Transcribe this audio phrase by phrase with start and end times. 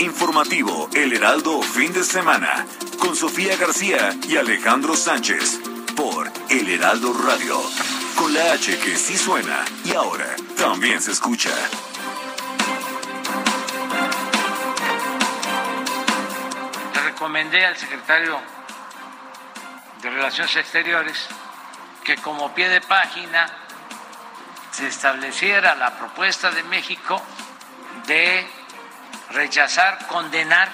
[0.00, 2.64] Informativo El Heraldo Fin de Semana
[3.00, 5.58] con Sofía García y Alejandro Sánchez
[5.96, 7.60] por El Heraldo Radio.
[8.16, 11.50] Con la H que sí suena y ahora también se escucha.
[16.94, 18.38] Le recomendé al secretario
[20.00, 21.26] de Relaciones Exteriores
[22.04, 23.48] que como pie de página
[24.70, 27.20] se estableciera la propuesta de México
[28.06, 28.57] de
[29.30, 30.70] rechazar, condenar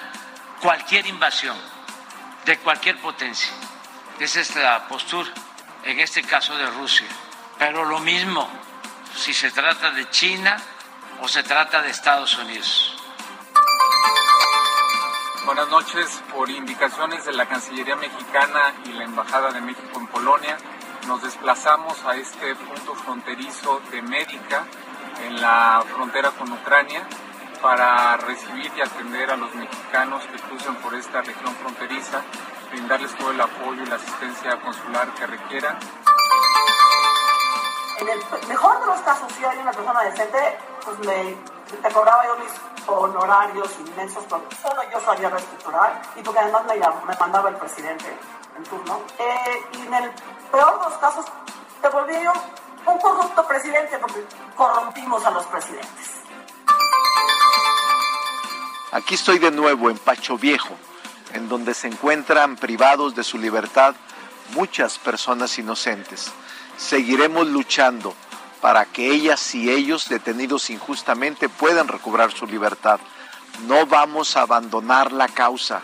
[0.61, 1.57] cualquier invasión
[2.45, 3.51] de cualquier potencia.
[4.19, 5.29] Esa es la postura
[5.83, 7.07] en este caso de Rusia.
[7.57, 8.49] Pero lo mismo
[9.15, 10.57] si se trata de China
[11.21, 12.97] o se trata de Estados Unidos.
[15.45, 16.21] Buenas noches.
[16.33, 20.57] Por indicaciones de la Cancillería Mexicana y la Embajada de México en Polonia,
[21.07, 24.65] nos desplazamos a este punto fronterizo de Médica
[25.23, 27.07] en la frontera con Ucrania
[27.65, 32.21] para recibir y atender a los mexicanos que cruzan por esta región fronteriza,
[32.69, 35.79] brindarles todo el apoyo y la asistencia consular que requieran.
[37.97, 41.35] En el mejor de los casos, si hay una persona decente, pues me
[41.81, 42.51] te cobraba yo mis
[42.85, 48.15] honorarios inmensos porque solo yo sabía reestructurar y porque además me, me mandaba el presidente
[48.57, 48.99] en turno.
[49.17, 50.11] Eh, y en el
[50.51, 51.25] peor de los casos,
[51.81, 52.31] te volví yo
[52.85, 54.23] un corrupto presidente porque
[54.55, 56.25] corrompimos a los presidentes.
[58.91, 60.75] Aquí estoy de nuevo en Pacho Viejo,
[61.33, 63.95] en donde se encuentran privados de su libertad
[64.53, 66.31] muchas personas inocentes.
[66.77, 68.13] Seguiremos luchando
[68.61, 72.99] para que ellas y ellos detenidos injustamente puedan recobrar su libertad.
[73.67, 75.81] No vamos a abandonar la causa.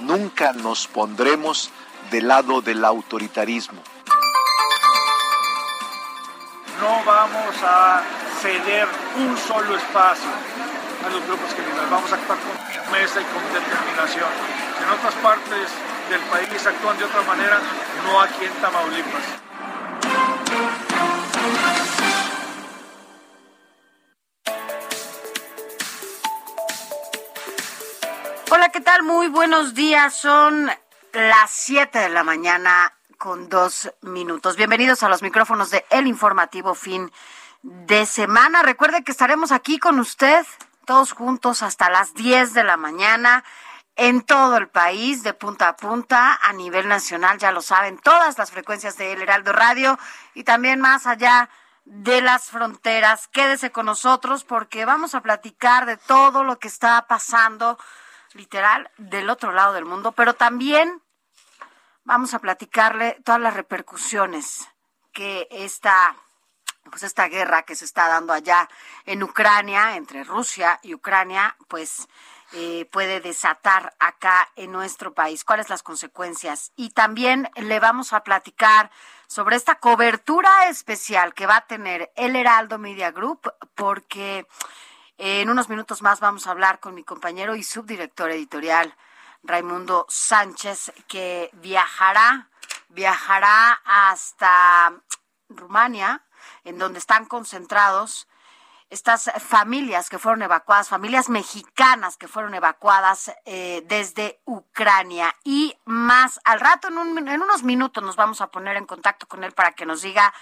[0.00, 1.70] Nunca nos pondremos
[2.10, 3.82] del lado del autoritarismo.
[6.80, 8.02] No vamos a
[8.40, 10.30] ceder un solo espacio
[11.04, 11.90] a los grupos criminales.
[11.90, 14.30] Vamos a actuar con firmeza y con determinación.
[14.82, 15.68] En otras partes
[16.08, 17.58] del país actúan de otra manera,
[18.04, 19.22] no aquí en Tamaulipas.
[28.50, 29.02] Hola, ¿qué tal?
[29.02, 30.14] Muy buenos días.
[30.14, 30.70] Son
[31.12, 34.56] las 7 de la mañana con dos minutos.
[34.56, 37.10] Bienvenidos a los micrófonos de El Informativo Fin
[37.62, 38.62] de Semana.
[38.62, 40.44] Recuerde que estaremos aquí con usted
[40.92, 43.44] todos juntos hasta las 10 de la mañana
[43.96, 48.36] en todo el país, de punta a punta, a nivel nacional, ya lo saben, todas
[48.36, 49.98] las frecuencias de El Heraldo Radio
[50.34, 51.48] y también más allá
[51.86, 53.26] de las fronteras.
[53.28, 57.78] Quédese con nosotros porque vamos a platicar de todo lo que está pasando
[58.34, 61.00] literal del otro lado del mundo, pero también
[62.04, 64.68] vamos a platicarle todas las repercusiones
[65.14, 66.16] que esta
[66.90, 68.68] pues esta guerra que se está dando allá
[69.06, 72.08] en Ucrania entre Rusia y Ucrania, pues
[72.52, 75.44] eh, puede desatar acá en nuestro país.
[75.44, 76.72] ¿Cuáles las consecuencias?
[76.76, 78.90] Y también le vamos a platicar
[79.26, 84.46] sobre esta cobertura especial que va a tener el Heraldo Media Group, porque
[85.16, 88.94] en unos minutos más vamos a hablar con mi compañero y subdirector editorial,
[89.42, 92.50] Raimundo Sánchez, que viajará,
[92.90, 94.92] viajará hasta
[95.48, 96.22] Rumania,
[96.64, 98.28] en donde están concentrados
[98.92, 105.34] estas familias que fueron evacuadas, familias mexicanas que fueron evacuadas eh, desde Ucrania.
[105.44, 109.26] Y más al rato, en, un, en unos minutos, nos vamos a poner en contacto
[109.26, 110.34] con él para que nos diga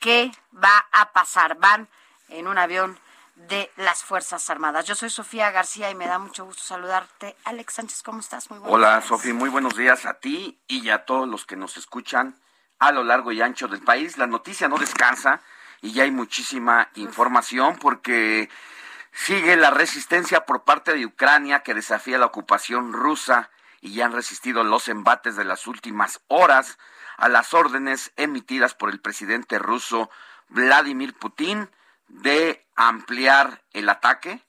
[0.00, 1.56] qué va a pasar.
[1.58, 1.88] Van
[2.30, 2.98] en un avión
[3.36, 4.86] de las Fuerzas Armadas.
[4.86, 7.36] Yo soy Sofía García y me da mucho gusto saludarte.
[7.44, 8.50] Alex Sánchez, ¿cómo estás?
[8.50, 12.36] Muy Hola, Sofía, muy buenos días a ti y a todos los que nos escuchan
[12.86, 14.18] a lo largo y ancho del país.
[14.18, 15.40] La noticia no descansa
[15.80, 18.48] y ya hay muchísima información porque
[19.12, 23.50] sigue la resistencia por parte de Ucrania que desafía la ocupación rusa
[23.80, 26.78] y ya han resistido los embates de las últimas horas
[27.16, 30.10] a las órdenes emitidas por el presidente ruso
[30.48, 31.70] Vladimir Putin
[32.08, 34.42] de ampliar el ataque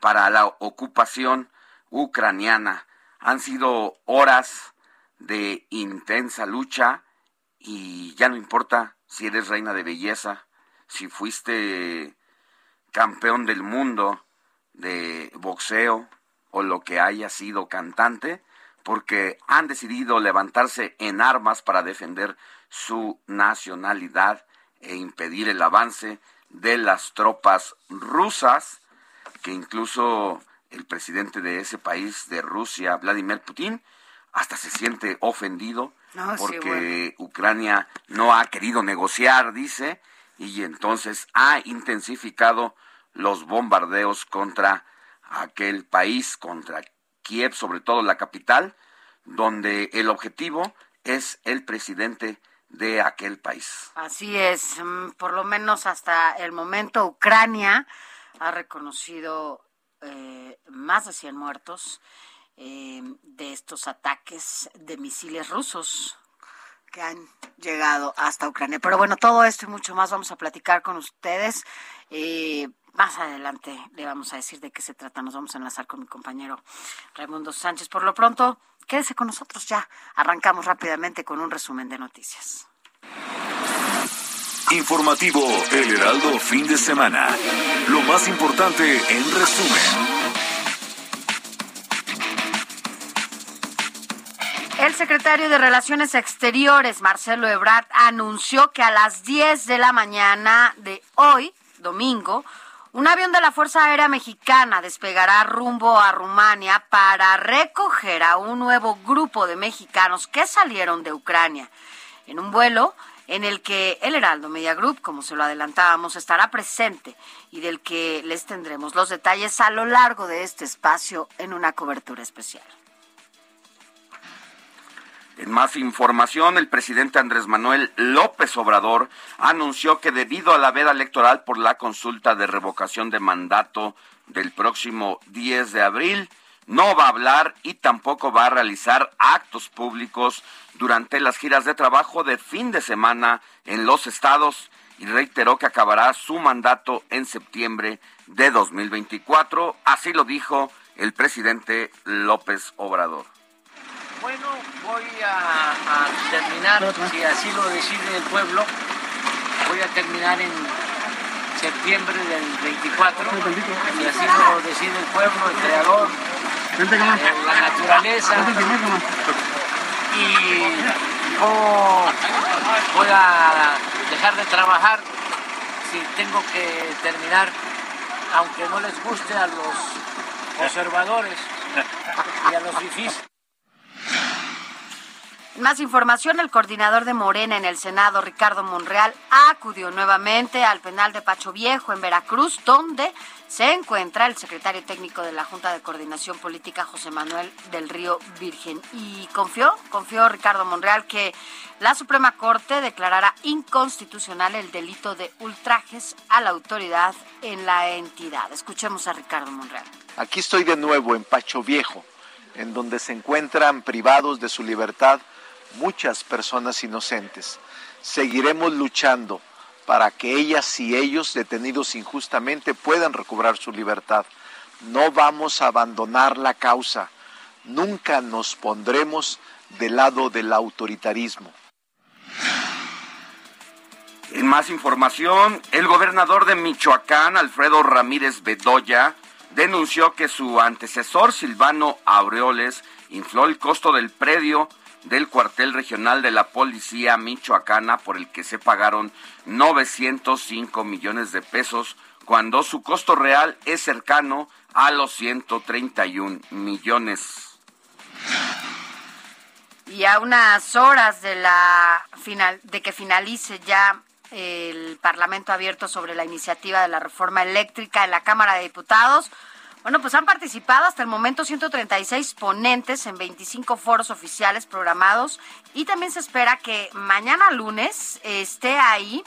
[0.00, 1.50] para la ocupación
[1.90, 2.86] ucraniana.
[3.20, 4.74] Han sido horas
[5.18, 7.04] de intensa lucha
[7.60, 10.46] y ya no importa si eres reina de belleza,
[10.88, 12.16] si fuiste
[12.90, 14.24] campeón del mundo
[14.72, 16.08] de boxeo
[16.50, 18.42] o lo que haya sido cantante,
[18.82, 22.36] porque han decidido levantarse en armas para defender
[22.70, 24.44] su nacionalidad
[24.80, 26.18] e impedir el avance
[26.48, 28.80] de las tropas rusas,
[29.42, 33.82] que incluso el presidente de ese país, de Rusia, Vladimir Putin,
[34.32, 35.92] hasta se siente ofendido
[36.38, 40.00] porque Ucrania no ha querido negociar, dice,
[40.38, 42.74] y entonces ha intensificado
[43.12, 44.84] los bombardeos contra
[45.22, 46.82] aquel país, contra
[47.22, 48.76] Kiev, sobre todo la capital,
[49.24, 50.74] donde el objetivo
[51.04, 53.90] es el presidente de aquel país.
[53.94, 57.86] Así es, mm, por lo menos hasta el momento Ucrania
[58.38, 59.64] ha reconocido
[60.02, 62.00] eh, más de 100 muertos
[62.62, 66.18] eh, de estos ataques de misiles rusos
[66.92, 67.16] que han
[67.56, 68.78] llegado hasta Ucrania.
[68.78, 71.64] Pero bueno, todo esto y mucho más vamos a platicar con ustedes.
[72.10, 75.22] Eh, más adelante le vamos a decir de qué se trata.
[75.22, 76.62] Nos vamos a enlazar con mi compañero
[77.14, 77.88] Raimundo Sánchez.
[77.88, 79.88] Por lo pronto, quédese con nosotros ya.
[80.16, 82.66] Arrancamos rápidamente con un resumen de noticias.
[84.72, 85.42] Informativo
[85.72, 87.34] El Heraldo Fin de Semana.
[87.88, 90.29] Lo más importante en resumen.
[94.90, 100.74] El secretario de Relaciones Exteriores, Marcelo Ebrard, anunció que a las 10 de la mañana
[100.78, 102.44] de hoy, domingo,
[102.92, 108.58] un avión de la Fuerza Aérea Mexicana despegará rumbo a Rumania para recoger a un
[108.58, 111.70] nuevo grupo de mexicanos que salieron de Ucrania.
[112.26, 112.96] En un vuelo
[113.28, 117.14] en el que el Heraldo Media Group, como se lo adelantábamos, estará presente
[117.52, 121.74] y del que les tendremos los detalles a lo largo de este espacio en una
[121.74, 122.64] cobertura especial.
[125.40, 129.08] En más información, el presidente Andrés Manuel López Obrador
[129.38, 133.96] anunció que debido a la veda electoral por la consulta de revocación de mandato
[134.26, 136.28] del próximo 10 de abril,
[136.66, 140.44] no va a hablar y tampoco va a realizar actos públicos
[140.74, 145.64] durante las giras de trabajo de fin de semana en los estados y reiteró que
[145.64, 149.74] acabará su mandato en septiembre de 2024.
[149.86, 153.39] Así lo dijo el presidente López Obrador.
[154.20, 154.48] Bueno,
[154.86, 155.72] voy a,
[156.30, 158.66] terminar, si así lo decide el pueblo,
[159.68, 160.52] voy a terminar en
[161.58, 166.08] septiembre del 24, si así lo decide el pueblo, el creador,
[167.46, 168.34] la naturaleza.
[170.14, 170.34] Y
[172.94, 173.78] voy a
[174.10, 175.00] dejar de trabajar
[175.90, 177.48] si tengo que terminar,
[178.34, 179.74] aunque no les guste a los
[180.58, 181.38] conservadores
[182.50, 183.29] y a los difíciles.
[185.58, 189.12] Más información, el coordinador de Morena en el Senado, Ricardo Monreal,
[189.50, 193.12] acudió nuevamente al penal de Pacho Viejo en Veracruz, donde
[193.48, 198.20] se encuentra el secretario técnico de la Junta de Coordinación Política, José Manuel del Río
[198.38, 198.80] Virgen.
[198.92, 201.34] Y confió, confió Ricardo Monreal que
[201.80, 208.52] la Suprema Corte declarará inconstitucional el delito de ultrajes a la autoridad en la entidad.
[208.52, 209.84] Escuchemos a Ricardo Monreal.
[210.16, 212.04] Aquí estoy de nuevo en Pacho Viejo,
[212.54, 215.20] en donde se encuentran privados de su libertad
[215.74, 217.58] muchas personas inocentes.
[218.02, 219.40] Seguiremos luchando
[219.86, 224.24] para que ellas y ellos detenidos injustamente puedan recobrar su libertad.
[224.82, 227.10] No vamos a abandonar la causa.
[227.64, 229.38] Nunca nos pondremos
[229.78, 231.52] del lado del autoritarismo.
[234.32, 239.16] En más información, el gobernador de Michoacán, Alfredo Ramírez Bedoya,
[239.56, 244.68] denunció que su antecesor, Silvano Aureoles, infló el costo del predio
[245.04, 249.12] del cuartel regional de la policía michoacana por el que se pagaron
[249.46, 257.58] 905 millones de pesos cuando su costo real es cercano a los 131 millones.
[259.86, 266.14] Y a unas horas de la final de que finalice ya el Parlamento abierto sobre
[266.14, 269.30] la iniciativa de la reforma eléctrica en la Cámara de Diputados,
[269.82, 275.40] bueno, pues han participado hasta el momento 136 ponentes en 25 foros oficiales programados
[275.74, 279.22] y también se espera que mañana lunes esté ahí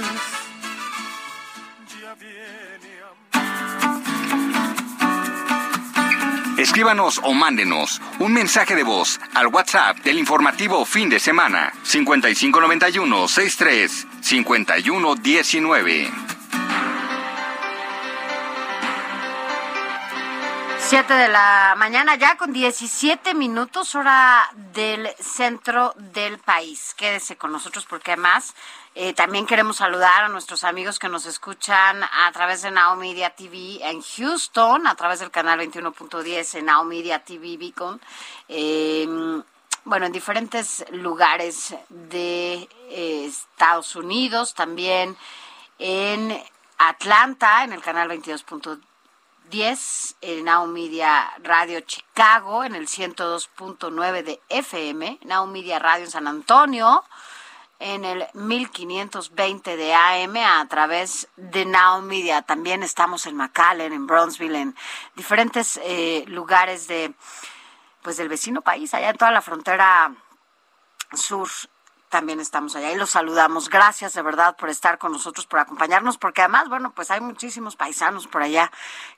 [6.62, 13.26] Escríbanos o mándenos un mensaje de voz al WhatsApp del informativo fin de semana 5591
[13.26, 16.10] 63 51 19.
[20.78, 26.94] Siete de la mañana ya con 17 minutos hora del centro del país.
[26.96, 28.54] Quédese con nosotros porque además
[28.94, 33.30] eh, también queremos saludar a nuestros amigos que nos escuchan a través de Now Media
[33.30, 38.00] TV en Houston, a través del canal 21.10 en Now Media TV Beacon.
[38.48, 39.06] Eh,
[39.84, 45.16] bueno, en diferentes lugares de eh, Estados Unidos, también
[45.78, 46.38] en
[46.76, 48.80] Atlanta, en el canal 22.10
[49.50, 56.10] 10 en Now Media Radio Chicago en el 102.9 de FM, Now Media Radio en
[56.10, 57.04] San Antonio
[57.82, 62.42] en el 1520 de AM a través de Now Media.
[62.42, 64.76] También estamos en McAllen, en Bronzeville, en
[65.16, 67.12] diferentes eh, lugares de
[68.02, 70.12] pues del vecino país, allá en toda la frontera
[71.12, 71.48] sur
[72.12, 73.70] también estamos allá y los saludamos.
[73.70, 77.74] Gracias de verdad por estar con nosotros, por acompañarnos, porque además, bueno, pues hay muchísimos
[77.74, 78.70] paisanos por allá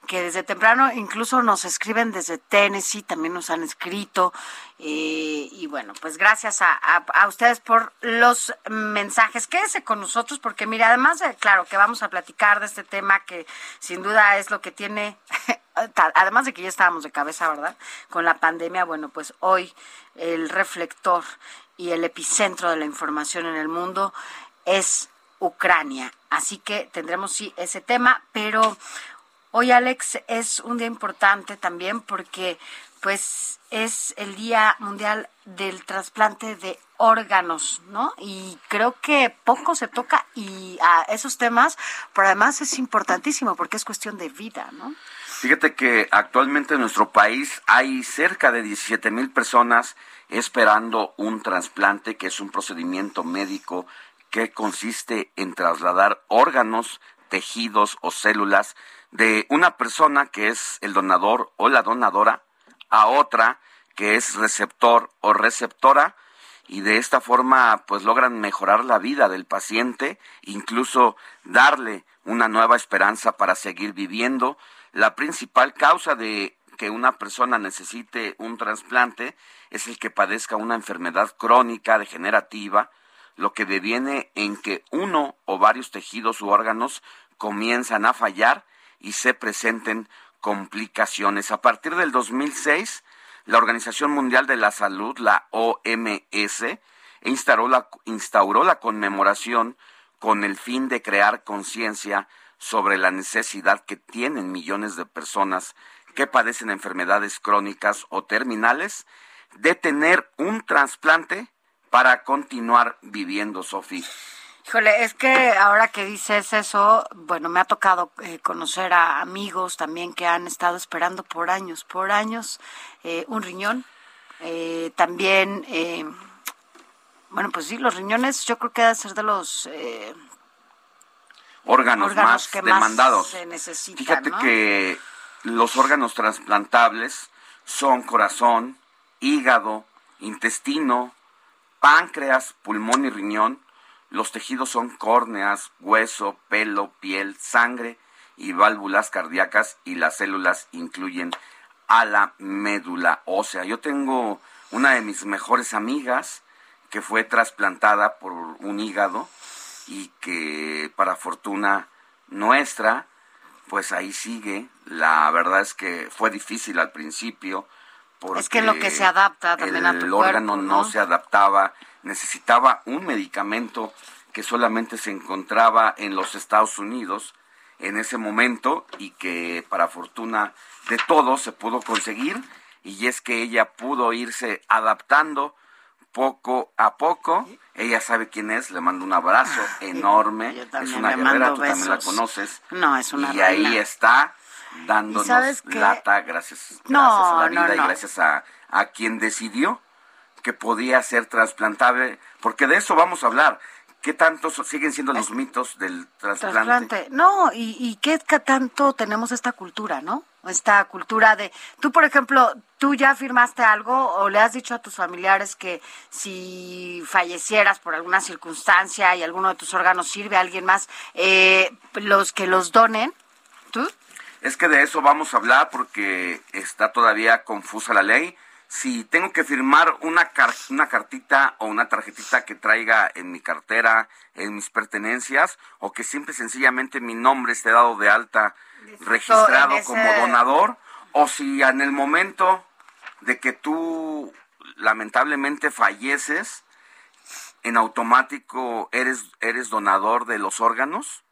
[0.07, 4.31] que desde temprano incluso nos escriben desde Tennessee, también nos han escrito.
[4.79, 9.47] eh, y bueno, pues gracias a, a- ustedes por los mensajes.
[9.47, 13.25] Quédese con nosotros porque, mira, además de, claro, que vamos a platicar de este tema
[13.25, 13.45] que
[13.79, 15.17] sin duda es lo que tiene
[16.15, 17.75] además de que ya estábamos de cabeza, ¿verdad?
[18.09, 19.73] Con la pandemia, bueno, pues hoy
[20.15, 21.25] el reflector
[21.77, 24.13] y el epicentro de la información en el mundo
[24.65, 25.09] es
[25.39, 26.11] Ucrania.
[26.29, 28.77] Así que tendremos sí ese tema, pero
[29.51, 32.57] hoy Alex es un día importante también porque
[33.01, 38.13] pues es el Día Mundial del Trasplante de órganos, ¿no?
[38.17, 41.77] Y creo que poco se toca y a esos temas,
[42.13, 44.95] pero además es importantísimo porque es cuestión de vida, ¿no?
[45.45, 49.95] Fíjate que actualmente en nuestro país hay cerca de 17 mil personas
[50.29, 53.85] esperando un trasplante, que es un procedimiento médico
[54.31, 58.75] que consiste en trasladar órganos, tejidos o células
[59.11, 62.41] de una persona que es el donador o la donadora
[62.89, 63.59] a otra
[63.95, 66.15] que es receptor o receptora
[66.67, 72.75] y de esta forma pues logran mejorar la vida del paciente, incluso darle una nueva
[72.75, 74.57] esperanza para seguir viviendo.
[74.95, 79.35] La principal causa de que una persona necesite un trasplante
[79.69, 82.91] es el que padezca una enfermedad crónica degenerativa,
[83.35, 87.03] lo que deviene en que uno o varios tejidos u órganos
[87.37, 88.63] comienzan a fallar
[89.01, 90.07] y se presenten
[90.39, 91.51] complicaciones.
[91.51, 93.03] A partir del 2006,
[93.43, 96.63] la Organización Mundial de la Salud, la OMS,
[97.21, 99.75] instauró la, instauró la conmemoración
[100.19, 102.29] con el fin de crear conciencia
[102.65, 105.75] sobre la necesidad que tienen millones de personas
[106.15, 109.05] que padecen enfermedades crónicas o terminales
[109.53, 111.47] de tener un trasplante
[111.91, 114.03] para continuar viviendo, Sofía.
[114.65, 119.77] Híjole, es que ahora que dices eso, bueno, me ha tocado eh, conocer a amigos
[119.77, 122.59] también que han estado esperando por años, por años,
[123.03, 123.85] eh, un riñón.
[124.39, 125.63] Eh, también,
[127.29, 129.69] bueno, pues sí, los riñones yo creo que deben ser de los
[131.65, 133.27] órganos, más que demandados.
[133.27, 134.39] se Fíjate ¿no?
[134.39, 134.99] que
[135.43, 137.29] los órganos trasplantables
[137.65, 138.77] son corazón,
[139.19, 139.85] hígado,
[140.19, 141.13] intestino,
[141.79, 143.59] páncreas, pulmón y riñón.
[144.09, 147.97] Los tejidos son córneas, hueso, pelo, piel, sangre
[148.37, 151.31] y válvulas cardíacas y las células incluyen
[151.87, 153.63] a la médula ósea.
[153.63, 154.39] Yo tengo
[154.71, 156.41] una de mis mejores amigas
[156.89, 159.27] que fue trasplantada por un hígado
[159.87, 161.87] y que para fortuna
[162.27, 163.07] nuestra,
[163.67, 164.67] pues ahí sigue.
[164.85, 167.67] La verdad es que fue difícil al principio.
[168.19, 170.83] Porque Es que lo que se adapta también a tu el órgano cuerpo, no ¿no?
[170.83, 173.93] se adaptaba, necesitaba un medicamento
[174.31, 177.33] que solamente se encontraba en los Estados Unidos
[177.79, 180.53] en ese momento y que para fortuna
[180.89, 182.41] de todos se pudo conseguir
[182.83, 185.55] y es que ella pudo irse adaptando
[186.15, 187.45] poco a poco.
[187.73, 190.57] Ella sabe quién es, le mando un abrazo enorme.
[190.61, 192.61] Es también una le guerrera, mando tú también la conoces.
[192.71, 194.33] No, es una Y ahí está
[194.87, 195.27] dándonos
[195.65, 197.83] lata gracias, No, a la no, vida no.
[197.83, 199.81] y gracias a, a quien decidió
[200.41, 203.59] que podía ser trasplantable, porque de eso vamos a hablar.
[204.05, 206.53] ¿Qué tantos siguen siendo los mitos del trasplante?
[206.53, 207.07] Trasplante.
[207.09, 210.23] No, y, y qué tanto tenemos esta cultura, ¿no?
[210.43, 214.79] Esta cultura de, tú por ejemplo, tú ya firmaste algo o le has dicho a
[214.79, 220.41] tus familiares que si fallecieras por alguna circunstancia y alguno de tus órganos sirve a
[220.41, 223.11] alguien más, eh, los que los donen,
[223.71, 223.89] ¿tú?
[224.41, 228.37] Es que de eso vamos a hablar porque está todavía confusa la ley.
[228.75, 233.39] Si tengo que firmar una, car- una cartita o una tarjetita que traiga en mi
[233.39, 238.53] cartera, en mis pertenencias, o que simple y sencillamente mi nombre esté dado de alta,
[238.99, 240.77] registrado ese- como donador,
[241.13, 242.65] o si en el momento
[243.21, 244.33] de que tú
[244.75, 246.65] lamentablemente falleces,
[247.63, 251.23] en automático eres, eres donador de los órganos.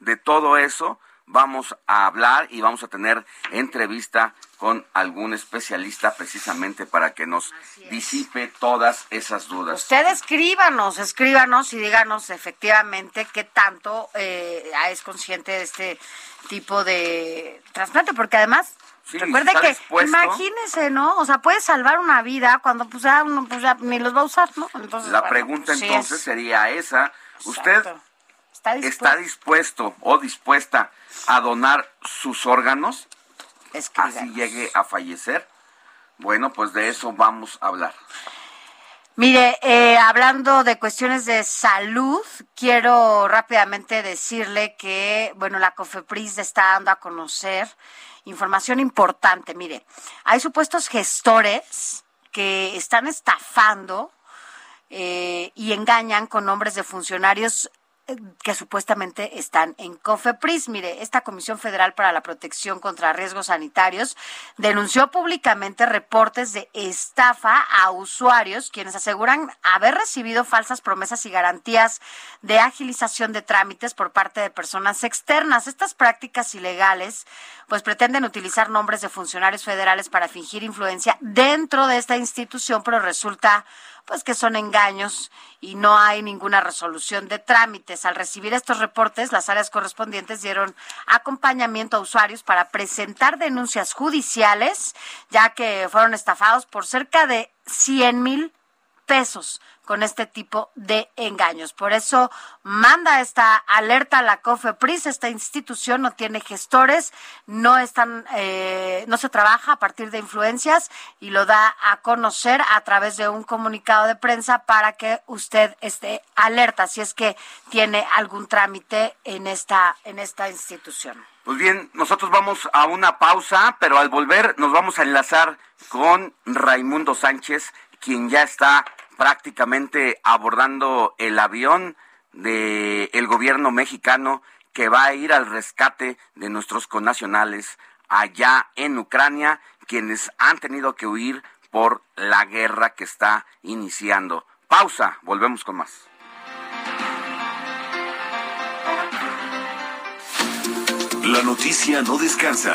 [0.00, 6.86] De todo eso vamos a hablar y vamos a tener entrevista con algún especialista precisamente
[6.86, 7.52] para que nos
[7.90, 9.82] disipe todas esas dudas.
[9.82, 15.98] Usted escríbanos, escríbanos y díganos efectivamente qué tanto eh, es consciente de este
[16.48, 21.16] tipo de trasplante, porque además Sí, recuerde que imagínese, ¿no?
[21.16, 24.20] O sea, puede salvar una vida cuando pues ya uno pues ya ni los va
[24.20, 24.70] a usar, ¿no?
[24.74, 27.12] Entonces La bueno, pregunta entonces es- sería esa.
[27.44, 27.82] ¿Usted.
[28.52, 29.04] Está dispuesto.
[29.04, 30.90] está dispuesto o dispuesta
[31.26, 33.08] a donar sus órganos?
[33.96, 35.48] Así llegue a fallecer.
[36.18, 37.94] Bueno, pues de eso vamos a hablar.
[39.16, 42.22] Mire, eh, hablando de cuestiones de salud,
[42.54, 47.68] quiero rápidamente decirle que, bueno, la COFEPRIS está dando a conocer
[48.24, 49.54] información importante.
[49.54, 49.84] Mire,
[50.24, 54.12] hay supuestos gestores que están estafando
[54.88, 57.70] eh, y engañan con nombres de funcionarios
[58.42, 60.68] que supuestamente están en COFEPRIS.
[60.68, 64.16] Mire, esta Comisión Federal para la Protección contra Riesgos Sanitarios
[64.58, 72.00] denunció públicamente reportes de estafa a usuarios quienes aseguran haber recibido falsas promesas y garantías
[72.42, 75.66] de agilización de trámites por parte de personas externas.
[75.66, 77.26] Estas prácticas ilegales
[77.68, 82.98] pues pretenden utilizar nombres de funcionarios federales para fingir influencia dentro de esta institución, pero
[82.98, 83.64] resulta
[84.04, 88.04] pues que son engaños y no hay ninguna resolución de trámites.
[88.04, 90.74] Al recibir estos reportes, las áreas correspondientes dieron
[91.06, 94.94] acompañamiento a usuarios para presentar denuncias judiciales,
[95.30, 98.52] ya que fueron estafados por cerca de 100 mil
[99.12, 101.74] pesos con este tipo de engaños.
[101.74, 102.30] Por eso
[102.62, 105.04] manda esta alerta a la COFEPRIS.
[105.04, 107.12] Esta institución no tiene gestores,
[107.44, 112.62] no están, eh, no se trabaja a partir de influencias y lo da a conocer
[112.70, 117.36] a través de un comunicado de prensa para que usted esté alerta si es que
[117.68, 121.22] tiene algún trámite en esta en esta institución.
[121.44, 125.58] Pues bien, nosotros vamos a una pausa, pero al volver nos vamos a enlazar
[125.90, 131.96] con Raimundo Sánchez, quien ya está prácticamente abordando el avión
[132.32, 138.98] del el gobierno mexicano que va a ir al rescate de nuestros connacionales allá en
[138.98, 144.46] Ucrania, quienes han tenido que huir por la guerra que está iniciando.
[144.68, 146.08] Pausa, volvemos con más.
[151.24, 152.74] La noticia no descansa.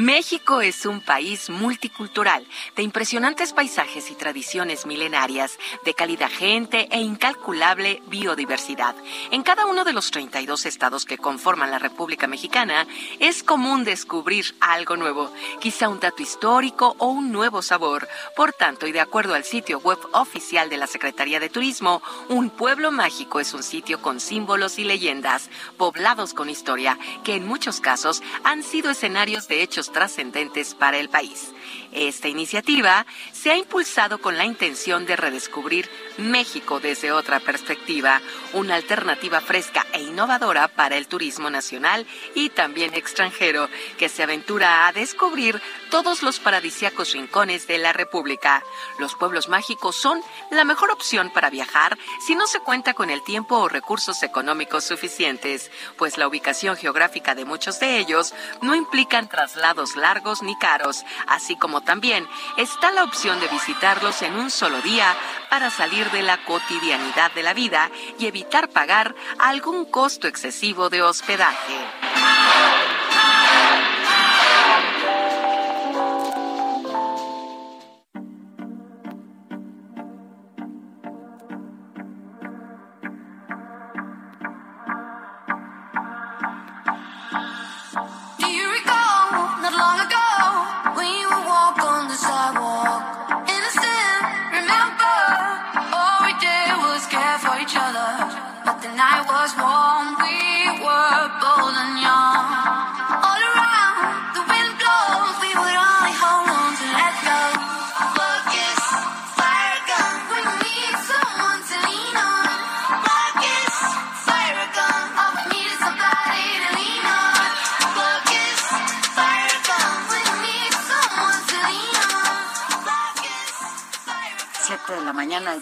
[0.00, 7.02] México es un país multicultural, de impresionantes paisajes y tradiciones milenarias, de cálida gente e
[7.02, 8.94] incalculable biodiversidad.
[9.30, 12.86] En cada uno de los 32 estados que conforman la República Mexicana
[13.18, 18.08] es común descubrir algo nuevo, quizá un dato histórico o un nuevo sabor.
[18.34, 22.48] Por tanto, y de acuerdo al sitio web oficial de la Secretaría de Turismo, un
[22.48, 27.80] pueblo mágico es un sitio con símbolos y leyendas, poblados con historia, que en muchos
[27.80, 31.52] casos han sido escenarios de hechos trascendentes para el país.
[31.92, 38.20] Esta iniciativa se ha impulsado con la intención de redescubrir México desde otra perspectiva,
[38.52, 44.86] una alternativa fresca e innovadora para el turismo nacional y también extranjero, que se aventura
[44.86, 48.62] a descubrir todos los paradisíacos rincones de la República.
[48.98, 53.24] Los pueblos mágicos son la mejor opción para viajar si no se cuenta con el
[53.24, 59.28] tiempo o recursos económicos suficientes, pues la ubicación geográfica de muchos de ellos no implican
[59.28, 64.80] traslados largos ni caros, así como también está la opción de visitarlos en un solo
[64.82, 65.16] día
[65.48, 71.02] para salir de la cotidianidad de la vida y evitar pagar algún costo excesivo de
[71.02, 71.76] hospedaje.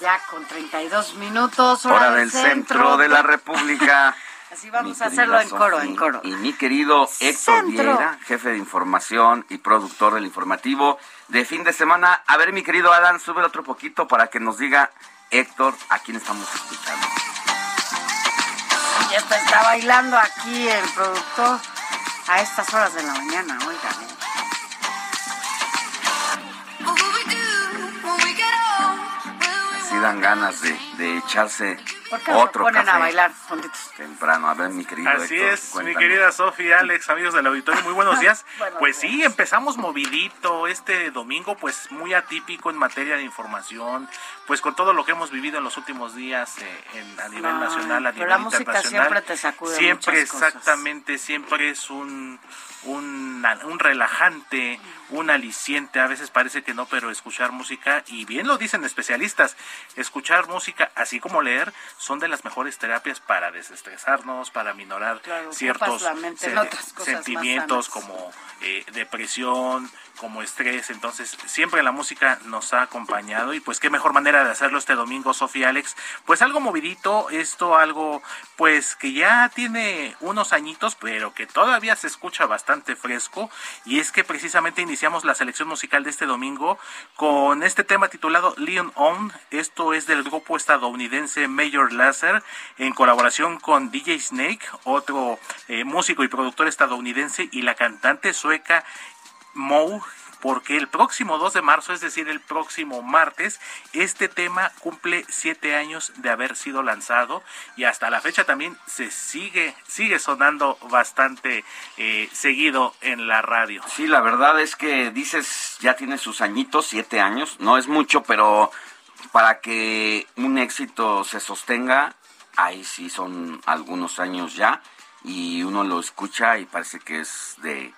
[0.01, 1.87] Ya con 32 minutos.
[1.87, 4.15] Hora del centro de la República.
[4.51, 6.21] Así vamos Mi a hacerlo en coro, en coro.
[6.25, 7.85] Y mi querido Héctor Centro.
[7.85, 12.23] Vieira, jefe de información y productor del informativo de fin de semana.
[12.27, 14.91] A ver, mi querido Alan, sube otro poquito para que nos diga
[15.31, 17.07] Héctor a quién estamos escuchando.
[19.11, 21.59] Ya está, está bailando aquí el productor
[22.29, 24.08] a estas horas de la mañana, oigan.
[30.03, 31.77] Dan ganas de echarse
[32.11, 33.91] ¿Por qué otro ponen café a bailar juntitos?
[33.97, 34.49] temprano.
[34.49, 37.93] A ver, mi querido Así Héctor, es, mi querida Sofía, Alex, amigos del auditorio, muy
[37.93, 38.47] buenos días.
[38.59, 44.09] Buenos pues sí, empezamos movidito este domingo, pues muy atípico en materia de información,
[44.47, 47.53] pues con todo lo que hemos vivido en los últimos días eh, en- a nivel
[47.55, 49.03] Ay, nacional, a pero nivel la música internacional.
[49.09, 50.49] siempre te sacude Siempre, cosas.
[50.55, 52.41] exactamente, siempre es un,
[52.85, 58.47] un, un relajante, un aliciente, a veces parece que no, pero escuchar música, y bien
[58.47, 59.57] lo dicen especialistas,
[59.97, 65.53] escuchar música, así como leer, son de las mejores terapias para desestresarnos, para minorar Claro,
[65.53, 66.07] ciertos
[67.05, 68.33] sentimientos como
[68.63, 74.13] eh, depresión, como estrés, entonces siempre la música nos ha acompañado y pues qué mejor
[74.13, 78.23] manera de hacerlo este domingo, Sofía Alex, pues algo movidito, esto algo
[78.57, 83.51] pues que ya tiene unos añitos, pero que todavía se escucha bastante fresco.
[83.85, 86.79] Y es que precisamente iniciamos la selección musical de este domingo
[87.17, 92.43] con este tema titulado Leon On, esto es del grupo estadounidense Major Lazer
[92.79, 98.85] en colaboración con DJ Snake, otro eh, músico y productor estadounidense y la cantante sueca
[99.59, 100.01] Moe,
[100.41, 103.61] porque el próximo 2 de marzo, es decir, el próximo martes,
[103.93, 107.43] este tema cumple siete años de haber sido lanzado
[107.77, 111.65] y hasta la fecha también se sigue, sigue sonando bastante
[111.97, 113.83] eh, seguido en la radio.
[113.89, 118.23] Sí, la verdad es que dices, ya tiene sus añitos, siete años, no es mucho,
[118.23, 118.71] pero
[119.33, 122.15] para que un éxito se sostenga,
[122.57, 124.83] ahí sí son algunos años ya
[125.25, 127.93] y uno lo escucha y parece que es de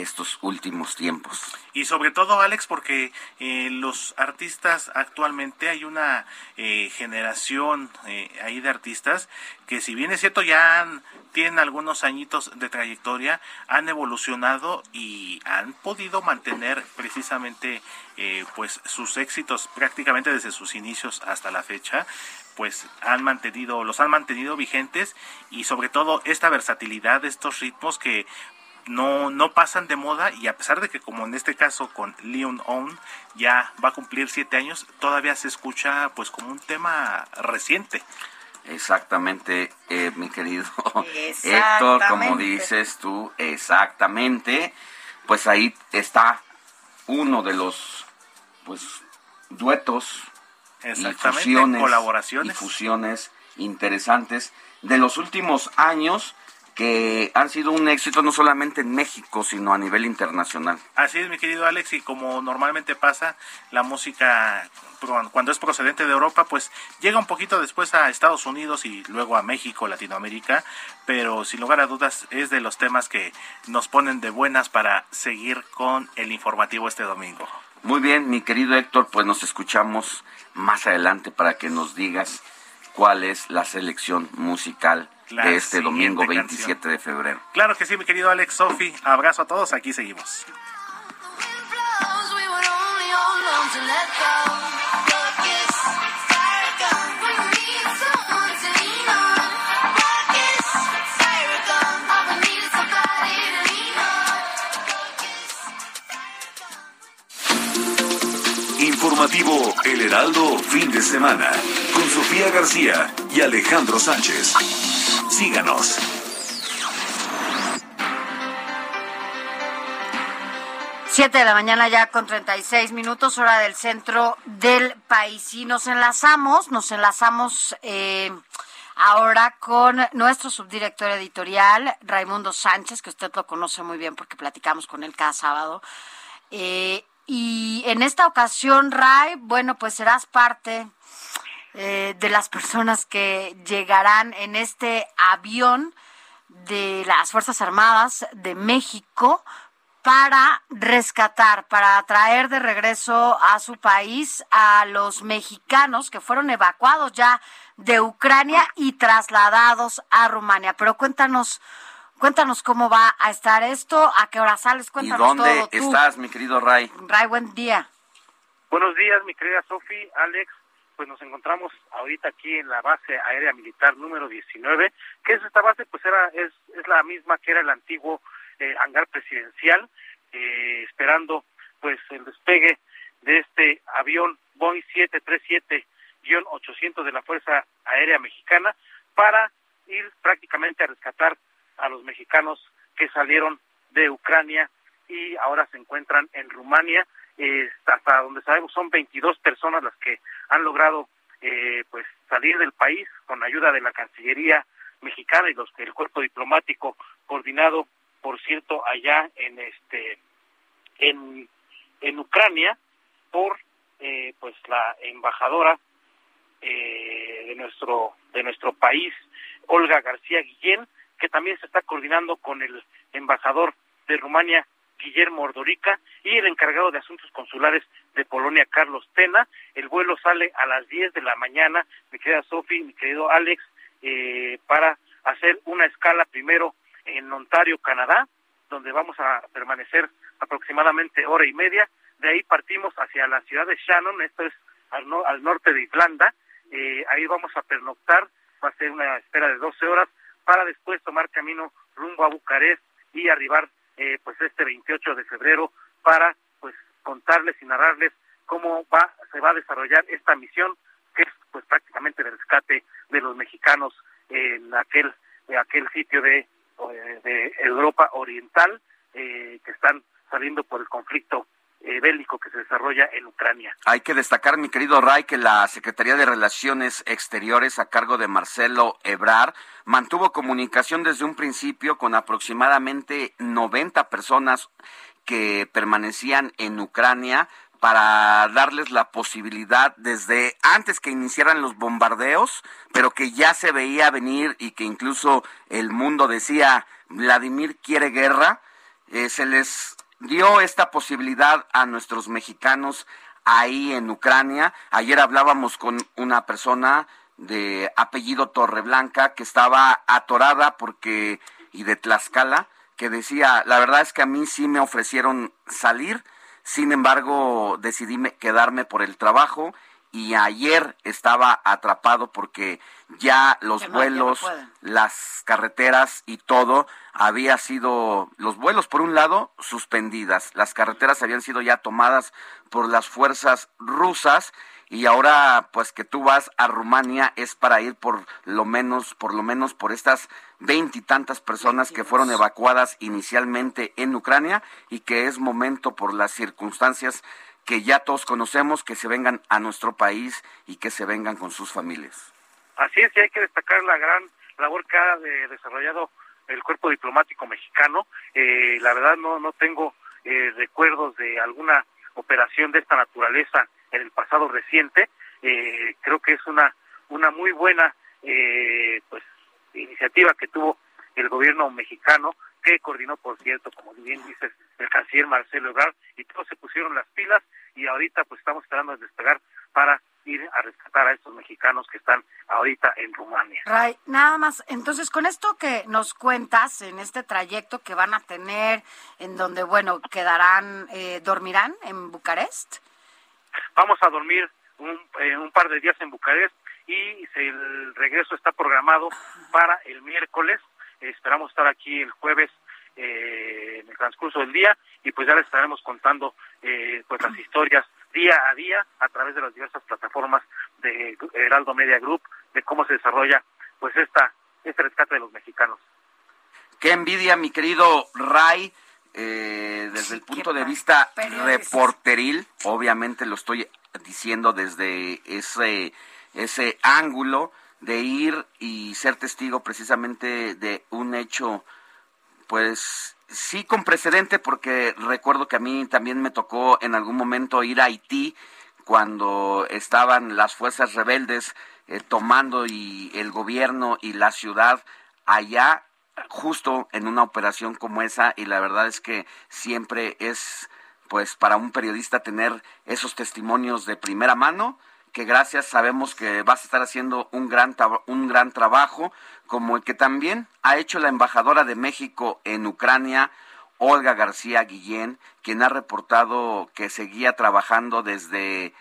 [0.00, 1.40] estos últimos tiempos.
[1.72, 6.26] Y sobre todo, Alex, porque eh, los artistas actualmente hay una
[6.56, 9.28] eh, generación eh, ahí de artistas
[9.66, 11.02] que si bien es cierto ya han,
[11.32, 17.82] tienen algunos añitos de trayectoria, han evolucionado y han podido mantener precisamente
[18.54, 22.06] pues sus éxitos prácticamente desde sus inicios hasta la fecha
[22.56, 25.14] pues han mantenido, los han mantenido vigentes
[25.50, 28.26] y sobre todo esta versatilidad de estos ritmos que
[28.86, 32.14] no, no pasan de moda y a pesar de que como en este caso con
[32.22, 32.98] Leon On
[33.34, 38.02] ya va a cumplir siete años, todavía se escucha pues como un tema reciente.
[38.66, 40.64] Exactamente, eh, mi querido
[41.42, 44.72] Héctor, como dices tú, exactamente,
[45.26, 46.40] pues ahí está
[47.06, 48.06] uno de los
[48.64, 49.02] pues
[49.50, 50.22] duetos
[50.82, 52.54] y fusiones, colaboraciones.
[52.54, 56.34] y fusiones interesantes de los últimos años
[56.74, 60.78] que han sido un éxito no solamente en México, sino a nivel internacional.
[60.96, 63.36] Así es, mi querido Alex, y como normalmente pasa,
[63.70, 64.68] la música
[65.32, 69.36] cuando es procedente de Europa, pues llega un poquito después a Estados Unidos y luego
[69.36, 70.64] a México, Latinoamérica,
[71.04, 73.32] pero sin lugar a dudas es de los temas que
[73.66, 77.46] nos ponen de buenas para seguir con el informativo este domingo.
[77.82, 82.42] Muy bien, mi querido Héctor, pues nos escuchamos más adelante para que nos digas
[82.94, 87.40] cuál es la selección musical de este domingo 27 de febrero.
[87.52, 88.94] Claro que sí, mi querido Alex Sofi.
[89.04, 90.46] Abrazo a todos, aquí seguimos.
[108.80, 111.50] Informativo El Heraldo, fin de semana,
[111.92, 114.83] con Sofía García y Alejandro Sánchez.
[115.34, 115.98] Síganos.
[121.08, 125.52] Siete de la mañana ya con 36 minutos, hora del centro del país.
[125.54, 128.30] Y nos enlazamos, nos enlazamos eh,
[128.94, 134.86] ahora con nuestro subdirector editorial, Raimundo Sánchez, que usted lo conoce muy bien porque platicamos
[134.86, 135.82] con él cada sábado.
[136.52, 140.86] Eh, y en esta ocasión, Ray, bueno, pues serás parte
[141.74, 145.94] eh, de las personas que llegarán en este avión
[146.48, 149.44] de las Fuerzas Armadas de México
[150.02, 157.12] para rescatar, para traer de regreso a su país a los mexicanos que fueron evacuados
[157.12, 157.40] ya
[157.76, 160.74] de Ucrania y trasladados a Rumania.
[160.74, 161.60] Pero cuéntanos,
[162.18, 165.76] cuéntanos cómo va a estar esto, a qué hora sales, cuéntanos ¿Y dónde todo, tú.
[165.86, 166.92] estás, mi querido Ray?
[167.08, 167.88] Ray, buen día.
[168.70, 170.52] Buenos días, mi querida Sofi, Alex.
[170.96, 174.92] Pues nos encontramos ahorita aquí en la base aérea militar número 19,
[175.24, 178.20] que es esta base, pues era es, es la misma que era el antiguo
[178.58, 179.88] eh, hangar presidencial,
[180.32, 181.44] eh, esperando
[181.80, 182.78] pues el despegue
[183.22, 188.74] de este avión Boeing 737-800 de la Fuerza Aérea Mexicana
[189.14, 189.50] para
[189.86, 191.36] ir prácticamente a rescatar
[191.78, 192.60] a los mexicanos
[192.96, 193.58] que salieron
[193.90, 194.70] de Ucrania
[195.08, 197.06] y ahora se encuentran en Rumania.
[197.36, 200.20] Eh, hasta donde sabemos son 22 personas las que
[200.50, 201.08] han logrado
[201.40, 204.64] eh, pues salir del país con ayuda de la Cancillería
[205.00, 207.86] mexicana y los el cuerpo diplomático coordinado
[208.22, 210.18] por cierto allá en este
[210.98, 211.48] en
[212.00, 212.78] en Ucrania
[213.30, 213.58] por
[213.98, 215.78] eh, pues la embajadora
[216.60, 219.12] eh, de nuestro de nuestro país
[219.66, 220.86] Olga García Guillén
[221.18, 223.74] que también se está coordinando con el embajador
[224.06, 224.66] de Rumania
[225.04, 229.46] Guillermo Ordorica y el encargado de asuntos consulares de Polonia, Carlos Tena.
[229.74, 233.62] El vuelo sale a las 10 de la mañana, mi querida Sofi, mi querido Alex,
[234.02, 238.26] eh, para hacer una escala primero en Ontario, Canadá,
[238.70, 240.08] donde vamos a permanecer
[240.40, 241.88] aproximadamente hora y media.
[242.18, 244.54] De ahí partimos hacia la ciudad de Shannon, esto es
[244.90, 246.34] al, no, al norte de Irlanda.
[246.70, 248.26] Eh, ahí vamos a pernoctar,
[248.64, 250.08] va a ser una espera de 12 horas,
[250.44, 255.72] para después tomar camino rumbo a Bucarest y arribar eh, pues este 28 de febrero
[256.02, 258.12] para pues contarles y narrarles
[258.46, 260.76] cómo va se va a desarrollar esta misión
[261.14, 263.94] que es pues prácticamente el rescate de los mexicanos
[264.28, 265.12] en aquel
[265.58, 266.46] aquel sitio de,
[267.22, 268.80] de Europa Oriental
[269.14, 271.46] eh, que están saliendo por el conflicto
[272.74, 273.76] desarrolla en Ucrania.
[273.84, 278.28] Hay que destacar, mi querido Ray, que la Secretaría de Relaciones Exteriores a cargo de
[278.28, 279.54] Marcelo Ebrar
[279.84, 284.70] mantuvo comunicación desde un principio con aproximadamente 90 personas
[285.24, 287.48] que permanecían en Ucrania
[287.80, 292.62] para darles la posibilidad desde antes que iniciaran los bombardeos,
[292.92, 298.62] pero que ya se veía venir y que incluso el mundo decía, Vladimir quiere guerra,
[299.12, 299.96] eh, se les
[300.26, 303.06] dio esta posibilidad a nuestros mexicanos
[303.44, 304.74] ahí en Ucrania.
[304.90, 307.06] Ayer hablábamos con una persona
[307.36, 311.40] de apellido Torreblanca que estaba atorada porque
[311.72, 316.22] y de Tlaxcala que decía, la verdad es que a mí sí me ofrecieron salir,
[316.62, 319.74] sin embargo, decidí quedarme por el trabajo
[320.14, 322.78] y ayer estaba atrapado porque
[323.18, 324.40] ya los vuelos,
[324.80, 331.42] las carreteras y todo había sido los vuelos por un lado suspendidas, las carreteras habían
[331.42, 332.32] sido ya tomadas
[332.70, 334.52] por las fuerzas rusas
[334.88, 339.34] y ahora pues que tú vas a Rumania es para ir por lo menos por
[339.34, 340.28] lo menos por estas
[340.60, 347.24] veintitantas personas que fueron evacuadas inicialmente en Ucrania y que es momento por las circunstancias
[347.64, 351.50] que ya todos conocemos que se vengan a nuestro país y que se vengan con
[351.50, 352.32] sus familias.
[352.76, 354.24] Así es, y hay que destacar la gran
[354.58, 355.16] labor que ha
[355.48, 356.10] desarrollado
[356.48, 358.06] el cuerpo diplomático mexicano.
[358.34, 359.94] Eh, la verdad no no tengo
[360.24, 361.84] eh, recuerdos de alguna
[362.14, 365.08] operación de esta naturaleza en el pasado reciente.
[365.42, 366.74] Eh, creo que es una
[367.08, 369.22] una muy buena eh, pues
[369.74, 370.78] iniciativa que tuvo
[371.14, 372.34] el gobierno mexicano
[372.64, 376.94] que coordinó por cierto como bien dices el canciller Marcelo Ebrard y todos se pusieron
[376.94, 377.42] las pilas
[377.76, 379.40] y ahorita pues estamos esperando a despegar
[379.72, 383.62] para ir a rescatar a estos mexicanos que están ahorita en Rumania.
[383.66, 388.20] Ray, nada más, entonces con esto que nos cuentas en este trayecto que van a
[388.20, 388.82] tener,
[389.18, 392.78] en donde, bueno, quedarán, eh, dormirán en Bucarest.
[393.76, 394.48] Vamos a dormir
[394.78, 396.54] un, eh, un par de días en Bucarest
[396.86, 399.08] y el regreso está programado
[399.50, 400.60] para el miércoles.
[401.08, 402.50] Esperamos estar aquí el jueves
[402.96, 407.36] eh, en el transcurso del día y pues ya les estaremos contando eh, pues las
[407.38, 410.42] historias día a día a través de las diversas plataformas
[410.78, 412.22] de Heraldo Media Group
[412.54, 413.42] de cómo se desarrolla
[413.80, 414.32] pues esta
[414.62, 415.78] este rescate de los mexicanos.
[416.80, 418.72] Qué envidia, mi querido Ray.
[419.16, 421.12] Eh, desde el punto de vista
[421.44, 423.68] reporteril, obviamente lo estoy
[424.04, 425.92] diciendo desde ese
[426.34, 427.52] ese ángulo
[427.84, 431.64] de ir y ser testigo precisamente de un hecho,
[432.46, 437.62] pues sí con precedente, porque recuerdo que a mí también me tocó en algún momento
[437.62, 438.34] ir a Haití
[438.84, 441.54] cuando estaban las fuerzas rebeldes
[441.86, 444.84] eh, tomando y el gobierno y la ciudad
[445.26, 445.84] allá
[446.28, 450.70] justo en una operación como esa y la verdad es que siempre es
[451.08, 454.78] pues para un periodista tener esos testimonios de primera mano
[455.14, 457.76] que gracias sabemos que vas a estar haciendo un gran,
[458.08, 459.12] un gran trabajo,
[459.46, 463.30] como el que también ha hecho la embajadora de México en Ucrania,
[463.78, 468.74] Olga García Guillén, quien ha reportado que seguía trabajando desde,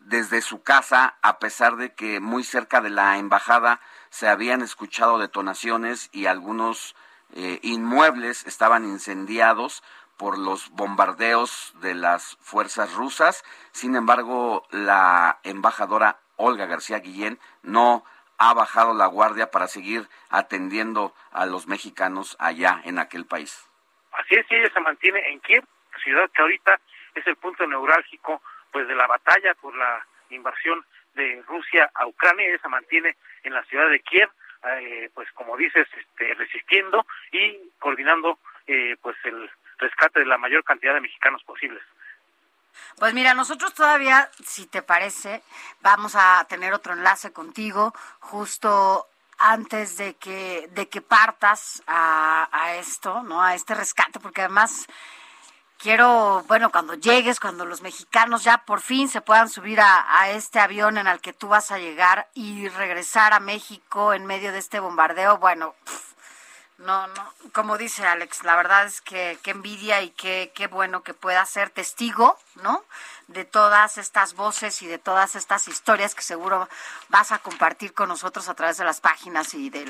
[0.00, 5.18] desde su casa, a pesar de que muy cerca de la embajada se habían escuchado
[5.18, 6.96] detonaciones y algunos
[7.34, 9.84] eh, inmuebles estaban incendiados
[10.18, 13.44] por los bombardeos de las fuerzas rusas.
[13.72, 18.04] Sin embargo, la embajadora Olga García Guillén no
[18.36, 23.68] ha bajado la guardia para seguir atendiendo a los mexicanos allá en aquel país.
[24.12, 25.64] Así es, ella se mantiene en Kiev,
[26.02, 26.80] ciudad que ahorita
[27.14, 28.42] es el punto neurálgico
[28.72, 33.54] pues de la batalla por la invasión de Rusia a Ucrania, ella se mantiene en
[33.54, 34.30] la ciudad de Kiev,
[34.64, 40.64] eh, pues como dices, este, resistiendo y coordinando eh, pues el rescate de la mayor
[40.64, 41.82] cantidad de mexicanos posibles.
[42.98, 45.42] Pues mira, nosotros todavía, si te parece,
[45.80, 49.06] vamos a tener otro enlace contigo justo
[49.38, 53.42] antes de que de que partas a, esto, ¿no?
[53.42, 54.86] A este rescate, porque además
[55.78, 60.30] quiero, bueno, cuando llegues, cuando los mexicanos ya por fin se puedan subir a, a,
[60.30, 64.52] este avión en el que tú vas a llegar y regresar a México en medio
[64.52, 65.74] de este bombardeo, bueno,
[66.78, 71.02] no, no, como dice Alex, la verdad es que qué envidia y qué, qué bueno
[71.02, 72.84] que pueda ser testigo, ¿no?
[73.26, 76.68] De todas estas voces y de todas estas historias que seguro
[77.08, 79.84] vas a compartir con nosotros a través de las páginas y de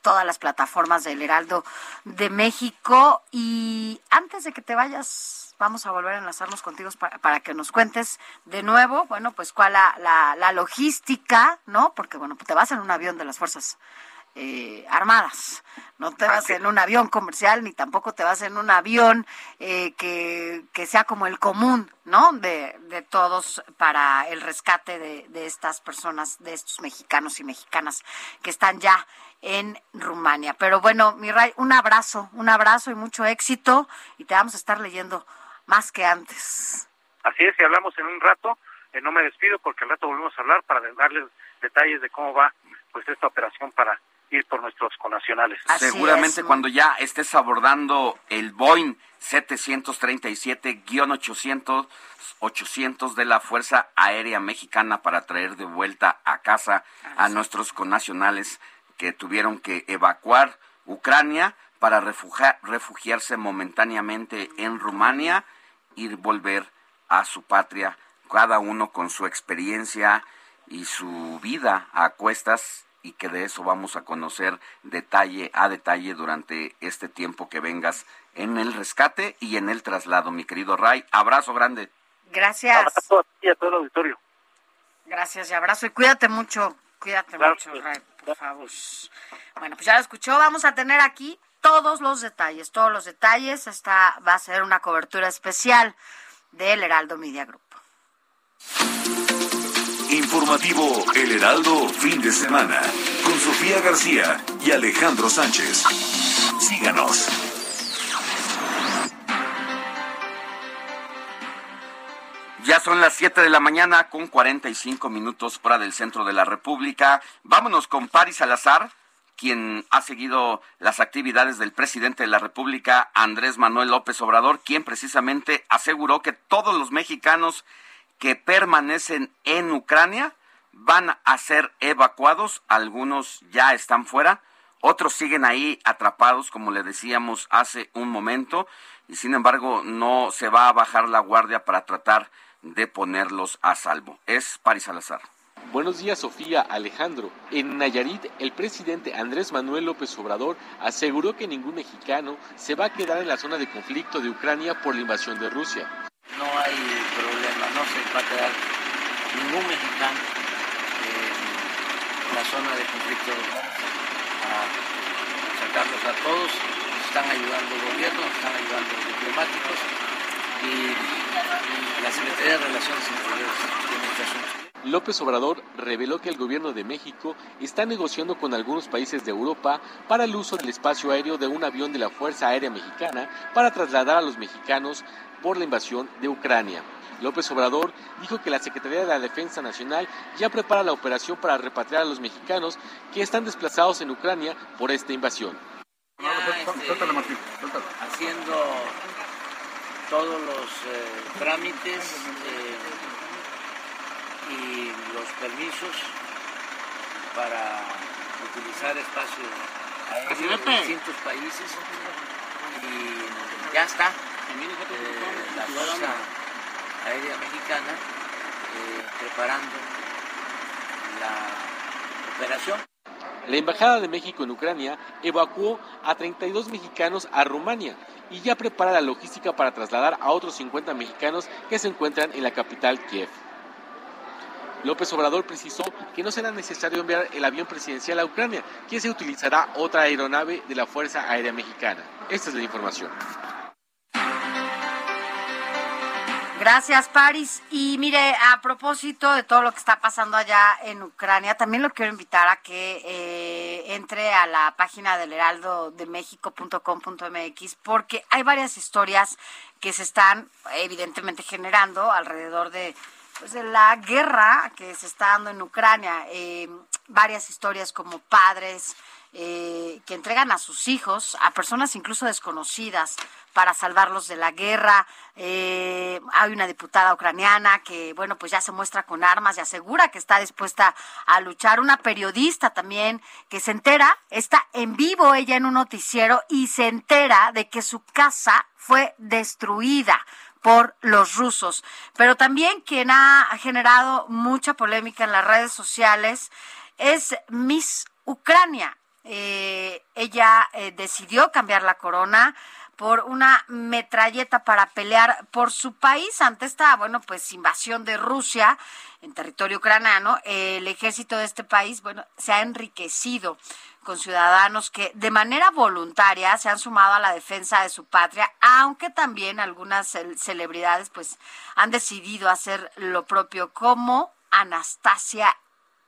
[0.00, 1.64] todas las plataformas del Heraldo
[2.04, 3.22] de México.
[3.30, 7.52] Y antes de que te vayas, vamos a volver a enlazarnos contigo para, para que
[7.52, 11.92] nos cuentes de nuevo, bueno, pues cuál la, la, la logística, ¿no?
[11.94, 13.76] Porque, bueno, te vas en un avión de las fuerzas
[14.34, 15.62] eh, armadas.
[15.98, 19.26] No te vas en un avión comercial ni tampoco te vas en un avión
[19.60, 22.32] eh, que, que, sea como el común, ¿no?
[22.32, 28.02] De, de todos para el rescate de, de, estas personas, de estos mexicanos y mexicanas
[28.42, 29.06] que están ya
[29.42, 30.54] en Rumania.
[30.54, 34.56] Pero bueno, mi Ray, un abrazo, un abrazo y mucho éxito y te vamos a
[34.56, 35.26] estar leyendo
[35.66, 36.88] más que antes.
[37.22, 38.58] Así es, y hablamos en un rato.
[38.92, 41.24] Eh, no me despido porque al rato volvemos a hablar para darles
[41.60, 42.52] detalles de cómo va
[42.92, 43.98] pues esta operación para
[44.32, 45.58] ir por nuestros conacionales.
[45.78, 51.88] Seguramente cuando ya estés abordando el Boeing 737-800
[52.42, 56.84] 800 de la Fuerza Aérea Mexicana para traer de vuelta a casa
[57.16, 58.60] a nuestros conacionales
[58.96, 65.44] que tuvieron que evacuar Ucrania para refugiarse momentáneamente en Rumania
[65.94, 66.68] y volver
[67.08, 67.96] a su patria,
[68.30, 70.24] cada uno con su experiencia
[70.66, 76.14] y su vida a cuestas y que de eso vamos a conocer detalle a detalle
[76.14, 81.04] durante este tiempo que vengas en el rescate y en el traslado, mi querido Ray.
[81.10, 81.90] Abrazo grande.
[82.30, 82.76] Gracias.
[82.76, 84.18] Abrazo a ti y a todo el auditorio.
[85.06, 88.68] Gracias y abrazo y cuídate mucho, cuídate mucho, Ray, por favor.
[89.58, 93.66] Bueno, pues ya lo escuchó, vamos a tener aquí todos los detalles, todos los detalles.
[93.66, 95.94] Esta va a ser una cobertura especial
[96.52, 97.62] del Heraldo Media Group.
[100.22, 102.80] Informativo El Heraldo fin de semana
[103.24, 105.82] con Sofía García y Alejandro Sánchez.
[106.60, 107.28] Síganos.
[112.64, 116.44] Ya son las 7 de la mañana con 45 minutos fuera del centro de la
[116.44, 117.20] República.
[117.42, 118.92] Vámonos con Paris Salazar,
[119.36, 124.84] quien ha seguido las actividades del presidente de la República, Andrés Manuel López Obrador, quien
[124.84, 127.64] precisamente aseguró que todos los mexicanos
[128.22, 130.32] que permanecen en Ucrania
[130.70, 134.42] van a ser evacuados, algunos ya están fuera,
[134.80, 138.68] otros siguen ahí atrapados, como le decíamos hace un momento,
[139.08, 142.30] y sin embargo no se va a bajar la guardia para tratar
[142.62, 144.20] de ponerlos a salvo.
[144.26, 145.20] Es Paris Salazar.
[145.72, 147.32] Buenos días, Sofía Alejandro.
[147.50, 152.92] En Nayarit, el presidente Andrés Manuel López Obrador aseguró que ningún mexicano se va a
[152.92, 155.90] quedar en la zona de conflicto de Ucrania por la invasión de Rusia.
[156.38, 156.91] No hay
[157.82, 158.52] no se va a quedar
[159.34, 160.18] ningún mexicano
[161.02, 163.32] en la zona de conflicto.
[164.46, 164.70] A
[165.58, 169.78] sacarlos a todos, nos están ayudando el gobierno, nos están ayudando los diplomáticos
[170.62, 173.58] y la Secretaría de Relaciones Exteriores
[173.90, 174.88] en este.
[174.90, 179.80] López Obrador reveló que el gobierno de México está negociando con algunos países de Europa
[180.06, 183.72] para el uso del espacio aéreo de un avión de la Fuerza Aérea Mexicana para
[183.72, 185.04] trasladar a los mexicanos
[185.40, 186.82] por la invasión de Ucrania.
[187.22, 190.08] López Obrador dijo que la Secretaría de la Defensa Nacional
[190.38, 192.78] ya prepara la operación para repatriar a los mexicanos
[193.14, 195.56] que están desplazados en Ucrania por esta invasión.
[196.20, 196.92] Ya, este,
[198.00, 198.64] haciendo
[200.10, 202.16] todos los eh, trámites
[202.46, 202.76] eh,
[204.50, 205.96] y los permisos
[207.34, 207.80] para
[208.50, 209.48] utilizar espacios
[210.28, 211.70] aéreos en distintos países.
[212.82, 214.08] Y ya está.
[214.08, 214.12] Eh,
[215.56, 216.41] la Fuerza
[217.06, 217.92] Aérea Mexicana
[218.74, 219.76] eh, preparando
[221.20, 222.78] la operación.
[223.48, 227.96] La Embajada de México en Ucrania evacuó a 32 mexicanos a Rumania
[228.30, 232.42] y ya prepara la logística para trasladar a otros 50 mexicanos que se encuentran en
[232.44, 233.28] la capital Kiev.
[234.84, 235.84] López Obrador precisó
[236.14, 240.62] que no será necesario enviar el avión presidencial a Ucrania, que se utilizará otra aeronave
[240.68, 242.02] de la Fuerza Aérea Mexicana.
[242.28, 243.10] Esta es la información.
[246.62, 247.60] Gracias, Paris.
[247.72, 251.90] Y mire, a propósito de todo lo que está pasando allá en Ucrania, también lo
[251.90, 258.44] quiero invitar a que eh, entre a la página del heraldo de México.com.mx porque hay
[258.44, 259.38] varias historias
[259.80, 262.94] que se están evidentemente generando alrededor de,
[263.40, 266.26] pues, de la guerra que se está dando en Ucrania.
[266.28, 266.68] Eh,
[267.08, 268.94] varias historias como padres
[269.32, 273.16] eh, que entregan a sus hijos, a personas incluso desconocidas,
[273.52, 275.06] para salvarlos de la guerra.
[275.36, 280.08] Eh, hay una diputada ucraniana que, bueno, pues ya se muestra con armas y asegura
[280.08, 280.94] que está dispuesta
[281.26, 281.80] a luchar.
[281.80, 286.88] Una periodista también que se entera, está en vivo ella en un noticiero y se
[286.88, 290.26] entera de que su casa fue destruida
[290.60, 291.84] por los rusos.
[292.16, 296.50] Pero también quien ha generado mucha polémica en las redes sociales
[296.98, 298.96] es Miss Ucrania.
[299.24, 302.54] Eh, ella eh, decidió cambiar la corona
[302.96, 308.78] por una metralleta para pelear por su país ante esta, bueno, pues invasión de Rusia
[309.22, 310.38] en territorio ucraniano.
[310.44, 313.56] El ejército de este país, bueno, se ha enriquecido
[314.04, 318.50] con ciudadanos que de manera voluntaria se han sumado a la defensa de su patria,
[318.60, 321.38] aunque también algunas celebridades pues
[321.76, 325.56] han decidido hacer lo propio como Anastasia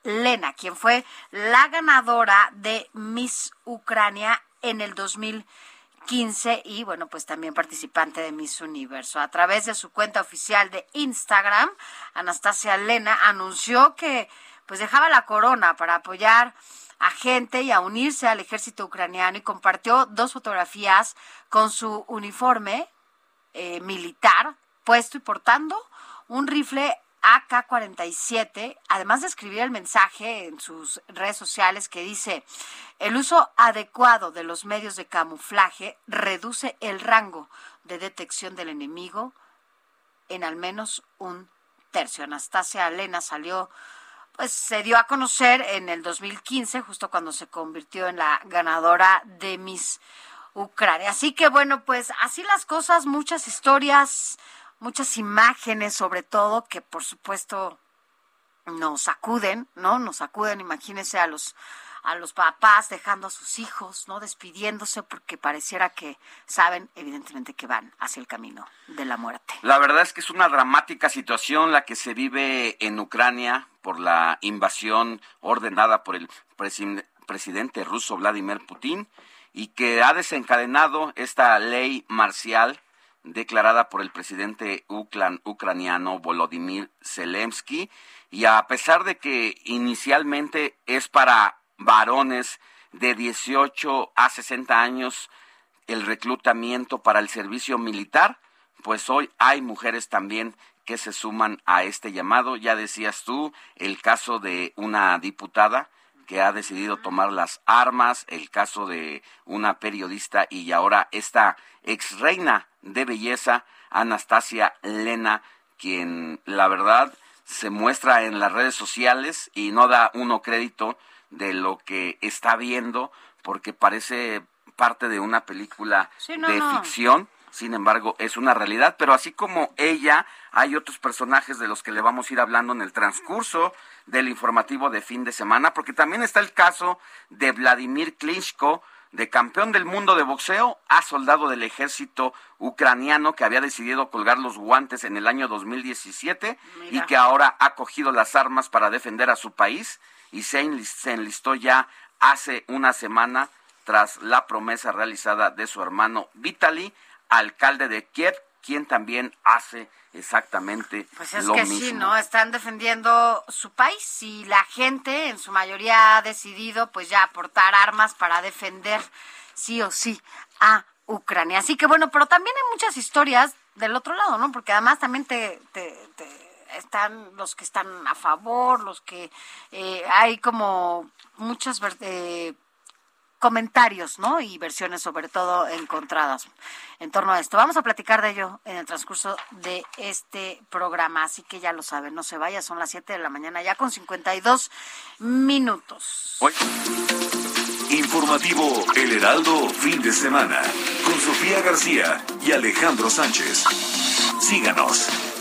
[0.05, 7.55] Lena, quien fue la ganadora de Miss Ucrania en el 2015 y bueno, pues también
[7.55, 9.19] participante de Miss Universo.
[9.19, 11.71] A través de su cuenta oficial de Instagram,
[12.13, 14.29] Anastasia Lena anunció que
[14.67, 16.55] pues dejaba la corona para apoyar
[16.99, 21.17] a gente y a unirse al ejército ucraniano y compartió dos fotografías
[21.49, 22.89] con su uniforme
[23.53, 25.77] eh, militar puesto y portando
[26.29, 32.45] un rifle AK-47, además de escribir el mensaje en sus redes sociales que dice,
[32.99, 37.49] el uso adecuado de los medios de camuflaje reduce el rango
[37.85, 39.33] de detección del enemigo
[40.29, 41.49] en al menos un
[41.91, 42.25] tercio.
[42.25, 43.71] Anastasia Elena salió
[44.37, 49.23] pues se dio a conocer en el 2015, justo cuando se convirtió en la ganadora
[49.25, 50.01] de Miss
[50.55, 51.11] Ucrania.
[51.11, 54.39] Así que bueno, pues así las cosas, muchas historias,
[54.85, 57.79] muchas imágenes sobre todo que por supuesto
[58.67, 59.99] nos sacuden, ¿no?
[59.99, 61.57] Nos sacuden, imagínense a los
[62.03, 64.21] a los papás dejando a sus hijos, ¿no?
[64.21, 69.55] Despidiéndose porque pareciera que saben evidentemente que van hacia el camino de la muerte.
[69.63, 73.99] La verdad es que es una dramática situación la que se vive en Ucrania por
[73.99, 76.29] la invasión ordenada por el
[77.27, 79.09] presidente ruso Vladimir Putin
[79.55, 82.83] y que ha desencadenado esta ley marcial
[83.25, 87.91] declarada por el presidente ucraniano Volodymyr Zelensky
[88.31, 92.61] y a pesar de que inicialmente es para varones
[92.93, 95.31] de 18 a 60 años
[95.87, 98.39] el reclutamiento para el servicio militar,
[98.83, 100.55] pues hoy hay mujeres también
[100.85, 102.57] que se suman a este llamado.
[102.57, 105.91] Ya decías tú el caso de una diputada
[106.25, 112.19] que ha decidido tomar las armas, el caso de una periodista y ahora esta ex
[112.19, 115.43] reina de belleza, Anastasia Lena,
[115.79, 117.13] quien la verdad
[117.45, 120.99] se muestra en las redes sociales y no da uno crédito
[121.31, 123.13] de lo que está viendo
[123.43, 124.43] porque parece
[124.77, 127.29] parte de una película de ficción.
[127.55, 131.93] Sin embargo, es una realidad, pero así como ella, hay otros personajes de los que
[131.93, 133.73] le vamos a ir hablando en el transcurso
[134.07, 136.99] del informativo de fin de semana, porque también está el caso
[137.31, 138.83] de Vladimir Klitschko,
[139.13, 144.39] de campeón del mundo de boxeo a soldado del ejército ucraniano que había decidido colgar
[144.39, 146.59] los guantes en el año 2017
[146.91, 150.01] y que ahora ha cogido las armas para defender a su país
[150.33, 150.59] y se
[151.05, 151.87] enlistó ya
[152.19, 153.49] hace una semana
[153.85, 156.93] tras la promesa realizada de su hermano Vitaly,
[157.39, 162.17] alcalde de Kiev, quien también hace exactamente pues es que sí, ¿no?
[162.17, 167.75] Están defendiendo su país y la gente en su mayoría ha decidido pues ya aportar
[167.75, 169.01] armas para defender
[169.55, 170.21] sí o sí
[170.61, 171.59] a Ucrania.
[171.59, 174.53] Así que bueno, pero también hay muchas historias del otro lado, ¿no?
[174.53, 175.61] Porque además también te,
[176.77, 179.31] están los que están a favor, los que
[179.73, 182.55] eh, hay como muchas eh,
[183.45, 184.41] comentarios, ¿no?
[184.41, 186.49] Y versiones sobre todo encontradas
[186.99, 187.59] en torno a esto.
[187.59, 191.83] Vamos a platicar de ello en el transcurso de este programa, así que ya lo
[191.83, 194.71] saben, no se vaya, son las 7 de la mañana ya con 52
[195.19, 196.39] minutos.
[197.91, 200.63] Informativo El Heraldo, fin de semana,
[201.05, 203.65] con Sofía García y Alejandro Sánchez.
[204.41, 205.34] Síganos.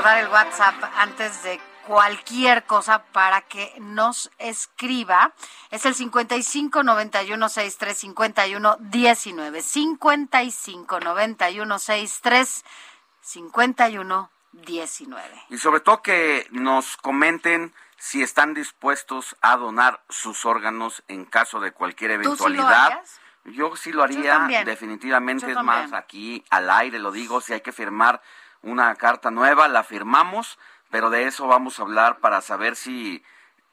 [0.00, 5.32] Recordar el WhatsApp antes de cualquier cosa para que nos escriba.
[5.70, 9.62] Es el 55 91 63 51 19.
[9.62, 12.64] 55 91 63
[13.20, 15.22] 51 19.
[15.50, 21.60] Y sobre todo que nos comenten si están dispuestos a donar sus órganos en caso
[21.60, 23.02] de cualquier eventualidad.
[23.44, 25.50] Yo sí lo haría, definitivamente.
[25.50, 28.22] es más, aquí al aire lo digo, si hay que firmar
[28.62, 30.58] una carta nueva, la firmamos,
[30.90, 33.22] pero de eso vamos a hablar para saber si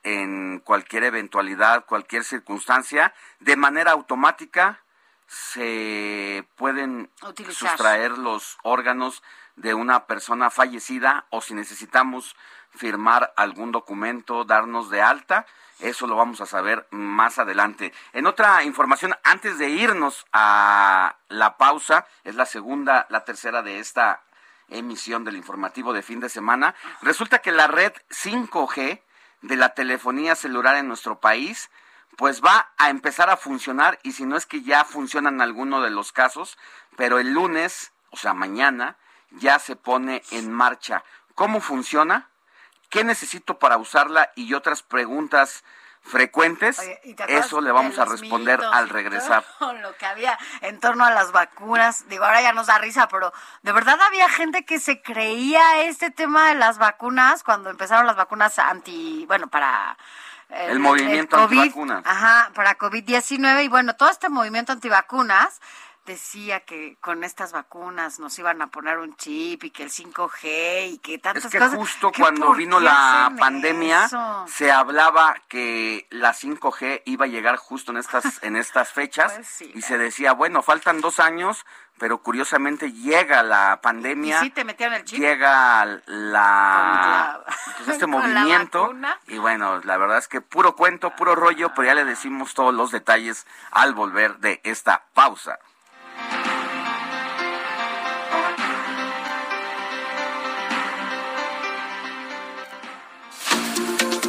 [0.04, 4.82] en cualquier eventualidad, cualquier circunstancia, de manera automática
[5.28, 7.10] se pueden
[7.50, 9.24] sustraer los órganos
[9.58, 12.36] de una persona fallecida o si necesitamos
[12.70, 15.46] firmar algún documento, darnos de alta,
[15.80, 17.94] eso lo vamos a saber más adelante.
[18.14, 23.80] En otra información, antes de irnos a la pausa, es la segunda, la tercera de
[23.80, 24.22] esta
[24.70, 26.76] emisión del informativo de fin de semana.
[27.02, 29.02] Resulta que la red 5G
[29.42, 31.70] de la telefonía celular en nuestro país
[32.16, 35.82] pues va a empezar a funcionar y si no es que ya funciona en alguno
[35.82, 36.58] de los casos,
[36.96, 38.98] pero el lunes, o sea, mañana,
[39.32, 41.04] ya se pone en marcha.
[41.36, 42.30] ¿Cómo funciona?
[42.90, 44.32] ¿Qué necesito para usarla?
[44.36, 45.64] Y otras preguntas
[46.08, 46.80] frecuentes,
[47.28, 49.44] eso le vamos a responder al regresar.
[49.82, 53.34] Lo que había en torno a las vacunas, digo, ahora ya nos da risa, pero
[53.62, 58.16] de verdad había gente que se creía este tema de las vacunas cuando empezaron las
[58.16, 59.98] vacunas anti, bueno, para
[60.50, 62.04] el, movimiento antivacunas.
[62.06, 65.60] Ajá, para COVID-19 y bueno, todo este movimiento antivacunas
[66.08, 70.94] decía que con estas vacunas nos iban a poner un chip y que el 5G
[70.94, 71.76] y que tantas es que cosas.
[71.76, 74.10] justo cuando vino la pandemia
[74.48, 79.62] se hablaba que la 5G iba a llegar justo en estas en estas fechas Pues
[79.76, 81.66] y se decía bueno faltan dos años
[82.00, 85.20] pero curiosamente llega la pandemia ¿Y sí te el chip?
[85.20, 87.44] llega la,
[87.78, 88.94] pues, este la movimiento
[89.28, 92.74] y bueno la verdad es que puro cuento puro rollo pero ya le decimos todos
[92.74, 95.60] los detalles al volver de esta pausa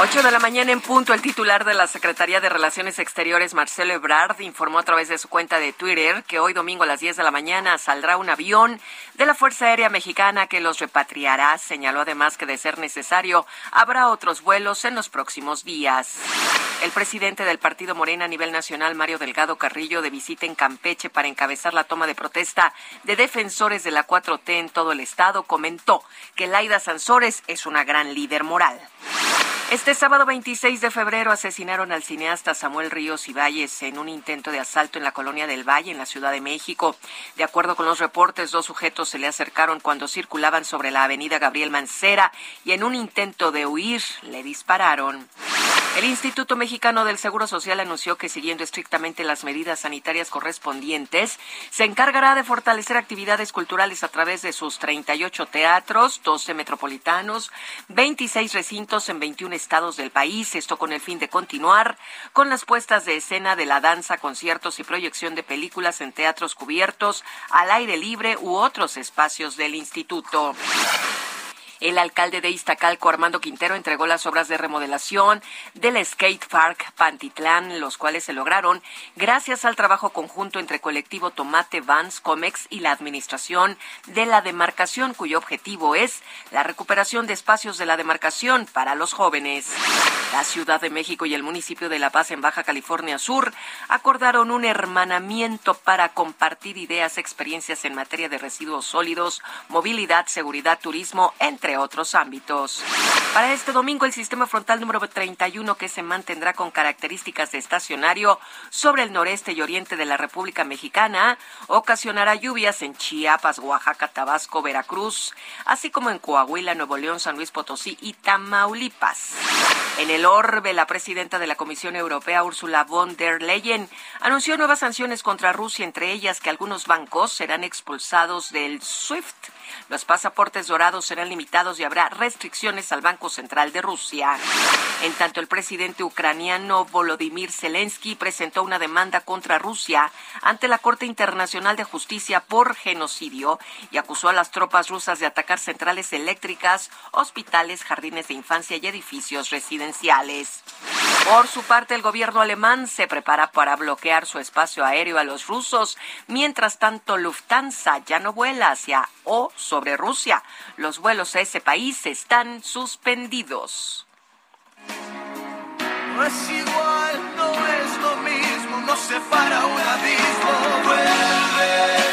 [0.00, 3.94] 8 de la mañana en punto, el titular de la Secretaría de Relaciones Exteriores, Marcelo
[3.94, 7.16] Ebrard, informó a través de su cuenta de Twitter que hoy domingo a las 10
[7.16, 8.80] de la mañana saldrá un avión
[9.14, 11.58] de la Fuerza Aérea Mexicana que los repatriará.
[11.58, 16.14] Señaló además que de ser necesario habrá otros vuelos en los próximos días.
[16.84, 21.10] El presidente del partido Morena a nivel nacional, Mario Delgado Carrillo, de visita en Campeche
[21.10, 22.72] para encabezar la toma de protesta
[23.02, 26.04] de defensores de la 4T en todo el estado, comentó
[26.36, 28.80] que Laida Sansores es una gran líder moral.
[29.70, 34.60] Este sábado 26 de febrero asesinaron al cineasta Samuel Ríos Ibáñez en un intento de
[34.60, 36.96] asalto en la colonia del Valle, en la Ciudad de México.
[37.36, 41.38] De acuerdo con los reportes, dos sujetos se le acercaron cuando circulaban sobre la avenida
[41.38, 42.32] Gabriel Mancera
[42.64, 45.28] y en un intento de huir le dispararon.
[45.98, 51.40] El Instituto Mexicano del Seguro Social anunció que siguiendo estrictamente las medidas sanitarias correspondientes,
[51.70, 57.50] se encargará de fortalecer actividades culturales a través de sus 38 teatros, 12 metropolitanos,
[57.88, 61.98] 26 recintos en 21 estados del país, esto con el fin de continuar
[62.32, 66.54] con las puestas de escena de la danza, conciertos y proyección de películas en teatros
[66.54, 70.54] cubiertos, al aire libre u otros espacios del instituto.
[71.80, 75.42] El alcalde de Iztacalco, Armando Quintero, entregó las obras de remodelación
[75.74, 78.82] del Skate Park Pantitlán, los cuales se lograron
[79.16, 85.14] gracias al trabajo conjunto entre colectivo Tomate Vans Comex y la administración de la demarcación,
[85.14, 89.72] cuyo objetivo es la recuperación de espacios de la demarcación para los jóvenes.
[90.32, 93.52] La Ciudad de México y el municipio de La Paz en Baja California Sur
[93.88, 101.32] acordaron un hermanamiento para compartir ideas, experiencias en materia de residuos sólidos, movilidad, seguridad, turismo,
[101.38, 102.82] entre otros ámbitos.
[103.34, 108.40] Para este domingo, el sistema frontal número 31, que se mantendrá con características de estacionario
[108.70, 114.62] sobre el noreste y oriente de la República Mexicana, ocasionará lluvias en Chiapas, Oaxaca, Tabasco,
[114.62, 115.34] Veracruz,
[115.66, 119.34] así como en Coahuila, Nuevo León, San Luis Potosí y Tamaulipas.
[119.98, 123.88] En el orbe, la presidenta de la Comisión Europea, Ursula von der Leyen,
[124.20, 129.48] anunció nuevas sanciones contra Rusia, entre ellas que algunos bancos serán expulsados del SWIFT.
[129.88, 134.38] Los pasaportes dorados serán limitados y habrá restricciones al Banco Central de Rusia.
[135.02, 141.04] En tanto, el presidente ucraniano Volodymyr Zelensky presentó una demanda contra Rusia ante la Corte
[141.04, 143.58] Internacional de Justicia por genocidio
[143.90, 148.86] y acusó a las tropas rusas de atacar centrales eléctricas, hospitales, jardines de infancia y
[148.86, 150.62] edificios residenciales.
[151.28, 155.48] Por su parte, el gobierno alemán se prepara para bloquear su espacio aéreo a los
[155.48, 155.98] rusos.
[156.28, 160.42] Mientras tanto, Lufthansa ya no vuela hacia o sobre Rusia.
[160.76, 164.06] Los vuelos a ese país están suspendidos.
[166.14, 170.52] No es igual, no es lo mismo, nos separa un abismo.
[170.84, 172.07] Vuelve,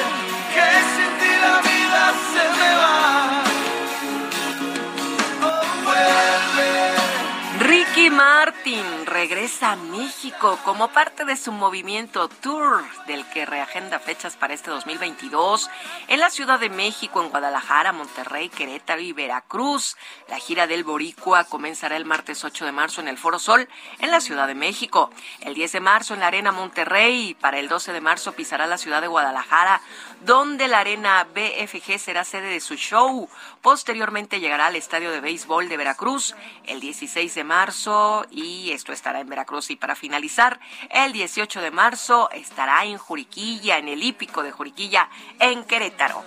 [8.16, 14.54] Martin regresa a México como parte de su movimiento Tour, del que reagenda fechas para
[14.54, 15.70] este 2022
[16.08, 19.98] en la Ciudad de México, en Guadalajara, Monterrey, Querétaro y Veracruz.
[20.30, 23.68] La gira del Boricua comenzará el martes 8 de marzo en el Foro Sol,
[24.00, 25.10] en la Ciudad de México.
[25.42, 28.66] El 10 de marzo en la Arena Monterrey y para el 12 de marzo pisará
[28.66, 29.82] la ciudad de Guadalajara,
[30.26, 33.30] donde la Arena BFG será sede de su show.
[33.62, 39.20] Posteriormente llegará al Estadio de Béisbol de Veracruz el 16 de marzo y esto estará
[39.20, 39.70] en Veracruz.
[39.70, 40.60] Y para finalizar,
[40.90, 45.10] el 18 de marzo estará en Juriquilla, en el hípico de Juriquilla,
[45.40, 46.24] en Querétaro.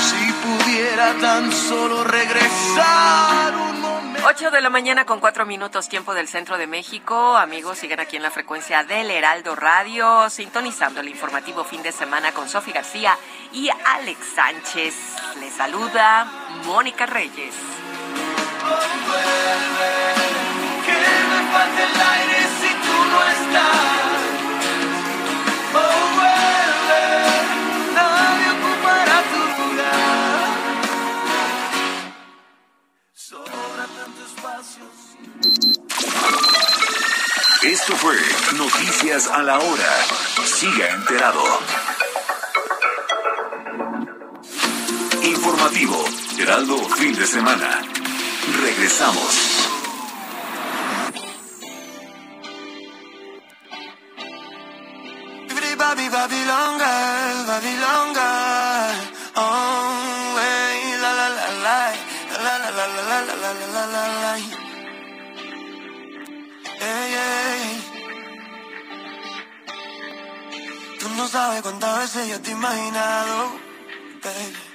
[0.00, 4.15] Si pudiera tan solo regresar un momento.
[4.28, 7.36] 8 de la mañana con 4 minutos tiempo del centro de México.
[7.36, 12.32] Amigos, siguen aquí en la frecuencia del Heraldo Radio, sintonizando el informativo fin de semana
[12.32, 13.16] con Sofi García
[13.52, 14.94] y Alex Sánchez.
[15.38, 16.24] Les saluda
[16.64, 17.54] Mónica Reyes.
[20.84, 20.92] Que
[37.62, 38.16] Esto fue
[38.56, 39.96] Noticias a la Hora.
[40.44, 41.42] Siga enterado.
[45.22, 46.04] Informativo,
[46.38, 47.82] Heraldo Fin de Semana.
[48.62, 49.66] Regresamos.
[59.38, 59.86] Oh,
[62.42, 63.06] la la la
[63.46, 64.65] la la la.
[71.00, 73.52] Tú no sabes cuántas veces yo te he imaginado,
[74.22, 74.66] baby.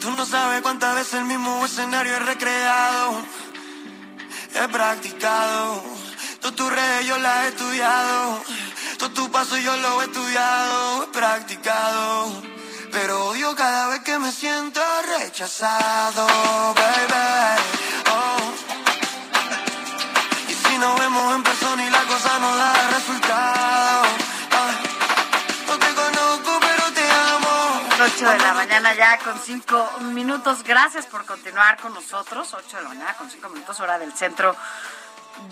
[0.00, 3.22] Tú no sabes cuántas veces el mismo escenario he recreado,
[4.54, 5.82] he practicado.
[6.40, 8.42] Todas tus redes yo las he estudiado.
[8.98, 12.42] Todo tu paso yo lo he estudiado, he practicado.
[12.92, 14.80] Pero odio cada vez que me siento
[15.18, 16.26] rechazado,
[16.74, 17.62] baby.
[18.10, 18.59] Oh.
[20.80, 24.02] Nos vemos en persona y la cosa no da resultado.
[24.52, 24.72] Ah.
[25.66, 27.82] No te conozco, pero te amo.
[28.02, 30.62] 8 de la mañana ya con 5 minutos.
[30.64, 32.54] Gracias por continuar con nosotros.
[32.54, 34.56] 8 de la mañana con 5 minutos, hora del centro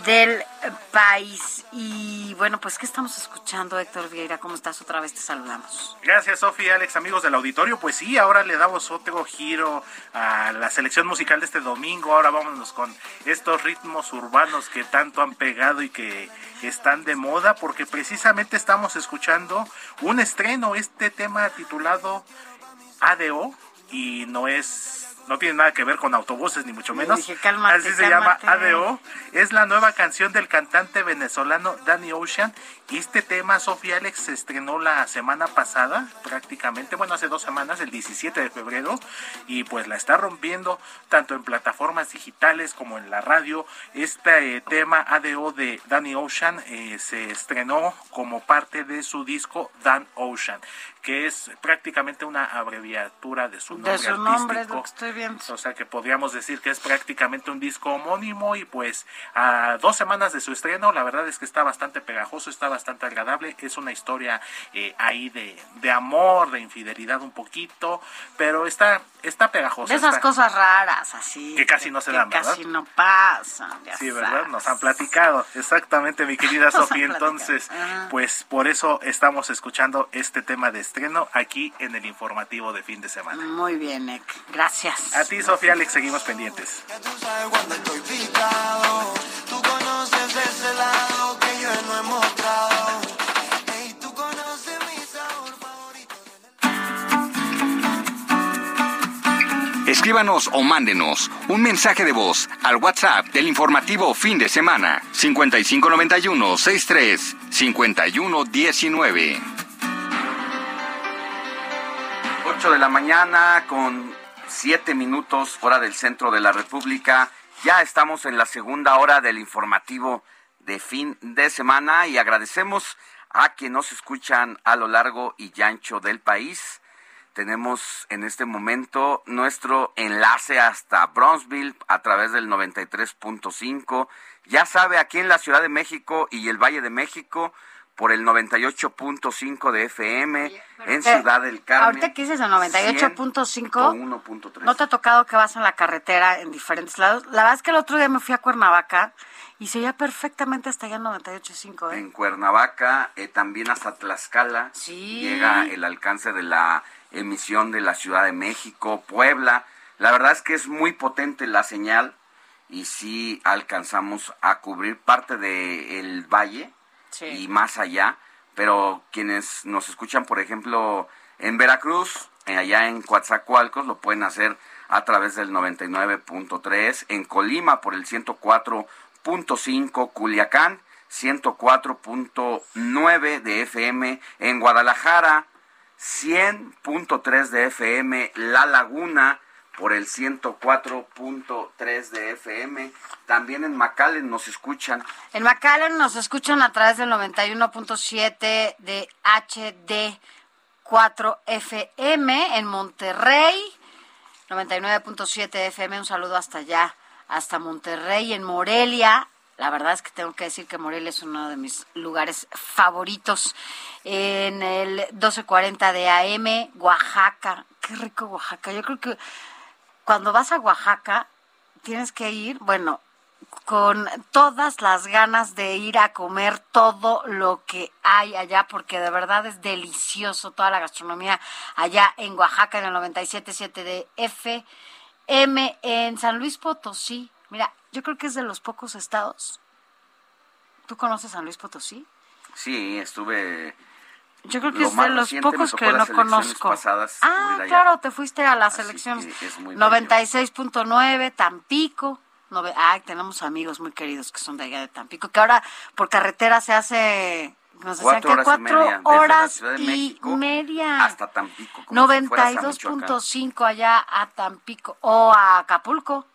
[0.04, 0.44] del
[0.92, 1.64] país.
[1.72, 4.38] Y bueno, pues, ¿qué estamos escuchando, Héctor Vieira?
[4.38, 4.80] ¿Cómo estás?
[4.80, 5.96] Otra vez te saludamos.
[6.02, 7.78] Gracias, Sofía, Alex, amigos del auditorio.
[7.78, 12.14] Pues sí, ahora le damos otro giro a la selección musical de este domingo.
[12.14, 16.30] Ahora vámonos con estos ritmos urbanos que tanto han pegado y que
[16.62, 19.66] están de moda, porque precisamente estamos escuchando
[20.02, 22.24] un estreno, este tema titulado
[23.00, 23.54] ADO,
[23.90, 24.97] y no es
[25.28, 27.18] no tiene nada que ver con autobuses ni mucho menos.
[27.18, 28.38] dije, cálmate, Así se llama.
[28.42, 28.98] ADO.
[29.32, 32.52] Es la nueva canción del cantante venezolano Danny Ocean.
[32.90, 37.80] Y este tema, Sofía Alex, se estrenó la semana pasada, prácticamente, bueno, hace dos semanas,
[37.80, 38.98] el 17 de febrero.
[39.46, 43.66] Y pues la está rompiendo tanto en plataformas digitales como en la radio.
[43.92, 49.70] Este eh, tema ADO de Danny Ocean eh, se estrenó como parte de su disco
[49.82, 50.60] Dan Ocean,
[51.08, 54.82] que es prácticamente una abreviatura de su nombre De su nombre, lo artístico.
[54.82, 55.42] que estoy viendo.
[55.48, 59.96] O sea que podríamos decir que es prácticamente un disco homónimo y pues a dos
[59.96, 63.78] semanas de su estreno, la verdad es que está bastante pegajoso, está bastante agradable, es
[63.78, 64.42] una historia
[64.74, 68.02] eh, ahí de, de amor, de infidelidad un poquito,
[68.36, 69.88] pero está, está pegajoso.
[69.90, 71.54] De esas está- cosas raras, así.
[71.54, 72.50] Que casi no se que dan, ¿verdad?
[72.50, 73.82] casi no pasan.
[73.84, 74.30] ya Sí, ¿verdad?
[74.30, 74.48] sabes.
[74.48, 75.46] Nos han platicado.
[75.54, 77.06] Exactamente, mi querida Sofía.
[77.06, 78.08] Entonces, Ajá.
[78.10, 83.00] pues por eso estamos escuchando este tema de estreno aquí en el informativo de fin
[83.00, 83.44] de semana.
[83.44, 84.22] Muy bien, Ek.
[84.52, 85.14] Gracias.
[85.14, 86.82] A ti, Sofía Alex, seguimos pendientes.
[87.00, 89.14] Tú sabes cuando estoy picado.
[89.48, 93.00] Tú conoces ese lado que yo no he mostrado.
[93.80, 96.14] Ey, tú conoces mi sabor favorito.
[99.86, 106.58] Escríbanos o mándenos un mensaje de voz al WhatsApp del informativo fin de semana 5591
[106.58, 108.44] 63 51
[112.58, 114.12] 8 de la mañana con
[114.48, 117.30] 7 minutos hora del centro de la República.
[117.62, 120.24] Ya estamos en la segunda hora del informativo
[120.58, 122.98] de fin de semana y agradecemos
[123.30, 126.80] a quienes nos escuchan a lo largo y ancho del país.
[127.32, 134.08] Tenemos en este momento nuestro enlace hasta Bronzeville a través del 93.5.
[134.46, 137.52] Ya sabe, aquí en la Ciudad de México y el Valle de México
[137.98, 141.86] por el 98.5 de FM en Ciudad del Carmen.
[141.86, 144.60] Ahorita que dices el 98.5, 100.3.
[144.60, 147.26] ¿no te ha tocado que vas en la carretera en diferentes lados?
[147.26, 149.14] La verdad es que el otro día me fui a Cuernavaca
[149.58, 151.98] y se oía perfectamente hasta allá en 98.5, ¿eh?
[151.98, 158.22] En Cuernavaca, eh, también hasta Tlaxcala, llega el alcance de la emisión de la Ciudad
[158.22, 159.64] de México, Puebla.
[159.98, 162.14] La verdad es que es muy potente la señal
[162.68, 166.72] y sí alcanzamos a cubrir parte del valle
[167.22, 168.18] y más allá,
[168.54, 171.08] pero quienes nos escuchan, por ejemplo,
[171.38, 174.56] en Veracruz, eh, allá en Coatzacoalcos, lo pueden hacer
[174.88, 185.46] a través del 99.3, en Colima por el 104.5, Culiacán 104.9 de FM, en Guadalajara
[185.98, 189.40] 100.3 de FM, La Laguna
[189.78, 192.90] por el 104.3 de FM,
[193.26, 200.18] también en McAllen nos escuchan En McAllen nos escuchan a través del 91.7 de HD
[200.82, 203.54] 4 FM en Monterrey,
[204.48, 206.96] 99.7 FM, un saludo hasta allá,
[207.28, 209.28] hasta Monterrey, en Morelia.
[209.58, 213.54] La verdad es que tengo que decir que Morelia es uno de mis lugares favoritos.
[214.04, 217.66] En el 1240 de AM, Oaxaca.
[217.80, 218.72] Qué rico Oaxaca.
[218.72, 219.18] Yo creo que
[220.08, 221.28] cuando vas a Oaxaca
[221.82, 223.02] tienes que ir, bueno,
[223.66, 229.10] con todas las ganas de ir a comer todo lo que hay allá, porque de
[229.10, 231.38] verdad es delicioso toda la gastronomía
[231.76, 237.30] allá en Oaxaca, en el 97.7 de FM, en San Luis Potosí.
[237.50, 239.60] Mira, yo creo que es de los pocos estados.
[240.86, 242.06] ¿Tú conoces San Luis Potosí?
[242.54, 243.76] Sí, estuve.
[244.48, 246.70] Yo creo que Lo es de los pocos que no conozco.
[246.70, 249.26] pasadas, ah, claro, te fuiste a las Así elecciones.
[249.36, 249.86] que es muy bello.
[249.90, 252.18] 96.9, Tampico.
[252.50, 255.62] Nove- Ay, tenemos amigos muy queridos que son de allá de Tampico, que ahora
[255.94, 261.04] por carretera se hace, nos decían Cuatro que horas y cuatro media, horas y media.
[261.04, 261.84] hasta Tampico.
[261.84, 263.00] como si fueras a Michoacán.
[263.08, 266.26] 92.5 allá a Tampico o a Acapulco,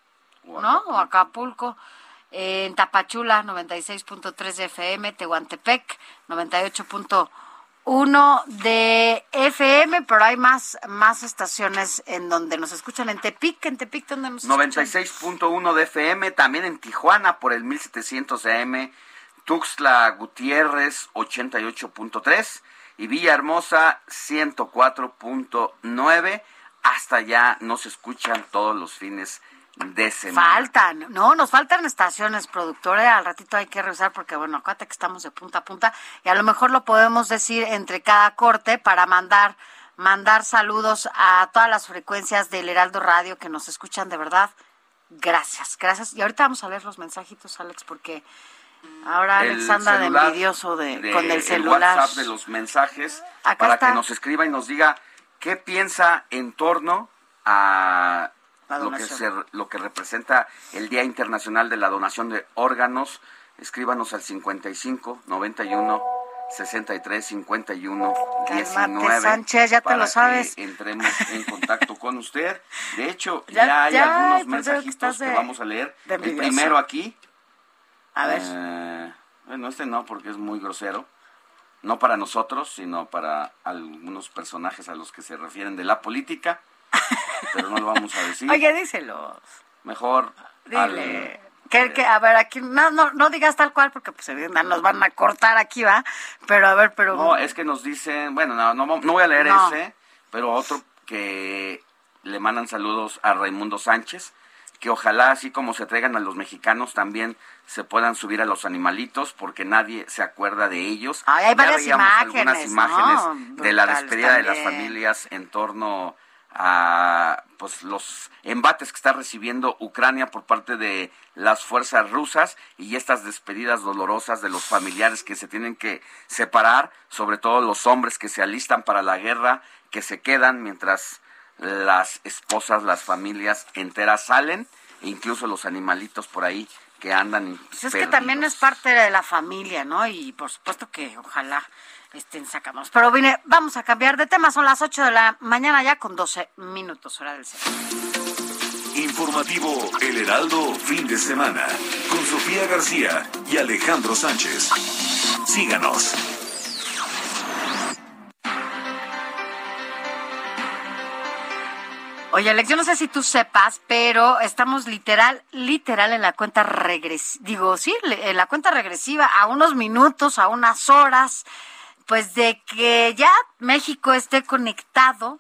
[0.44, 0.78] ¿no?
[0.86, 1.76] O Acapulco.
[2.36, 6.00] En Tapachula, 96.3 de FM, Tehuantepec,
[7.86, 13.10] 98.1 de FM, pero hay más, más estaciones en donde nos escuchan.
[13.10, 14.72] En Tepic, en Tepic, donde nos escuchan.
[14.72, 18.92] 96.1 de FM, también en Tijuana por el 1700 AM,
[19.46, 22.62] Tuxtla Gutiérrez 88.3
[22.98, 26.44] y Villahermosa 104.9.
[26.84, 29.42] Hasta allá nos escuchan todos los fines
[30.12, 30.54] semana.
[30.54, 33.06] Faltan, no, nos faltan estaciones, productores.
[33.08, 35.94] Al ratito hay que revisar porque, bueno, acuérdate que estamos de punta a punta
[36.24, 39.56] y a lo mejor lo podemos decir entre cada corte para mandar
[39.96, 44.50] mandar saludos a todas las frecuencias del Heraldo Radio que nos escuchan de verdad.
[45.12, 46.14] Gracias, gracias.
[46.14, 48.24] Y ahorita vamos a leer los mensajitos, Alex, porque
[49.06, 52.00] ahora El Alex anda de envidioso de, de- con el celular.
[52.00, 53.88] WhatsApp de los mensajes Acá para está.
[53.90, 54.96] que nos escriba y nos diga
[55.40, 57.10] qué piensa en torno
[57.46, 58.32] a
[58.70, 63.22] lo que, se- lo que representa el Día Internacional de la Donación de Órganos.
[63.58, 66.04] Escríbanos al 55 91
[66.50, 68.14] 63 51
[68.54, 70.56] 19 Sánchez, ya te para lo sabes.
[70.56, 72.62] que entremos en contacto con usted.
[72.98, 75.96] De hecho, Ya- ya, hay ya, algunos pues, que mensajitos que vamos a leer.
[76.08, 77.16] El primero aquí.
[78.16, 78.42] A ver.
[78.44, 79.14] Eh,
[79.46, 81.06] bueno, este no, porque es muy grosero.
[81.82, 86.62] No para nosotros, sino para algunos personajes a los que se refieren de la política.
[87.54, 88.50] Pero no lo vamos a decir.
[88.50, 89.40] Oye, díselo.
[89.84, 90.34] Mejor.
[90.66, 91.40] Dile.
[91.70, 94.82] Que, que, a ver, aquí, no, no, no digas tal cual porque pues evidentemente nos
[94.84, 96.04] van a cortar aquí, ¿va?
[96.46, 97.16] Pero a ver, pero...
[97.16, 98.36] no, es que nos dicen.
[98.36, 99.70] Bueno, no, no, no voy a leer No.
[99.70, 99.96] ese,
[100.30, 101.84] pero otro que
[102.22, 104.34] le mandan saludos a Raimundo Sánchez.
[104.80, 108.66] Que ojalá, así como se traigan a los mexicanos, también se puedan subir a los
[108.66, 111.24] animalitos, porque nadie se acuerda de ellos.
[111.26, 115.48] Ay, hay Ya varias veíamos algunas imágenes, imágenes de la despedida de las familias en
[115.48, 116.18] torno
[116.54, 122.96] a pues los embates que está recibiendo Ucrania por parte de las fuerzas rusas y
[122.96, 128.18] estas despedidas dolorosas de los familiares que se tienen que separar, sobre todo los hombres
[128.18, 131.22] que se alistan para la guerra, que se quedan mientras
[131.58, 134.68] las esposas, las familias enteras salen,
[135.02, 136.68] e incluso los animalitos por ahí
[137.00, 140.08] que andan Pues es que también es parte de la familia, ¿no?
[140.08, 141.62] Y por supuesto que ojalá
[142.14, 142.90] estén sacamos.
[142.90, 144.52] Pero vine, vamos a cambiar de tema.
[144.52, 147.72] Son las 8 de la mañana ya con 12 minutos hora del centro.
[148.96, 151.66] Informativo El Heraldo fin de semana
[152.10, 154.70] con Sofía García y Alejandro Sánchez.
[155.48, 156.14] Síganos.
[162.36, 166.64] Oye, Alex, yo no sé si tú sepas, pero estamos literal, literal en la cuenta
[166.64, 171.46] regresiva, digo, sí, en la cuenta regresiva, a unos minutos, a unas horas,
[172.06, 175.40] pues de que ya México esté conectado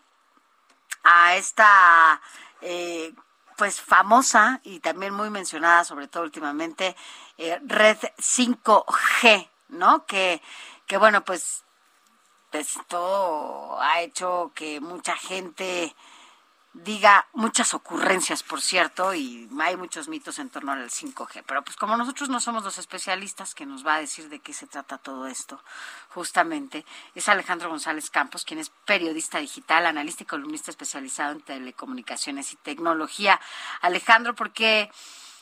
[1.03, 2.21] a esta,
[2.61, 3.13] eh,
[3.57, 6.95] pues famosa y también muy mencionada, sobre todo últimamente,
[7.37, 10.05] eh, red 5G, ¿no?
[10.05, 10.41] Que,
[10.87, 11.63] que bueno, pues
[12.51, 15.95] esto ha hecho que mucha gente
[16.73, 21.43] diga muchas ocurrencias, por cierto, y hay muchos mitos en torno al 5G.
[21.45, 24.53] Pero pues como nosotros no somos los especialistas que nos va a decir de qué
[24.53, 25.61] se trata todo esto,
[26.09, 32.53] justamente, es Alejandro González Campos, quien es periodista digital, analista y columnista especializado en telecomunicaciones
[32.53, 33.39] y tecnología.
[33.81, 34.91] Alejandro, porque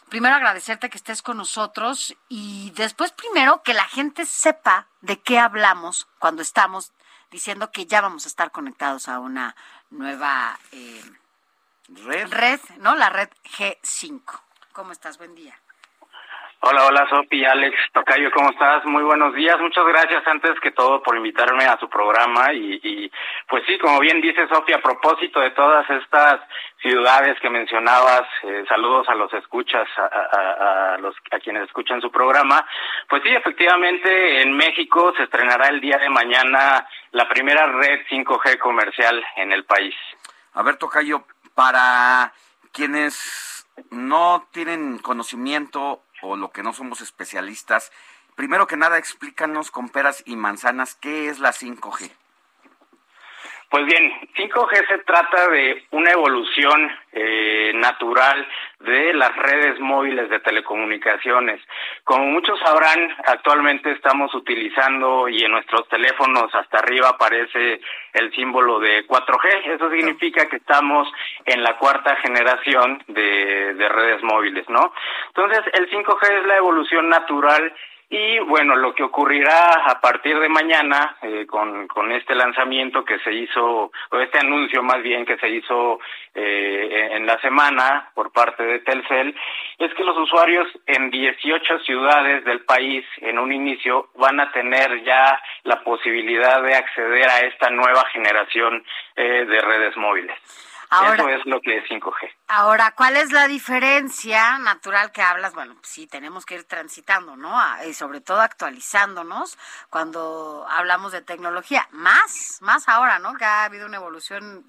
[0.09, 5.39] primero agradecerte que estés con nosotros y después primero que la gente sepa de qué
[5.39, 6.91] hablamos cuando estamos
[7.31, 9.55] diciendo que ya vamos a estar conectados a una
[9.89, 11.01] nueva eh,
[11.95, 12.59] red.
[12.79, 12.95] ¿no?
[12.95, 14.21] La red G5.
[14.73, 15.17] ¿Cómo estás?
[15.17, 15.53] Buen día.
[16.63, 18.85] Hola, hola Sofi, Alex, Tocayo, ¿cómo estás?
[18.85, 23.11] Muy buenos días, muchas gracias antes que todo por invitarme a su programa y, y
[23.47, 26.39] pues sí, como bien dice Sofi, a propósito de todas estas
[26.79, 31.99] ciudades que mencionabas, eh, saludos a los escuchas, a, a, a, los a quienes escuchan
[31.99, 32.63] su programa,
[33.09, 38.59] pues sí, efectivamente en México se estrenará el día de mañana la primera red 5G
[38.59, 39.95] comercial en el país.
[40.53, 42.33] A ver, Tocayo, para
[42.71, 47.91] quienes no tienen conocimiento o lo que no somos especialistas,
[48.35, 52.11] primero que nada explícanos con peras y manzanas qué es la 5G.
[53.71, 58.45] Pues bien, 5G se trata de una evolución eh, natural
[58.81, 61.61] de las redes móviles de telecomunicaciones.
[62.03, 67.79] Como muchos sabrán, actualmente estamos utilizando y en nuestros teléfonos hasta arriba aparece
[68.11, 69.75] el símbolo de 4G.
[69.75, 71.07] Eso significa que estamos
[71.45, 74.93] en la cuarta generación de, de redes móviles, ¿no?
[75.27, 77.73] Entonces, el 5G es la evolución natural
[78.13, 83.31] y bueno, lo que ocurrirá a partir de mañana eh, con, este lanzamiento que se
[83.31, 85.97] hizo, o este anuncio más bien que se hizo
[86.35, 89.33] eh, en la semana por parte de Telcel,
[89.79, 95.03] es que los usuarios en 18 ciudades del país en un inicio van a tener
[95.05, 98.83] ya la posibilidad de acceder a esta nueva generación
[99.15, 100.70] eh, de redes móviles.
[100.93, 102.29] Ahora, Eso es lo que es 5G.
[102.49, 105.53] Ahora, ¿cuál es la diferencia natural que hablas?
[105.53, 107.57] Bueno, pues sí, tenemos que ir transitando, ¿no?
[107.87, 109.57] Y sobre todo actualizándonos
[109.89, 111.87] cuando hablamos de tecnología.
[111.91, 113.35] Más, más ahora, ¿no?
[113.35, 114.65] Que ha habido una evolución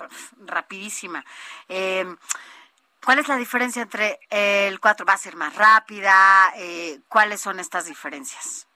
[0.47, 1.25] rapidísima.
[1.69, 2.07] Eh,
[3.05, 5.05] ¿Cuál es la diferencia entre el 4?
[5.05, 6.53] ¿Va a ser más rápida?
[6.55, 8.69] Eh, ¿Cuáles son estas diferencias?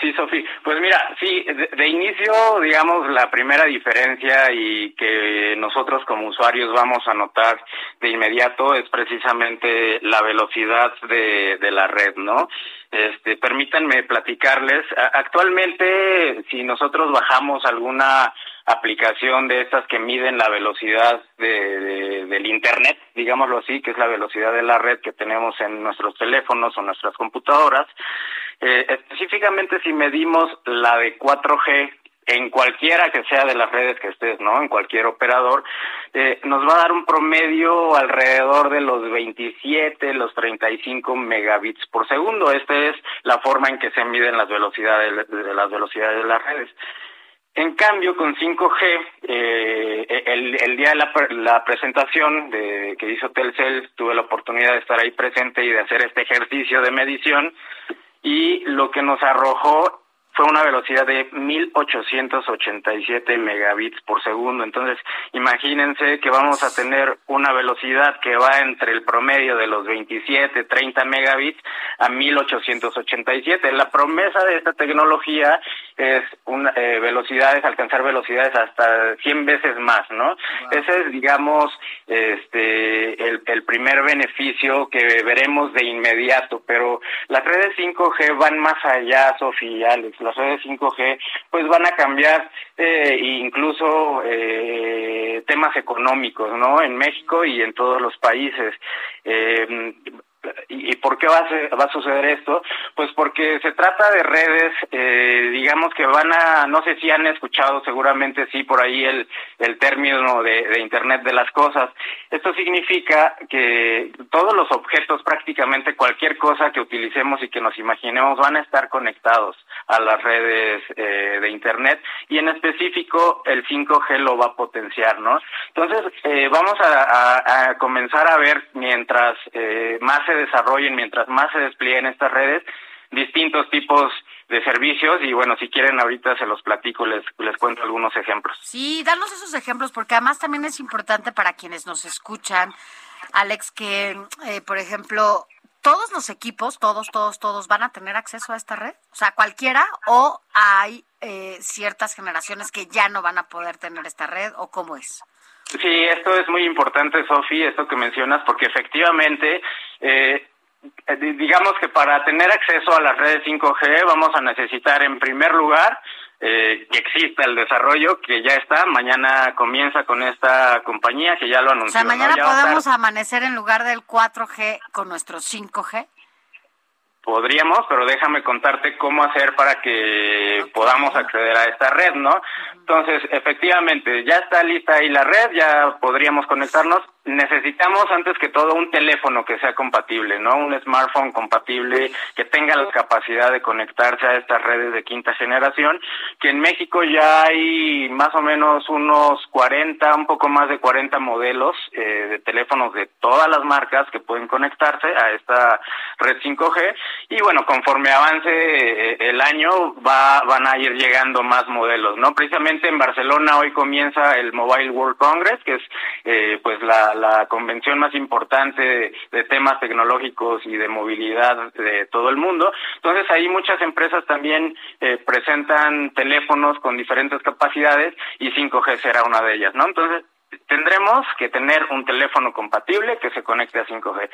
[0.00, 0.42] Sí, Sofi.
[0.64, 2.32] Pues mira, sí, de, inicio,
[2.62, 7.62] digamos, la primera diferencia y que nosotros como usuarios vamos a notar
[8.00, 12.48] de inmediato es precisamente la velocidad de, de la red, ¿no?
[12.90, 14.86] Este, permítanme platicarles.
[15.12, 18.32] Actualmente, si nosotros bajamos alguna
[18.72, 21.46] aplicación de estas que miden la velocidad de,
[21.80, 25.82] de, del Internet, digámoslo así, que es la velocidad de la red que tenemos en
[25.82, 27.86] nuestros teléfonos o nuestras computadoras.
[28.60, 34.08] Eh, específicamente si medimos la de 4G en cualquiera que sea de las redes que
[34.08, 34.60] estés, ¿no?
[34.60, 35.64] En cualquier operador,
[36.12, 42.06] eh, nos va a dar un promedio alrededor de los 27, los 35 megabits por
[42.06, 42.52] segundo.
[42.52, 46.44] Esta es la forma en que se miden las velocidades de las velocidades de las
[46.44, 46.70] redes.
[47.54, 53.30] En cambio, con 5G, eh, el, el, día de la, la presentación de, que hizo
[53.30, 57.52] Telcel, tuve la oportunidad de estar ahí presente y de hacer este ejercicio de medición
[58.22, 59.99] y lo que nos arrojó
[60.40, 64.64] fue una velocidad de 1887 megabits por segundo.
[64.64, 64.96] Entonces,
[65.34, 70.64] imagínense que vamos a tener una velocidad que va entre el promedio de los 27,
[70.64, 71.60] 30 megabits
[71.98, 73.70] a 1887.
[73.72, 75.60] La promesa de esta tecnología
[75.98, 80.24] es una, eh, velocidades, alcanzar velocidades hasta 100 veces más, ¿no?
[80.24, 80.36] Wow.
[80.70, 81.70] Ese es, digamos,
[82.06, 88.82] este, el, el primer beneficio que veremos de inmediato, pero las redes 5G van más
[88.82, 91.18] allá, Sofía, Alex las redes 5G,
[91.50, 96.82] pues van a cambiar eh, incluso eh, temas económicos, ¿no?
[96.82, 98.74] En México y en todos los países.
[99.24, 99.94] Eh,
[100.68, 102.62] ¿Y, por qué va a, va a suceder esto?
[102.94, 107.26] Pues porque se trata de redes, eh, digamos que van a, no sé si han
[107.26, 109.28] escuchado, seguramente sí, por ahí el,
[109.58, 111.90] el término de, de Internet de las cosas.
[112.30, 118.38] Esto significa que todos los objetos, prácticamente cualquier cosa que utilicemos y que nos imaginemos,
[118.38, 119.56] van a estar conectados
[119.88, 125.20] a las redes eh, de Internet y en específico el 5G lo va a potenciar,
[125.20, 125.38] ¿no?
[125.74, 131.50] Entonces, eh, vamos a, a, comenzar a ver mientras eh, más se desarrollen, mientras más
[131.52, 132.62] se desplieguen estas redes,
[133.10, 134.12] distintos tipos
[134.48, 138.56] de servicios y bueno, si quieren ahorita se los platico, les, les cuento algunos ejemplos.
[138.62, 142.72] Sí, danos esos ejemplos porque además también es importante para quienes nos escuchan,
[143.32, 144.16] Alex, que
[144.46, 145.46] eh, por ejemplo,
[145.82, 149.32] todos los equipos, todos, todos, todos van a tener acceso a esta red, o sea,
[149.32, 154.52] cualquiera o hay eh, ciertas generaciones que ya no van a poder tener esta red
[154.56, 155.22] o cómo es.
[155.78, 159.62] Sí, esto es muy importante, Sofi, esto que mencionas, porque efectivamente
[160.00, 160.50] eh,
[161.06, 165.52] eh, digamos que para tener acceso a las redes 5G vamos a necesitar en primer
[165.52, 166.00] lugar
[166.40, 171.60] eh, que exista el desarrollo que ya está, mañana comienza con esta compañía que ya
[171.60, 172.00] lo anunció.
[172.00, 176.06] O sea, mañana podemos amanecer en lugar del 4G con nuestro 5G.
[177.22, 182.40] Podríamos, pero déjame contarte cómo hacer para que podamos acceder a esta red, ¿no?
[182.74, 188.74] Entonces, efectivamente, ya está lista ahí la red, ya podríamos conectarnos necesitamos antes que todo
[188.74, 190.56] un teléfono que sea compatible, ¿no?
[190.56, 196.00] Un smartphone compatible que tenga la capacidad de conectarse a estas redes de quinta generación,
[196.40, 201.18] que en México ya hay más o menos unos 40, un poco más de 40
[201.18, 205.80] modelos eh, de teléfonos de todas las marcas que pueden conectarse a esta
[206.18, 206.94] red 5G
[207.28, 212.34] y bueno, conforme avance eh, el año va van a ir llegando más modelos, ¿no?
[212.34, 215.82] Precisamente en Barcelona hoy comienza el Mobile World Congress, que es
[216.24, 222.28] eh, pues la la, convención más importante de, temas tecnológicos y de movilidad de todo
[222.30, 222.72] el mundo.
[222.96, 229.40] Entonces ahí muchas empresas también eh, presentan teléfonos con diferentes capacidades y 5G será una
[229.42, 229.86] de ellas, ¿no?
[229.86, 230.24] Entonces
[230.66, 234.28] tendremos que tener un teléfono compatible que se conecte a 5G.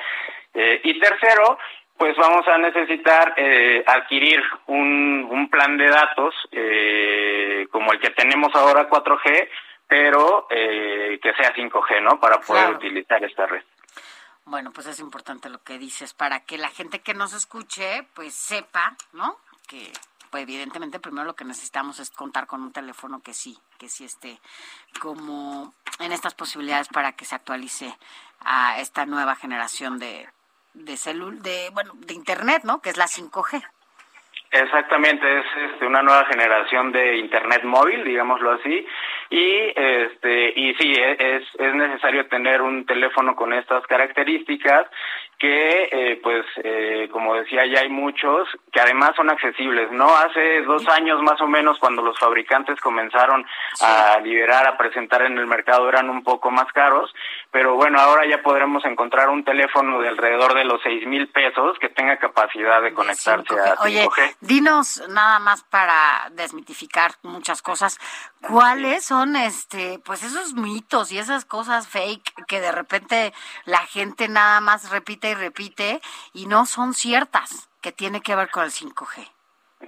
[0.55, 1.59] Eh, y tercero,
[1.97, 8.11] pues vamos a necesitar eh, adquirir un, un, plan de datos eh, como el que
[8.11, 9.49] tenemos ahora 4G
[9.89, 12.19] pero eh, que sea 5G, ¿no?
[12.21, 13.63] Para poder utilizar esta red.
[14.45, 18.35] Bueno, pues es importante lo que dices para que la gente que nos escuche, pues
[18.35, 19.37] sepa, ¿no?
[19.67, 19.93] Que
[20.31, 24.05] pues evidentemente primero lo que necesitamos es contar con un teléfono que sí, que sí
[24.05, 24.41] esté
[25.01, 27.97] como en estas posibilidades para que se actualice
[28.41, 30.29] a esta nueva generación de
[30.75, 32.81] de celul de bueno, de internet, ¿no?
[32.81, 33.65] Que es la 5G.
[34.51, 38.87] Exactamente, es este, una nueva generación de Internet móvil, digámoslo así,
[39.29, 44.87] y este y sí es es necesario tener un teléfono con estas características
[45.39, 50.63] que eh, pues eh, como decía ya hay muchos que además son accesibles no hace
[50.63, 53.45] dos años más o menos cuando los fabricantes comenzaron
[53.83, 57.13] a liberar a presentar en el mercado eran un poco más caros
[57.57, 61.79] pero bueno ahora ya podremos encontrar un teléfono de alrededor de los seis mil pesos
[61.81, 63.79] que tenga capacidad de conectarse a 5G.
[63.81, 64.09] Oye,
[64.41, 67.99] dinos nada más para desmitificar muchas cosas
[68.43, 73.33] cuáles son este pues esos mitos y esas cosas fake que de repente
[73.65, 76.03] la gente nada más repite y repite
[76.35, 79.36] y no son ciertas, que tiene que ver con el 5G.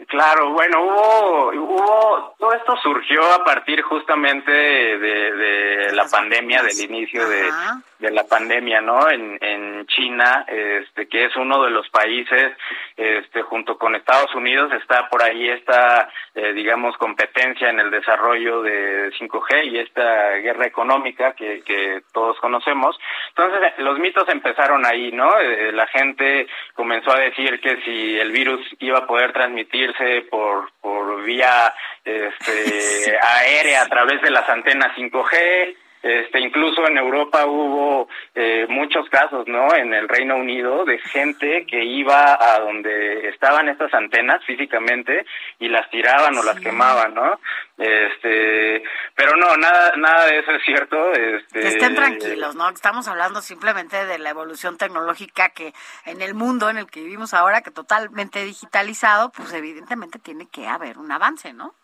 [0.07, 7.29] Claro, bueno, hubo, hubo, todo esto surgió a partir justamente de, la pandemia, del inicio
[7.29, 7.51] de,
[7.99, 9.11] de, la pandemia, ¿no?
[9.11, 12.53] En, en China, este, que es uno de los países,
[12.97, 18.63] este, junto con Estados Unidos, está por ahí esta, eh, digamos, competencia en el desarrollo
[18.63, 22.99] de 5G y esta guerra económica que, que todos conocemos.
[23.31, 25.39] Entonces, los mitos empezaron ahí, ¿no?
[25.39, 29.95] Eh, la gente comenzó a decir que si el virus iba a poder transmitir
[30.31, 35.77] por, por vía este, aérea a través de las antenas 5G,
[36.09, 39.75] este, incluso en Europa hubo eh, muchos casos, ¿no?
[39.75, 45.27] En el Reino Unido de gente que iba a donde estaban estas antenas físicamente
[45.59, 47.39] y las tiraban o las quemaban, ¿no?
[47.77, 48.83] Este,
[49.15, 51.13] pero no, nada, nada de eso es cierto.
[51.13, 52.71] Este, Estén tranquilos, ¿no?
[52.71, 55.75] Estamos hablando simplemente de la evolución tecnológica que
[56.07, 60.67] en el mundo en el que vivimos ahora, que totalmente digitalizado, pues evidentemente tiene que
[60.67, 61.75] haber un avance, ¿no?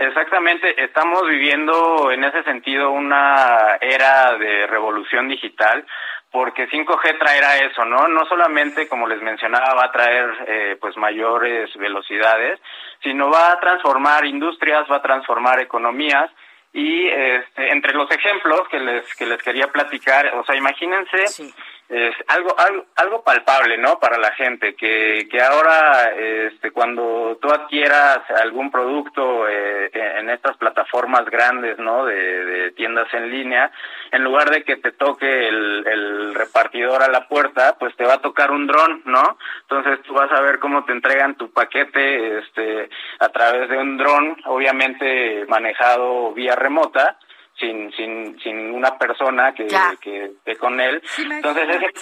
[0.00, 5.84] Exactamente, estamos viviendo en ese sentido una era de revolución digital
[6.32, 8.08] porque 5G traerá eso, ¿no?
[8.08, 12.58] No solamente, como les mencionaba, va a traer eh, pues mayores velocidades,
[13.02, 16.30] sino va a transformar industrias, va a transformar economías
[16.72, 21.26] y este, entre los ejemplos que les que les quería platicar, o sea, imagínense
[21.90, 23.98] es algo, algo, algo palpable, ¿no?
[23.98, 30.56] Para la gente, que, que ahora, este, cuando tú adquieras algún producto eh, en estas
[30.56, 32.06] plataformas grandes, ¿no?
[32.06, 33.72] De, de, tiendas en línea,
[34.12, 38.14] en lugar de que te toque el, el repartidor a la puerta, pues te va
[38.14, 39.36] a tocar un dron, ¿no?
[39.62, 42.88] Entonces tú vas a ver cómo te entregan tu paquete, este,
[43.18, 47.18] a través de un dron, obviamente manejado vía remota,
[47.60, 49.66] sin, sin, sin una persona que,
[50.00, 51.00] que esté con él.
[51.18, 51.92] Entonces, ese,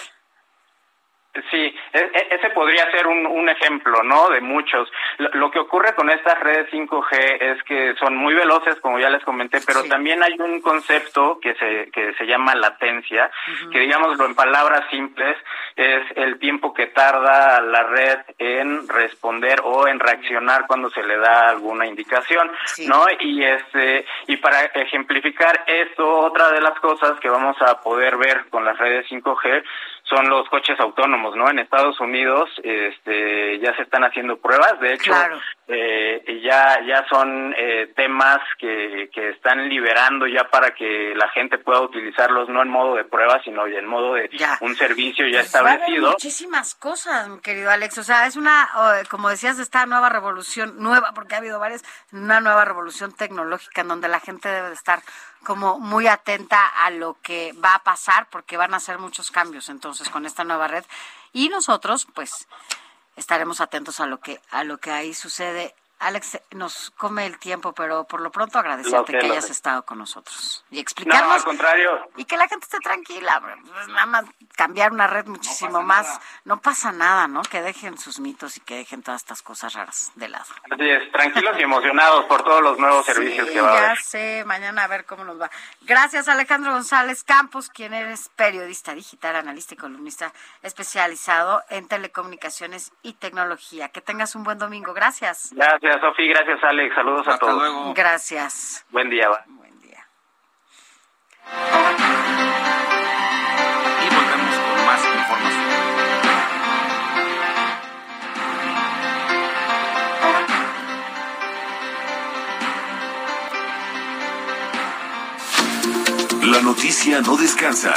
[1.50, 4.28] Sí, e, e, ese podría ser un, un ejemplo, ¿no?
[4.30, 4.90] De muchos.
[5.18, 9.10] Lo, lo, que ocurre con estas redes 5G es que son muy veloces, como ya
[9.10, 9.88] les comenté, pero sí.
[9.88, 13.70] también hay un concepto que se, que se llama latencia, uh -huh.
[13.70, 15.36] que digámoslo en palabras simples,
[15.76, 21.16] es el tiempo que tarda la red en responder o en reaccionar cuando se le
[21.18, 22.86] da alguna indicación, sí.
[22.86, 23.04] ¿no?
[23.20, 28.46] Y este, y para ejemplificar esto, otra de las cosas que vamos a poder ver
[28.50, 29.62] con las redes 5G
[30.08, 31.50] son los coches autónomos, ¿no?
[31.50, 35.38] En Estados Unidos este, ya se están haciendo pruebas, de hecho, claro.
[35.66, 41.58] eh, ya, ya son eh, temas que, que están liberando ya para que la gente
[41.58, 44.56] pueda utilizarlos no en modo de prueba, sino en modo de ya.
[44.60, 46.02] un servicio ya pues establecido.
[46.04, 48.68] Va a muchísimas cosas, querido Alex, o sea, es una,
[49.10, 53.88] como decías, esta nueva revolución, nueva, porque ha habido varias, una nueva revolución tecnológica en
[53.88, 55.00] donde la gente debe de estar
[55.44, 59.68] como muy atenta a lo que va a pasar porque van a hacer muchos cambios
[59.68, 60.84] entonces con esta nueva red.
[61.32, 62.48] Y nosotros pues
[63.16, 67.72] estaremos atentos a lo que a lo que ahí sucede Alex, nos come el tiempo,
[67.72, 71.28] pero por lo pronto agradecerte que, que hayas estado con nosotros y explicarnos.
[71.28, 72.08] No, al contrario.
[72.16, 73.42] Y que la gente esté tranquila.
[73.72, 74.24] Pues nada más
[74.56, 76.06] cambiar una red muchísimo no más.
[76.06, 76.20] Nada.
[76.44, 77.42] No pasa nada, ¿no?
[77.42, 80.44] Que dejen sus mitos y que dejen todas estas cosas raras de lado.
[80.70, 83.96] Así es, tranquilos y emocionados por todos los nuevos sí, servicios que va a haber.
[83.96, 85.50] Ya sé, mañana a ver cómo nos va.
[85.82, 93.14] Gracias, Alejandro González Campos, quien eres periodista digital, analista y columnista especializado en telecomunicaciones y
[93.14, 93.88] tecnología.
[93.88, 94.94] Que tengas un buen domingo.
[94.94, 95.50] Gracias.
[95.52, 95.87] Gracias.
[95.88, 96.28] Gracias, Sofi.
[96.28, 96.94] Gracias, Alex.
[96.94, 97.54] Saludos Hasta a todos.
[97.56, 97.94] Luego.
[97.94, 98.84] Gracias.
[98.90, 99.30] Buen día.
[99.30, 99.44] Va.
[99.46, 100.04] Buen día.
[116.48, 117.92] La noticia no descansa.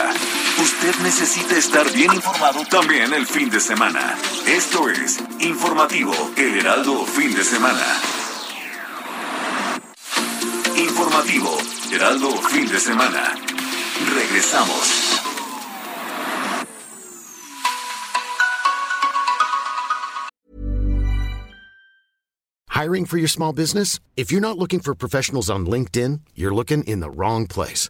[0.61, 4.17] Usted necesita estar bien informado también el fin de semana.
[4.45, 7.85] Esto es Informativo El Heraldo Fin de Semana.
[10.75, 11.57] Informativo
[11.93, 13.35] Heraldo Fin de Semana.
[14.13, 15.21] Regresamos.
[22.67, 24.01] Hiring for your small business?
[24.17, 27.89] If you're not looking for professionals on LinkedIn, you're looking in the wrong place.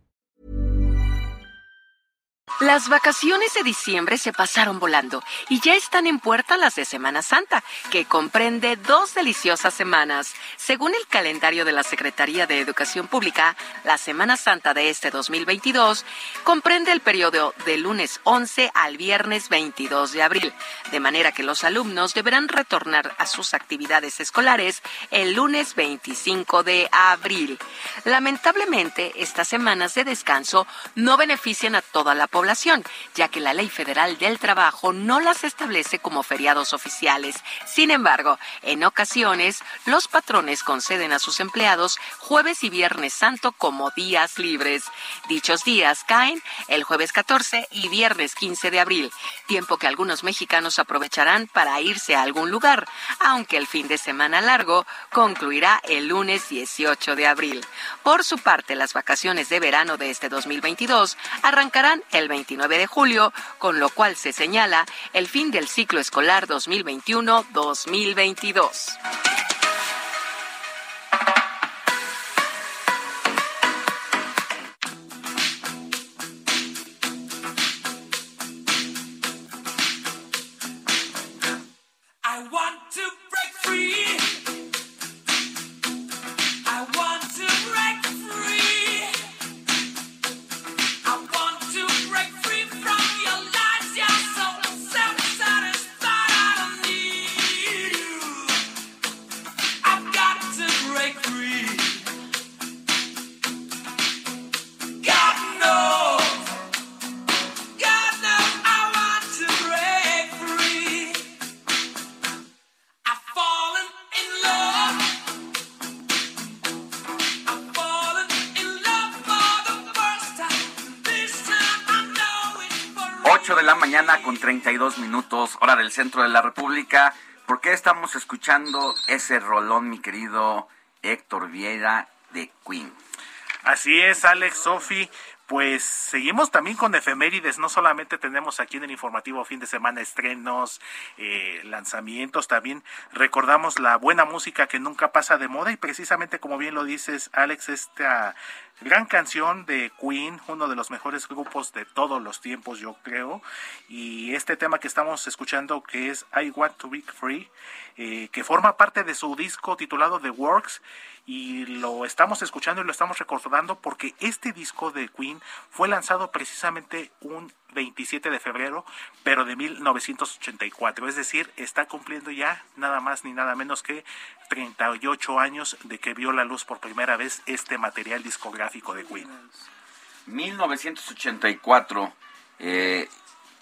[2.61, 7.23] Las vacaciones de diciembre se pasaron volando y ya están en puerta las de Semana
[7.23, 10.35] Santa, que comprende dos deliciosas semanas.
[10.57, 16.05] Según el calendario de la Secretaría de Educación Pública, la Semana Santa de este 2022
[16.43, 20.53] comprende el periodo del lunes 11 al viernes 22 de abril,
[20.91, 26.89] de manera que los alumnos deberán retornar a sus actividades escolares el lunes 25 de
[26.91, 27.57] abril.
[28.05, 32.40] Lamentablemente, estas semanas de descanso no benefician a toda la población
[33.15, 37.35] ya que la Ley Federal del Trabajo no las establece como feriados oficiales.
[37.65, 43.91] Sin embargo, en ocasiones, los patrones conceden a sus empleados jueves y viernes santo como
[43.91, 44.83] días libres.
[45.27, 49.11] Dichos días caen el jueves 14 y viernes 15 de abril,
[49.47, 52.87] tiempo que algunos mexicanos aprovecharán para irse a algún lugar,
[53.19, 57.65] aunque el fin de semana largo concluirá el lunes 18 de abril.
[58.03, 63.33] Por su parte, las vacaciones de verano de este 2022 arrancarán el 29 de julio,
[63.57, 68.97] con lo cual se señala el fin del ciclo escolar 2021-2022.
[125.91, 127.13] Centro de la República.
[127.45, 130.67] ¿Por qué estamos escuchando ese rolón, mi querido
[131.01, 132.91] Héctor Vieira de Queen?
[133.63, 135.09] Así es, Alex, Sofi.
[135.51, 139.99] Pues seguimos también con efemérides, no solamente tenemos aquí en el informativo fin de semana
[139.99, 140.79] estrenos,
[141.17, 146.57] eh, lanzamientos, también recordamos la buena música que nunca pasa de moda y precisamente como
[146.57, 148.33] bien lo dices Alex, esta
[148.81, 153.41] gran canción de Queen, uno de los mejores grupos de todos los tiempos yo creo,
[153.87, 157.49] y este tema que estamos escuchando que es I Want to Be Free,
[157.97, 160.81] eh, que forma parte de su disco titulado The Works
[161.25, 165.39] y lo estamos escuchando y lo estamos recordando porque este disco de Queen
[165.69, 168.85] fue lanzado precisamente un 27 de febrero,
[169.23, 174.03] pero de 1984, es decir, está cumpliendo ya nada más ni nada menos que
[174.49, 179.29] 38 años de que vio la luz por primera vez este material discográfico de Queen.
[180.27, 182.13] 1984,
[182.59, 183.09] eh,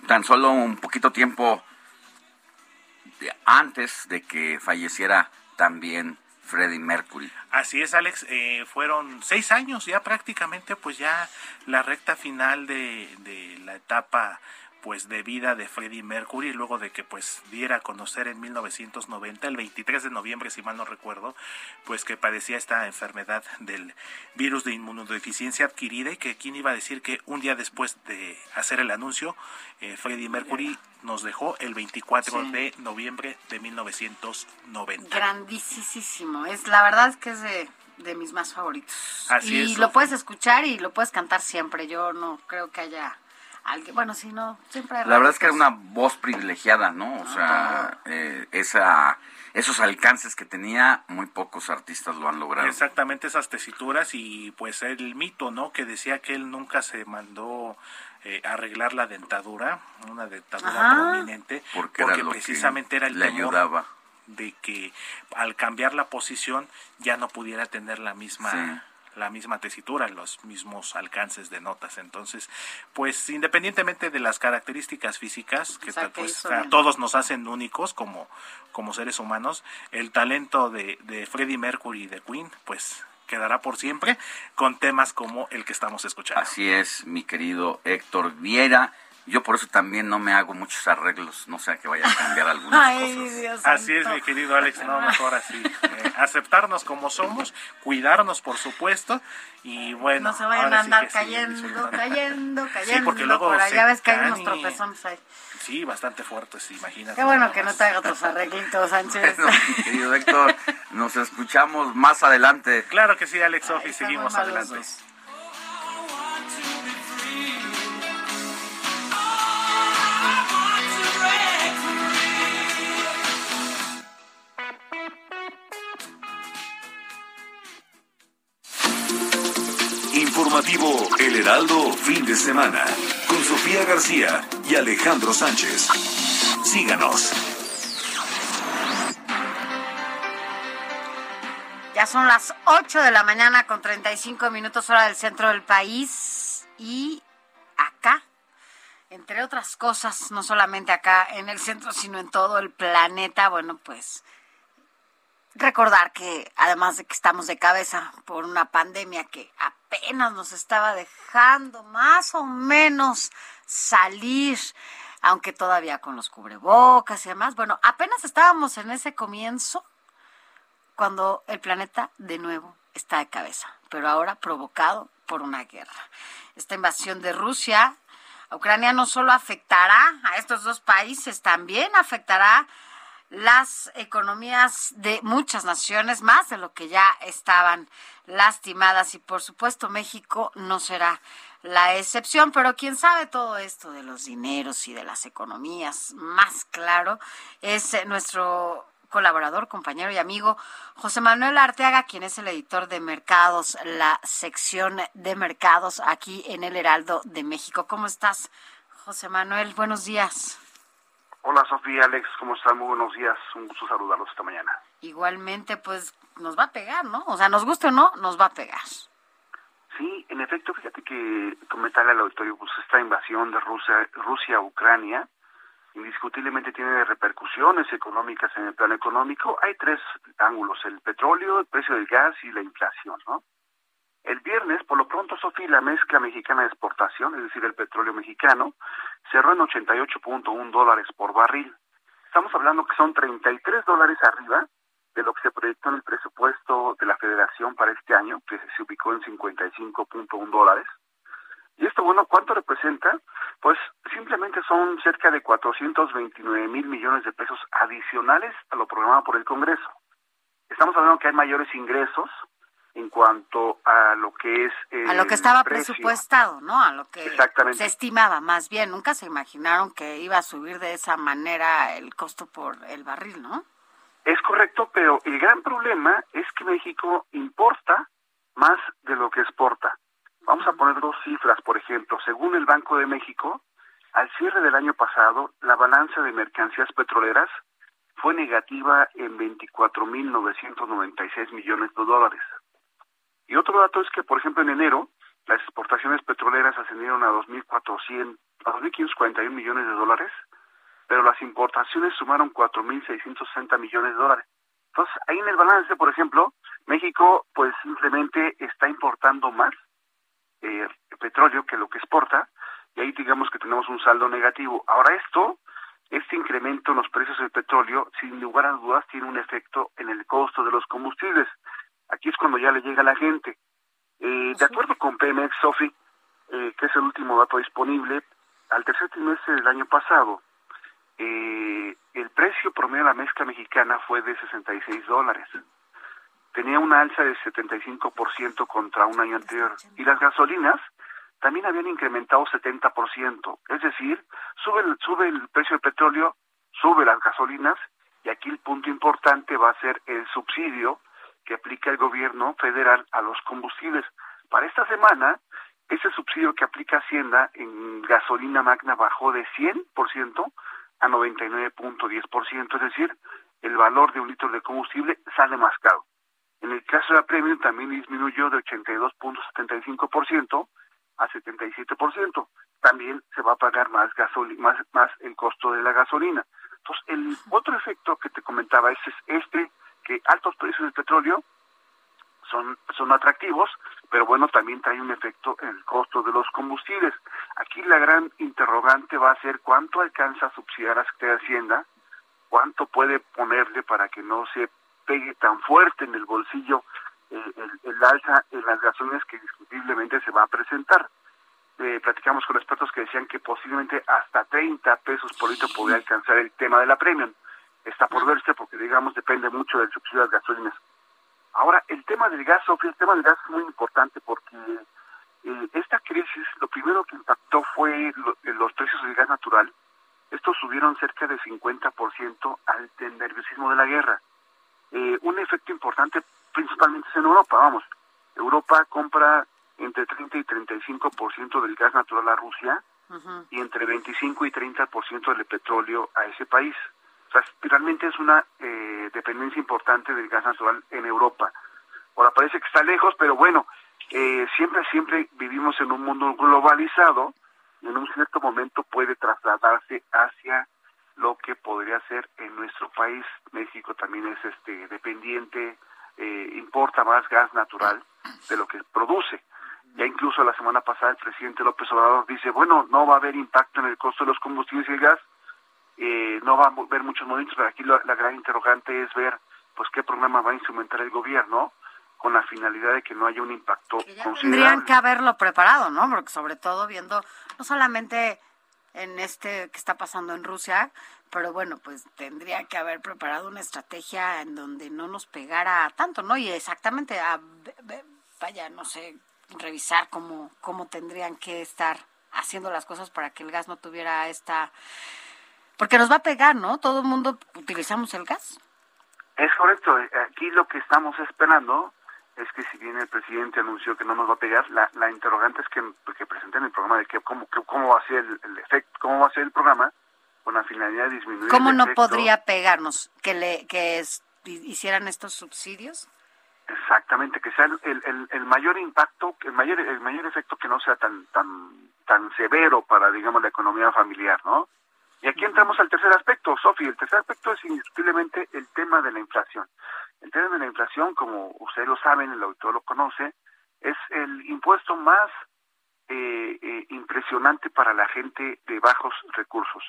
[0.07, 1.64] tan solo un poquito tiempo
[3.45, 6.18] antes de que falleciera también
[6.50, 7.32] Freddie Mercury.
[7.52, 8.26] Así es, Alex.
[8.28, 11.30] Eh, fueron seis años ya prácticamente, pues ya
[11.68, 14.40] la recta final de, de la etapa
[14.81, 19.47] pues de vida de Freddie Mercury luego de que pues diera a conocer en 1990
[19.47, 21.35] el 23 de noviembre si mal no recuerdo
[21.85, 23.93] pues que padecía esta enfermedad del
[24.35, 28.38] virus de inmunodeficiencia adquirida y que quién iba a decir que un día después de
[28.56, 29.35] hacer el anuncio
[29.81, 32.51] eh, Freddie Mercury nos dejó el 24 Sí.
[32.51, 36.45] de noviembre de 1990 Grandísimo.
[36.45, 39.26] Es, la verdad es que es de, de mis más favoritos.
[39.30, 41.88] Así y es, lo puedes escuchar y lo puedes cantar siempre.
[41.88, 43.18] Yo no creo que haya
[43.64, 43.95] alguien.
[43.95, 47.22] Bueno, si no, siempre hay La verdad es que era una voz privilegiada, ¿no?
[47.22, 49.18] O sea, eh, esa,
[49.53, 52.68] esos alcances que tenía, muy pocos artistas lo han logrado.
[52.68, 55.72] Exactamente esas tesituras y pues el mito, ¿no?
[55.72, 57.77] Que decía que él nunca se mandó
[58.23, 59.80] eh, arreglar la dentadura,
[60.10, 60.95] una dentadura Ajá.
[61.11, 63.86] prominente, Porque era lo que precisamente era el le temor ayudaba.
[64.27, 64.91] de que
[65.36, 66.68] al cambiar la posición
[66.99, 68.81] ya no pudiera tener la misma Sí.
[69.20, 71.98] La misma tesitura, los mismos alcances de notas.
[72.00, 72.50] Entonces,
[72.94, 77.14] pues independientemente de las características físicas que O sea, ta- que pues, a todos nos
[77.16, 78.28] hacen únicos como,
[78.72, 83.78] como seres humanos, el talento de, de Freddie Mercury y de Queen, pues quedará por
[83.78, 84.18] siempre
[84.56, 86.41] con temas como el que estamos escuchando.
[86.41, 88.91] Así es, mi querido Héctor Viera.
[89.30, 92.47] Yo por eso también no me hago muchos arreglos, no sea que vaya a cambiar
[92.47, 93.39] algunas Ay, cosas.
[93.41, 94.15] Dios Así es, santo.
[94.15, 95.61] mi querido Alex, no, mejor así.
[95.64, 97.53] Eh, aceptarnos como somos,
[97.84, 99.22] cuidarnos, por supuesto,
[99.64, 100.31] y bueno.
[100.31, 101.91] No se vayan a sí andar sí, cayendo, disfrutando.
[101.97, 103.06] cayendo, cayendo.
[103.06, 105.19] porque luego por allá ves que hay unos tropezones ahí.
[105.60, 107.15] Sí, bastante fuertes, imagínate.
[107.15, 109.35] Qué bueno que no te haga otros arreglitos, Sánchez.
[109.38, 110.56] Bueno, mi querido Héctor,
[110.91, 112.85] nos escuchamos más adelante.
[112.89, 114.76] Claro que sí, Alex Sofi, seguimos adelante.
[114.76, 114.99] dos.
[130.61, 132.84] El Heraldo Fin de Semana
[133.30, 135.88] con Sofía García y Alejandro Sánchez.
[136.65, 137.31] Síganos.
[141.95, 146.68] Ya son las 8 de la mañana con 35 minutos hora del centro del país
[146.77, 147.23] y
[147.77, 148.22] acá,
[149.10, 153.77] entre otras cosas, no solamente acá en el centro, sino en todo el planeta, bueno,
[153.77, 154.26] pues
[155.56, 159.49] recordar que además de que estamos de cabeza por una pandemia que
[159.90, 163.32] apenas nos estaba dejando más o menos
[163.66, 164.60] salir,
[165.22, 169.84] aunque todavía con los cubrebocas y demás, bueno, apenas estábamos en ese comienzo
[170.95, 176.10] cuando el planeta de nuevo está de cabeza, pero ahora provocado por una guerra.
[176.56, 177.95] Esta invasión de Rusia
[178.49, 182.68] a Ucrania no solo afectará a estos dos países, también afectará
[183.30, 187.89] las economías de muchas naciones, más de lo que ya estaban
[188.26, 191.22] lastimadas y por supuesto México no será
[191.61, 196.65] la excepción, pero quien sabe todo esto de los dineros y de las economías más
[196.65, 197.19] claro
[197.61, 200.57] es nuestro colaborador, compañero y amigo
[200.95, 206.64] José Manuel Arteaga, quien es el editor de Mercados, la sección de mercados aquí en
[206.64, 207.88] el Heraldo de México.
[207.88, 208.49] ¿Cómo estás,
[209.06, 209.73] José Manuel?
[209.73, 210.60] Buenos días.
[211.41, 212.78] Hola Sofía, Alex, ¿cómo están?
[212.78, 214.72] Muy buenos días, un gusto saludarlos esta mañana.
[215.02, 217.24] Igualmente, pues nos va a pegar, ¿no?
[217.28, 218.84] O sea, nos guste o no, nos va a pegar.
[219.98, 224.61] Sí, en efecto, fíjate que comentarle al auditorio, pues esta invasión de Rusia, Rusia a
[224.61, 225.28] Ucrania
[225.95, 229.57] indiscutiblemente tiene repercusiones económicas en el plano económico.
[229.61, 229.99] Hay tres
[230.38, 233.44] ángulos, el petróleo, el precio del gas y la inflación, ¿no?
[234.24, 238.14] El viernes, por lo pronto, Sofía, la mezcla mexicana de exportación, es decir, el petróleo
[238.14, 238.74] mexicano,
[239.32, 241.74] cerró en 88.1 dólares por barril.
[242.26, 244.68] Estamos hablando que son 33 dólares arriba
[245.16, 248.60] de lo que se proyectó en el presupuesto de la Federación para este año, que
[248.76, 250.86] se ubicó en 55.1 dólares.
[251.78, 253.18] Y esto, bueno, ¿cuánto representa?
[253.62, 253.80] Pues
[254.14, 259.46] simplemente son cerca de 429 mil millones de pesos adicionales a lo programado por el
[259.46, 259.90] Congreso.
[260.70, 262.30] Estamos hablando que hay mayores ingresos
[262.94, 264.74] en cuanto a lo que es
[265.07, 265.94] a lo que estaba precio.
[265.94, 266.82] presupuestado, ¿no?
[266.82, 267.78] A lo que Exactamente.
[267.78, 268.91] se estimaba, más bien.
[268.91, 273.41] Nunca se imaginaron que iba a subir de esa manera el costo por el barril,
[273.41, 273.64] ¿no?
[274.26, 278.10] Es correcto, pero el gran problema es que México importa
[278.56, 279.98] más de lo que exporta.
[280.41, 282.18] Vamos a poner dos cifras, por ejemplo.
[282.26, 283.61] Según el Banco de México,
[284.14, 287.49] al cierre del año pasado, la balanza de mercancías petroleras
[288.16, 292.41] fue negativa en 24.996 millones de dólares.
[293.50, 295.10] Y otro dato es que, por ejemplo, en enero,
[295.48, 300.32] las exportaciones petroleras ascendieron a 2.400, a 2.541 millones de dólares,
[301.08, 304.46] pero las importaciones sumaron 4.660 millones de dólares.
[304.94, 306.54] Entonces, ahí en el balance, por ejemplo,
[306.86, 309.74] México, pues simplemente está importando más
[310.62, 310.88] eh,
[311.20, 312.50] petróleo que lo que exporta,
[312.96, 314.84] y ahí digamos que tenemos un saldo negativo.
[314.86, 315.58] Ahora esto,
[316.12, 320.10] este incremento en los precios del petróleo, sin lugar a dudas, tiene un efecto en
[320.10, 321.48] el costo de los combustibles.
[322.10, 323.57] Aquí es cuando ya le llega a la gente.
[324.19, 325.91] Eh, de acuerdo con Pemex, Sofi,
[326.52, 328.22] eh, que es el último dato disponible,
[328.69, 330.41] al tercer trimestre del año pasado,
[331.18, 335.48] eh, el precio promedio de la mezcla mexicana fue de 66 dólares.
[336.53, 339.76] Tenía una alza de 75% contra un año anterior.
[339.95, 340.81] Y las gasolinas
[341.40, 343.60] también habían incrementado 70%.
[343.69, 344.23] Es decir,
[344.64, 346.36] sube el, sube el precio del petróleo,
[346.81, 347.77] sube las gasolinas,
[348.23, 350.99] y aquí el punto importante va a ser el subsidio
[351.50, 354.06] que aplica el gobierno federal a los combustibles.
[354.52, 355.40] Para esta semana,
[355.90, 360.54] ese subsidio que aplica Hacienda en gasolina magna bajó de 100%
[361.00, 363.18] a 99.10%, es decir,
[363.64, 366.06] el valor de un litro de combustible sale más caro.
[366.62, 370.68] En el caso de la Premium también disminuyó de 82.75%
[371.18, 372.48] a 77%.
[372.80, 376.46] También se va a pagar más gasolina, más, más el costo de la gasolina.
[376.78, 379.69] Entonces, el otro efecto que te comentaba es este,
[380.10, 381.44] que altos precios del petróleo
[382.49, 383.69] son, son atractivos,
[384.10, 387.14] pero bueno, también trae un efecto en el costo de los combustibles.
[387.57, 391.41] Aquí la gran interrogante va a ser cuánto alcanza a subsidiar a la Secretaría de
[391.44, 391.86] Hacienda,
[392.49, 394.68] cuánto puede ponerle para que no se
[395.06, 396.84] pegue tan fuerte en el bolsillo
[397.30, 401.07] eh, el, el, alza en las gasolinas que discutiblemente se va a presentar.
[401.77, 406.38] Eh, platicamos con expertos que decían que posiblemente hasta 30 pesos por litro podría alcanzar
[406.38, 407.31] el tema de la premium.
[407.85, 410.73] Está por verse porque, digamos, depende mucho del subsidio de las gasolinas.
[411.53, 414.57] Ahora, el tema del gas, Sofía, el tema del gas es muy importante porque
[415.43, 419.72] eh, esta crisis, lo primero que impactó fue lo, los precios del gas natural.
[420.31, 424.22] Estos subieron cerca de 50% al nerviosismo de la guerra.
[424.91, 426.23] Eh, un efecto importante
[426.53, 427.84] principalmente es en Europa, vamos.
[428.35, 429.45] Europa compra
[429.77, 433.45] entre 30 y 35% del gas natural a Rusia uh -huh.
[433.49, 436.76] y entre 25 y 30% del petróleo a ese país.
[437.30, 441.51] O sea, realmente es una eh, dependencia importante del gas natural en Europa.
[442.15, 443.68] Ahora parece que está lejos, pero bueno,
[444.10, 447.34] eh, siempre, siempre vivimos en un mundo globalizado
[447.81, 450.68] y en un cierto momento puede trasladarse hacia
[451.18, 453.23] lo que podría ser en nuestro país.
[453.51, 455.77] México también es este dependiente,
[456.18, 458.03] eh, importa más gas natural
[458.49, 459.43] de lo que produce.
[459.95, 463.35] Ya incluso la semana pasada el presidente López Obrador dice, bueno, no va a haber
[463.35, 465.19] impacto en el costo de los combustibles y el gas,
[466.00, 469.38] eh, no va a haber muchos movimientos, pero aquí la, la, gran interrogante es ver
[469.76, 471.74] pues qué programa va a instrumentar el gobierno
[472.18, 474.42] con la finalidad de que no haya un impacto que considerable.
[474.42, 476.10] Tendrían que haberlo preparado, ¿no?
[476.10, 477.24] Porque sobre todo viendo
[477.58, 478.40] no solamente
[478.94, 480.92] en este que está pasando en Rusia,
[481.30, 486.22] pero bueno, pues tendría que haber preparado una estrategia en donde no nos pegara tanto,
[486.24, 486.38] ¿no?
[486.38, 487.40] Y exactamente, a,
[488.40, 489.16] vaya, no sé,
[489.58, 491.98] revisar cómo, cómo tendrían que estar
[492.32, 494.72] haciendo las cosas para que el gas no tuviera esta...
[495.80, 496.77] Porque nos va a pegar, ¿no?
[496.77, 498.60] Todo el mundo utilizamos el gas.
[499.38, 499.97] Es correcto.
[500.30, 501.93] Aquí lo que estamos esperando
[502.35, 505.10] es que si bien el presidente anunció que no nos va a pegar, la, la
[505.10, 505.81] interrogante es que,
[506.18, 508.91] que presenten el programa de que cómo, que, cómo va a ser el, el, efecto,
[508.99, 509.93] cómo va a ser el programa
[510.43, 511.49] con la finalidad de disminuir.
[511.49, 512.01] ¿Cómo el no efecto.
[512.01, 513.10] podría pegarnos?
[513.22, 516.10] ¿Que, le, que es, hicieran estos subsidios?
[516.68, 520.77] Exactamente, que sea el, el, el, mayor impacto, el mayor, el mayor efecto que no
[520.81, 524.68] sea tan, tan, tan severo para, digamos, la economía familiar, ¿no?
[525.22, 526.86] Y aquí entramos al tercer aspecto, Sofi.
[526.86, 529.68] El tercer aspecto es indiscutiblemente el tema de la inflación.
[530.22, 533.34] El tema de la inflación, como ustedes lo saben, el autor lo conoce,
[533.82, 535.30] Es el impuesto más
[536.10, 539.84] eh, eh, impresionante para la gente de bajos recursos.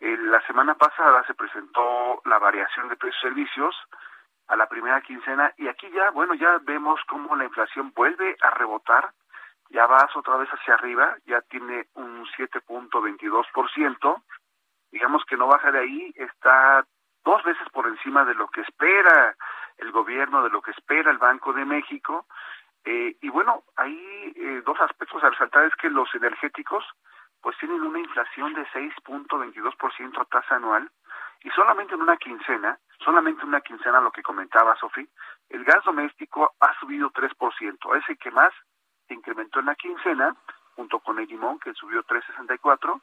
[0.00, 3.74] La semana pasada se presentó la variación de precios y servicios
[4.46, 8.50] a la primera quincena y aquí ya, bueno, ya vemos cómo la inflación vuelve a
[8.50, 9.12] rebotar,
[9.70, 14.22] ya vas otra vez hacia arriba, ya tiene un 7.22%,
[14.90, 16.84] digamos que no baja de ahí, está
[17.24, 19.36] dos veces por encima de lo que espera
[19.78, 22.26] el gobierno, de lo que espera el Banco de México,
[22.84, 26.84] eh, y bueno, hay eh, dos aspectos a resaltar, es que los energéticos
[27.40, 30.90] pues tienen una inflación de 6.22% a tasa anual
[31.42, 35.08] y solamente en una quincena, solamente en una quincena lo que comentaba Sofi,
[35.50, 38.52] el gas doméstico ha subido 3%, es el que más
[39.06, 40.34] se incrementó en la quincena,
[40.74, 43.00] junto con el limón que subió 3.64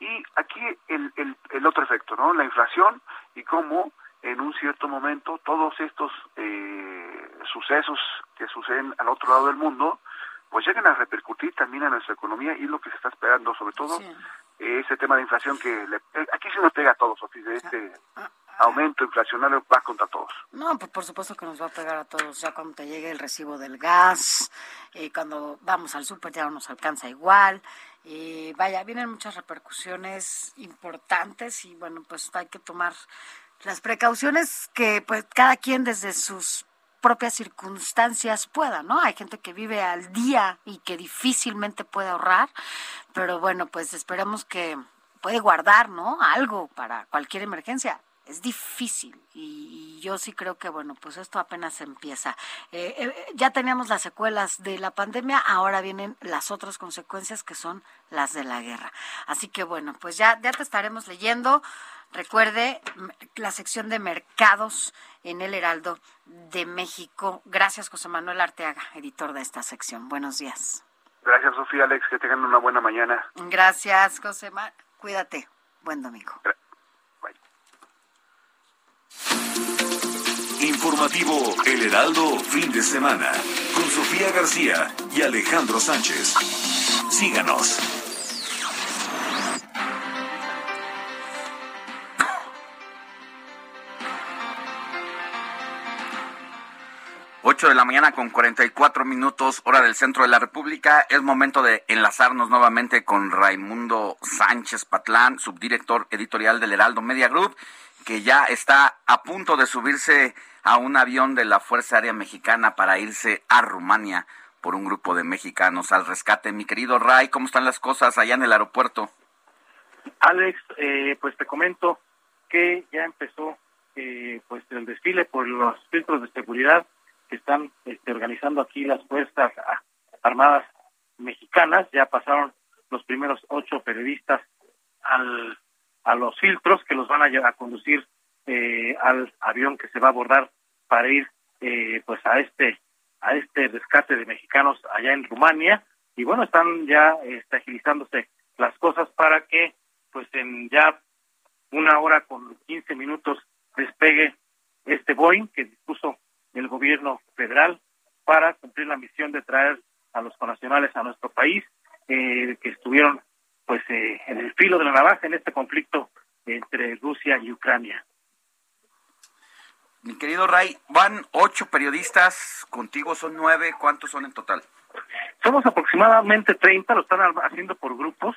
[0.00, 2.34] y aquí el, el, el otro efecto, ¿no?
[2.34, 3.00] La inflación
[3.34, 3.92] y cómo
[4.22, 7.98] en un cierto momento todos estos eh, sucesos
[8.36, 10.00] que suceden al otro lado del mundo,
[10.48, 13.74] pues llegan a repercutir también en nuestra economía y lo que se está esperando, sobre
[13.74, 13.98] todo
[14.58, 17.56] ese tema de inflación que le, eh, aquí se nos pega a todos, Sofía, de
[17.56, 17.92] este
[18.58, 20.30] aumento inflacionario va contra todos.
[20.52, 23.10] No, pues por supuesto que nos va a pegar a todos, ya cuando te llegue
[23.10, 24.50] el recibo del gas,
[24.92, 27.60] eh, cuando vamos al súper ya no nos alcanza igual,
[28.04, 32.94] eh, vaya, vienen muchas repercusiones importantes y bueno, pues hay que tomar
[33.64, 36.66] las precauciones que pues cada quien desde sus
[37.00, 39.00] propias circunstancias pueda, ¿no?
[39.00, 42.48] Hay gente que vive al día y que difícilmente puede ahorrar,
[43.12, 44.78] pero bueno, pues esperemos que
[45.20, 46.18] puede guardar, ¿no?
[46.20, 48.00] Algo para cualquier emergencia.
[48.26, 52.36] Es difícil y, yo sí creo que, bueno, pues esto apenas empieza.
[52.72, 57.54] Eh, eh, ya teníamos las secuelas de la pandemia, ahora vienen las otras consecuencias que
[57.54, 58.92] son las de la guerra.
[59.26, 61.62] Así que, bueno, pues ya, ya te estaremos leyendo.
[62.12, 62.80] Recuerde
[63.36, 67.42] la sección de mercados en el Heraldo de México.
[67.44, 70.08] Gracias, José Manuel Arteaga, editor de esta sección.
[70.08, 70.84] Buenos días.
[71.24, 73.26] Gracias, Sofía, Alex, que tengan una buena mañana.
[73.34, 74.74] Gracias, José Manuel.
[74.98, 75.48] Cuídate.
[75.82, 76.32] Buen domingo.
[80.64, 83.30] Informativo El Heraldo, fin de semana,
[83.74, 86.34] con Sofía García y Alejandro Sánchez.
[87.10, 87.78] Síganos.
[97.42, 101.06] 8 de la mañana con 44 minutos, hora del centro de la República.
[101.10, 107.54] Es momento de enlazarnos nuevamente con Raimundo Sánchez Patlán, subdirector editorial del Heraldo Media Group,
[108.06, 110.34] que ya está a punto de subirse
[110.64, 114.26] a un avión de la Fuerza Aérea Mexicana para irse a Rumania
[114.62, 116.50] por un grupo de mexicanos al rescate.
[116.52, 119.10] Mi querido Ray, ¿cómo están las cosas allá en el aeropuerto?
[120.20, 122.00] Alex, eh, pues te comento
[122.48, 123.58] que ya empezó
[123.94, 126.86] eh, pues el desfile por los filtros de seguridad
[127.28, 129.52] que están este, organizando aquí las Fuerzas
[130.22, 130.64] Armadas
[131.18, 131.86] Mexicanas.
[131.92, 132.54] Ya pasaron
[132.90, 134.40] los primeros ocho periodistas
[135.02, 135.58] al,
[136.04, 138.06] a los filtros que los van a, a conducir
[138.46, 140.50] eh, al avión que se va a abordar
[140.88, 141.26] para ir
[141.60, 142.78] eh, pues a este
[143.20, 145.82] a este rescate de mexicanos allá en Rumania
[146.16, 149.74] y bueno están ya este, agilizándose las cosas para que
[150.12, 151.00] pues en ya
[151.70, 153.38] una hora con 15 minutos
[153.76, 154.34] despegue
[154.84, 156.18] este Boeing que dispuso
[156.52, 157.80] el gobierno federal
[158.24, 159.80] para cumplir la misión de traer
[160.12, 161.64] a los connacionales a nuestro país
[162.08, 163.20] eh, que estuvieron
[163.66, 166.10] pues eh, en el filo de la navaja en este conflicto
[166.46, 168.04] entre Rusia y Ucrania.
[170.04, 174.62] Mi querido Ray, van ocho periodistas, contigo son nueve, ¿cuántos son en total?
[175.42, 178.36] Somos aproximadamente 30, lo están haciendo por grupos,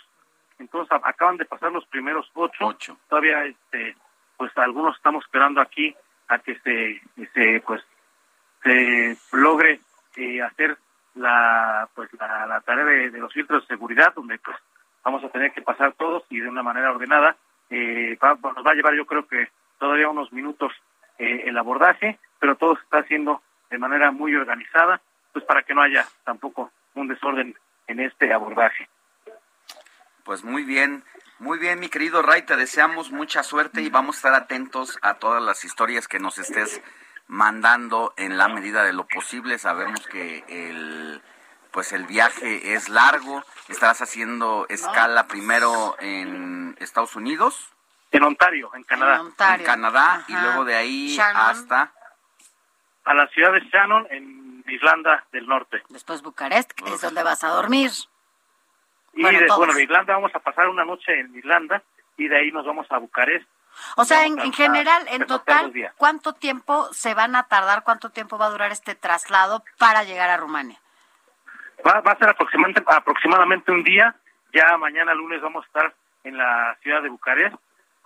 [0.60, 2.68] entonces acaban de pasar los primeros ocho.
[2.68, 2.98] ocho.
[3.10, 3.98] Todavía, este,
[4.38, 5.94] pues algunos estamos esperando aquí
[6.30, 7.02] a que se,
[7.34, 7.84] se pues
[8.64, 9.82] se logre
[10.16, 10.78] eh, hacer
[11.16, 14.56] la pues la, tarea de, los filtros de seguridad donde pues
[15.04, 17.36] vamos a tener que pasar todos y de una manera ordenada
[17.70, 19.50] eh, nos va a llevar yo creo que
[19.80, 20.74] todavía unos minutos
[21.18, 25.02] eh, el abordaje pero todo se está haciendo de manera muy organizada
[25.34, 27.56] pues para que no haya tampoco un desorden
[27.88, 28.88] en este abordaje
[30.24, 31.04] pues muy bien
[31.40, 35.20] muy bien, mi querido Ray, te deseamos mucha suerte y vamos a estar atentos a
[35.20, 36.82] todas las historias que nos estés
[37.28, 39.60] mandando en la medida de lo posible.
[39.60, 41.22] Sabemos que el
[41.72, 43.44] pues el viaje es largo.
[43.68, 47.70] Estarás haciendo escala primero en Estados Unidos.
[48.18, 49.22] En Ontario, en Canadá.
[49.56, 51.92] En, Canadá y luego de ahí hasta
[53.06, 55.84] a la ciudad de Shannon en Irlanda del Norte.
[55.90, 57.92] Después Bucarest, que es donde vas a dormir.
[59.14, 61.82] Y bueno, de, bueno, de Irlanda vamos a pasar una noche en Irlanda
[62.18, 63.48] y de ahí nos vamos a Bucarest
[63.96, 68.48] o sea, en, general, en total, ¿cuánto tiempo se van a tardar, cuánto tiempo va
[68.48, 70.80] a durar este traslado para llegar a Rumania?
[71.86, 74.16] va, va a ser aproximadamente, aproximadamente un día.
[74.54, 77.56] Ya mañana lunes vamos a estar en la ciudad de Bucarest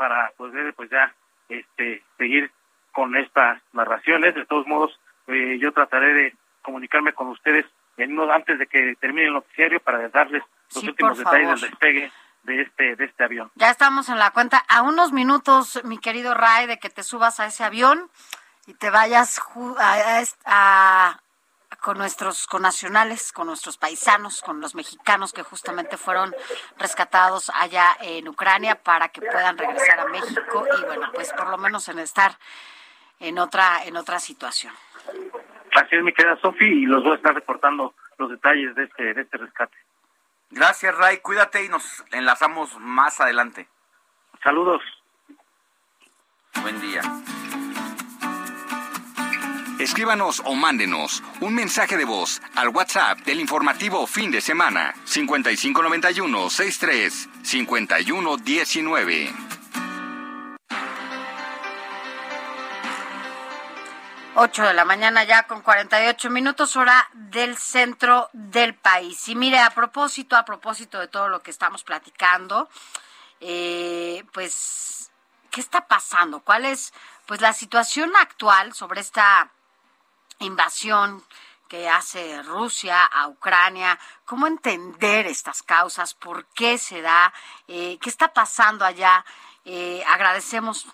[0.01, 1.13] para poder pues ya
[1.47, 2.51] este seguir
[2.91, 4.33] con estas narraciones.
[4.33, 7.67] De todos modos, eh, yo trataré de comunicarme con ustedes
[7.97, 10.41] en uno antes de que termine el noticiario para darles
[10.73, 12.11] los Sí, últimos detalles del despegue
[12.41, 13.51] de este de este avión.
[13.53, 14.57] Ya estamos en la cuenta.
[14.67, 18.09] A unos minutos, mi querido Ray, de que te subas a ese avión
[18.65, 19.39] y te vayas
[19.77, 21.19] a, a-
[21.81, 26.33] con nuestros connacionales, con nuestros paisanos, con los mexicanos que justamente fueron
[26.77, 31.57] rescatados allá en Ucrania para que puedan regresar a México y bueno, pues por lo
[31.57, 32.37] menos en estar
[33.19, 34.73] en otra en otra situación.
[35.73, 39.13] Así es, mi querida Sofi, y los voy a estar reportando los detalles de este
[39.15, 39.77] de este rescate.
[40.51, 41.17] Gracias, Ray.
[41.17, 43.67] Cuídate y nos enlazamos más adelante.
[44.43, 44.81] Saludos.
[46.61, 47.01] Buen día.
[49.81, 56.49] Escríbanos o mándenos un mensaje de voz al WhatsApp del informativo fin de semana 5591
[56.51, 59.33] 63 51 19.
[64.35, 69.27] Ocho de la mañana ya con 48 minutos hora del centro del país.
[69.29, 72.69] Y mire, a propósito, a propósito de todo lo que estamos platicando,
[73.39, 75.09] eh, pues,
[75.49, 76.41] ¿qué está pasando?
[76.41, 76.93] ¿Cuál es,
[77.25, 79.49] pues, la situación actual sobre esta
[80.45, 81.23] invasión
[81.67, 83.97] que hace Rusia a Ucrania?
[84.25, 86.13] ¿Cómo entender estas causas?
[86.13, 87.33] ¿Por qué se da?
[87.67, 89.23] Eh, ¿Qué está pasando allá?
[89.65, 90.87] Eh, agradecemos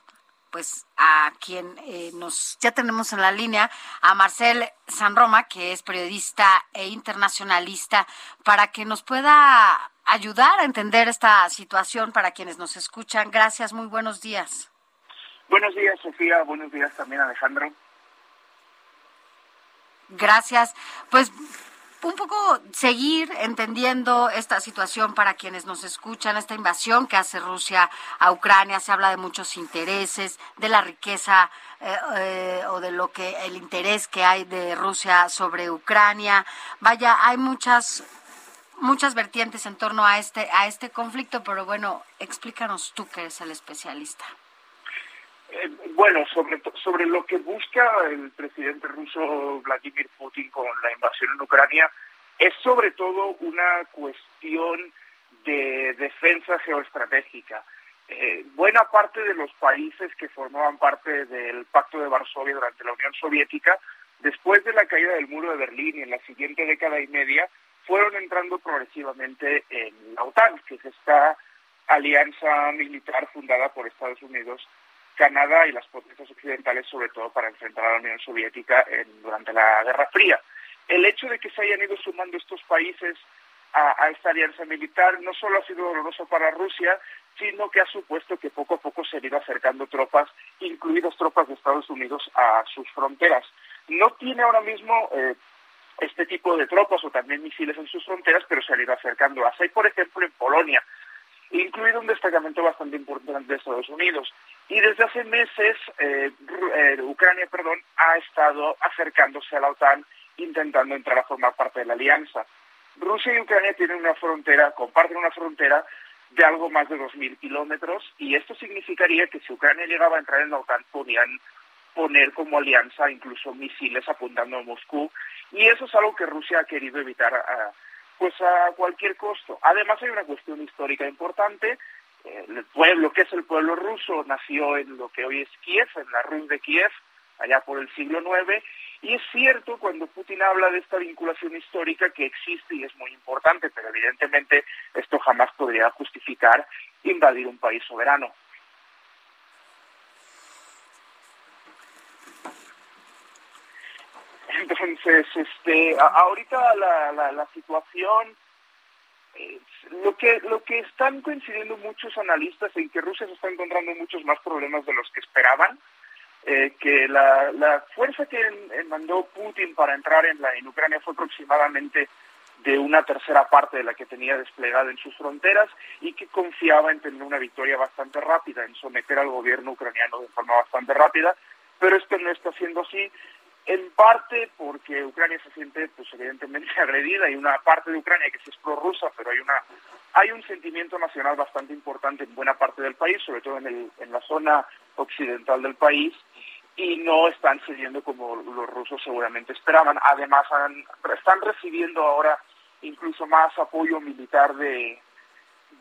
[0.51, 3.69] pues a quien eh, nos ya tenemos en la línea
[4.01, 8.07] a Marcel San Roma que es periodista e internacionalista
[8.43, 13.29] para que nos pueda ayudar a entender esta situación para quienes nos escuchan.
[13.29, 14.71] Gracias, muy buenos días.
[15.49, 16.43] Buenos días, Sofía.
[16.43, 17.71] Buenos días también, Alejandro.
[20.09, 20.73] Gracias.
[21.09, 21.31] Pues
[22.03, 27.89] un poco seguir entendiendo esta situación para quienes nos escuchan, esta invasión que hace Rusia
[28.19, 28.79] a Ucrania.
[28.79, 31.49] Se habla de muchos intereses, de la riqueza
[31.81, 36.45] eh, eh, o de lo que el interés que hay de Rusia sobre Ucrania.
[36.79, 38.03] Vaya, hay muchas
[38.79, 43.41] muchas vertientes en torno a este a este conflicto, pero bueno, explícanos tú que eres
[43.41, 44.25] el especialista.
[45.49, 51.31] Eh, bueno, sobre, sobre lo que busca el presidente ruso Vladimir Putin con la invasión
[51.33, 51.89] en Ucrania,
[52.37, 54.91] es sobre todo una cuestión
[55.45, 57.63] de defensa geoestratégica.
[58.09, 62.93] Eh, buena parte de los países que formaban parte del Pacto de Varsovia durante la
[62.93, 63.77] Unión Soviética,
[64.19, 67.49] después de la caída del muro de Berlín y en la siguiente década y media,
[67.85, 71.37] fueron entrando progresivamente en la OTAN, que es esta
[71.87, 74.67] alianza militar fundada por Estados Unidos
[75.17, 79.51] Canadá y las potencias occidentales, sobre todo para enfrentar a la Unión Soviética en- durante
[79.51, 80.39] la Guerra Fría.
[80.87, 83.17] El hecho de que se hayan ido sumando estos países
[83.73, 86.97] a, esta alianza militar no solo ha sido doloroso para Rusia,
[87.37, 90.29] sino que ha supuesto que poco a poco se han ido acercando tropas,
[90.59, 93.45] incluidas tropas de Estados Unidos, a sus fronteras.
[93.89, 95.35] No tiene ahora mismo eh,
[95.99, 99.43] este tipo de tropas o también misiles en sus fronteras, pero se han ido acercando.
[99.59, 100.81] Hay, por ejemplo, en Polonia,
[101.51, 104.33] incluido un destacamento bastante importante de Estados Unidos.
[104.69, 106.31] Y desde hace meses, eh,
[106.75, 110.05] eh, Ucrania, perdón, ha estado acercándose a la OTAN,
[110.37, 112.45] intentando entrar a formar parte de la alianza.
[112.97, 115.85] Rusia y Ucrania tienen una frontera, comparten una frontera
[116.31, 120.41] de algo más de 2.000 kilómetros, y esto significaría que si Ucrania llegaba a entrar
[120.41, 121.39] en la OTAN, podían
[121.93, 125.09] poner como alianza incluso misiles apuntando a Moscú,
[125.51, 127.71] y eso es algo que Rusia ha querido evitar a,
[128.17, 129.59] pues a cualquier costo.
[129.61, 131.77] Además hay una cuestión histórica importante,
[132.23, 135.87] eh, el pueblo, que es el pueblo ruso, nació en lo que hoy es Kiev,
[135.95, 136.91] en la Rus de Kiev,
[137.39, 138.63] allá por el siglo IX,
[139.01, 143.11] y es cierto cuando Putin habla de esta vinculación histórica que existe y es muy
[143.13, 144.65] importante, pero evidentemente
[144.95, 146.67] esto jamás podría justificar
[147.03, 148.33] invadir un país soberano.
[154.69, 158.35] Entonces, este, ahorita la, la, situación,
[159.35, 159.59] eh,
[160.03, 164.25] lo que lo que están coincidiendo muchos analistas en que Rusia se está encontrando muchos
[164.25, 165.79] más problemas de los que esperaban,
[166.45, 170.99] eh, que la, la fuerza que en mandó Putin para entrar en, la, en Ucrania
[170.99, 172.09] fue aproximadamente
[172.63, 175.69] de una tercera parte de la que tenía desplegada en sus fronteras
[176.01, 180.27] y que confiaba en tener una victoria bastante rápida, en someter al gobierno ucraniano de
[180.29, 181.35] forma bastante rápida,
[181.79, 183.11] pero esto no está siendo así,
[183.67, 188.39] en parte porque Ucrania se siente pues evidentemente agredida y una parte de Ucrania que
[188.39, 189.61] sí es prorrusa, pero hay una
[190.13, 193.91] hay un sentimiento nacional bastante importante en buena parte del país, sobre todo en, el,
[193.99, 194.65] en la zona
[194.95, 196.11] occidental del país,
[196.75, 199.99] y no están cediendo como los rusos seguramente esperaban.
[200.01, 200.83] Además, han-
[201.15, 202.39] están recibiendo ahora
[202.81, 204.99] incluso más apoyo militar de,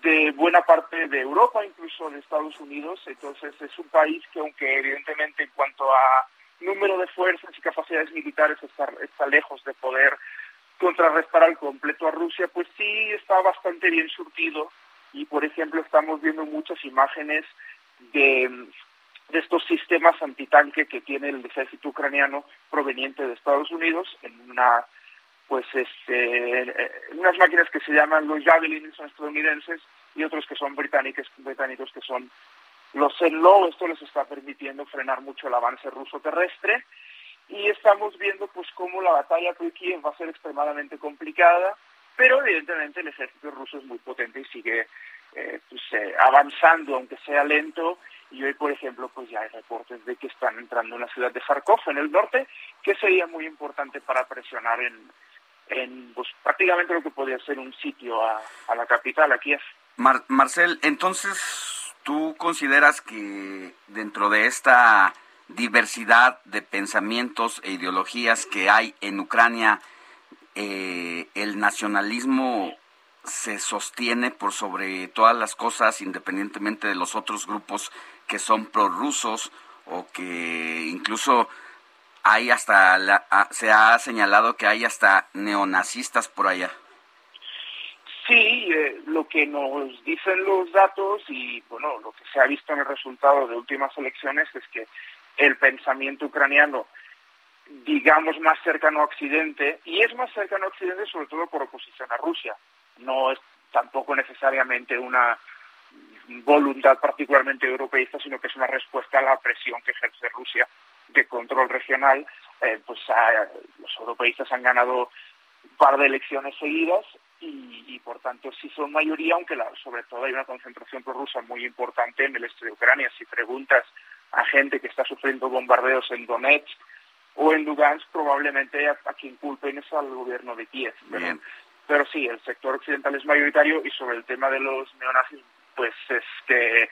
[0.02, 3.00] de buena parte de Europa, incluso de Estados Unidos.
[3.06, 6.26] Entonces es un país que aunque evidentemente en cuanto a
[6.60, 10.16] número de fuerzas y capacidades militares está, está lejos de poder
[10.78, 14.70] contrarrestar al completo a Rusia, pues sí está bastante bien surtido
[15.12, 17.44] y por ejemplo estamos viendo muchas imágenes
[18.12, 18.66] de,
[19.30, 24.84] de estos sistemas antitanque que tiene el ejército ucraniano proveniente de Estados Unidos en una
[25.48, 26.74] pues este
[27.12, 29.80] unas máquinas que se llaman los Javelin son estadounidenses
[30.14, 32.30] y otros que son británicos británicos que son
[32.94, 36.84] los Enlo esto les está permitiendo frenar mucho el avance ruso terrestre
[37.48, 41.76] y estamos viendo pues cómo la batalla por Kiev va a ser extremadamente complicada
[42.16, 44.86] pero evidentemente el ejército ruso es muy potente y sigue
[45.34, 47.98] eh, pues, eh, avanzando, aunque sea lento,
[48.30, 51.30] y hoy, por ejemplo, pues ya hay reportes de que están entrando en la ciudad
[51.30, 52.48] de Kharkov, en el norte,
[52.82, 55.12] que sería muy importante para presionar en,
[55.68, 59.60] en pues, prácticamente lo que podría ser un sitio a, a la capital, a Kiev.
[59.96, 61.38] Mar Marcel, entonces,
[62.06, 65.12] ¿tú consideras que dentro de esta
[65.48, 69.80] diversidad de pensamientos e ideologías que hay en Ucrania,
[70.54, 72.72] eh, el nacionalismo
[73.24, 77.90] se sostiene por sobre todas las cosas, independientemente de los otros grupos
[78.28, 79.50] que son prorrusos
[79.86, 81.48] o que incluso
[82.22, 86.70] hay hasta la, se ha señalado que hay hasta neonazistas por allá.
[88.26, 92.72] Sí, eh, lo que nos dicen los datos y bueno, lo que se ha visto
[92.72, 94.86] en el resultado de últimas elecciones es que
[95.36, 96.86] el pensamiento ucraniano
[97.68, 102.10] digamos, más cercano a Occidente, y es más cercano a Occidente sobre todo por oposición
[102.12, 102.54] a Rusia.
[102.98, 103.38] No es
[103.72, 105.38] tampoco necesariamente una
[106.44, 110.66] voluntad particularmente europeísta, sino que es una respuesta a la presión que ejerce Rusia
[111.08, 112.26] de control regional.
[112.60, 113.00] Eh, pues
[113.78, 115.10] los europeístas han ganado
[115.64, 117.04] un par de elecciones seguidas
[117.40, 121.40] y, y, por tanto sí son mayoría, aunque la, sobre todo hay una concentración prorrusa
[121.42, 123.10] muy importante en el este de Ucrania.
[123.18, 123.84] Si preguntas
[124.32, 126.78] a gente que está sufriendo bombardeos en Donetsk,
[127.36, 130.94] o en Lugansk probablemente a, a quien culpen es al gobierno de Kiev.
[131.10, 131.38] Pero,
[131.86, 135.40] pero sí, el sector occidental es mayoritario y sobre el tema de los neonazis,
[135.74, 136.88] pues es que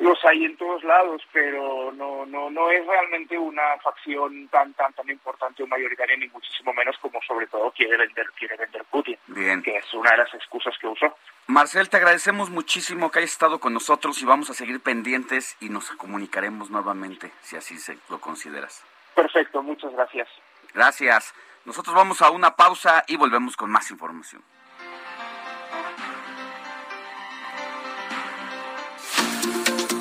[0.00, 4.92] los hay en todos lados, pero no no no es realmente una facción tan tan
[4.94, 9.18] tan importante o mayoritaria ni muchísimo menos como sobre todo quiere vender quiere vender Putin,
[9.28, 9.62] Bien.
[9.62, 11.14] que es una de las excusas que usó.
[11.46, 15.68] Marcel, te agradecemos muchísimo que hayas estado con nosotros y vamos a seguir pendientes y
[15.68, 18.84] nos comunicaremos nuevamente si así se lo consideras.
[19.14, 20.28] Perfecto, muchas gracias.
[20.72, 21.34] Gracias.
[21.64, 24.42] Nosotros vamos a una pausa y volvemos con más información.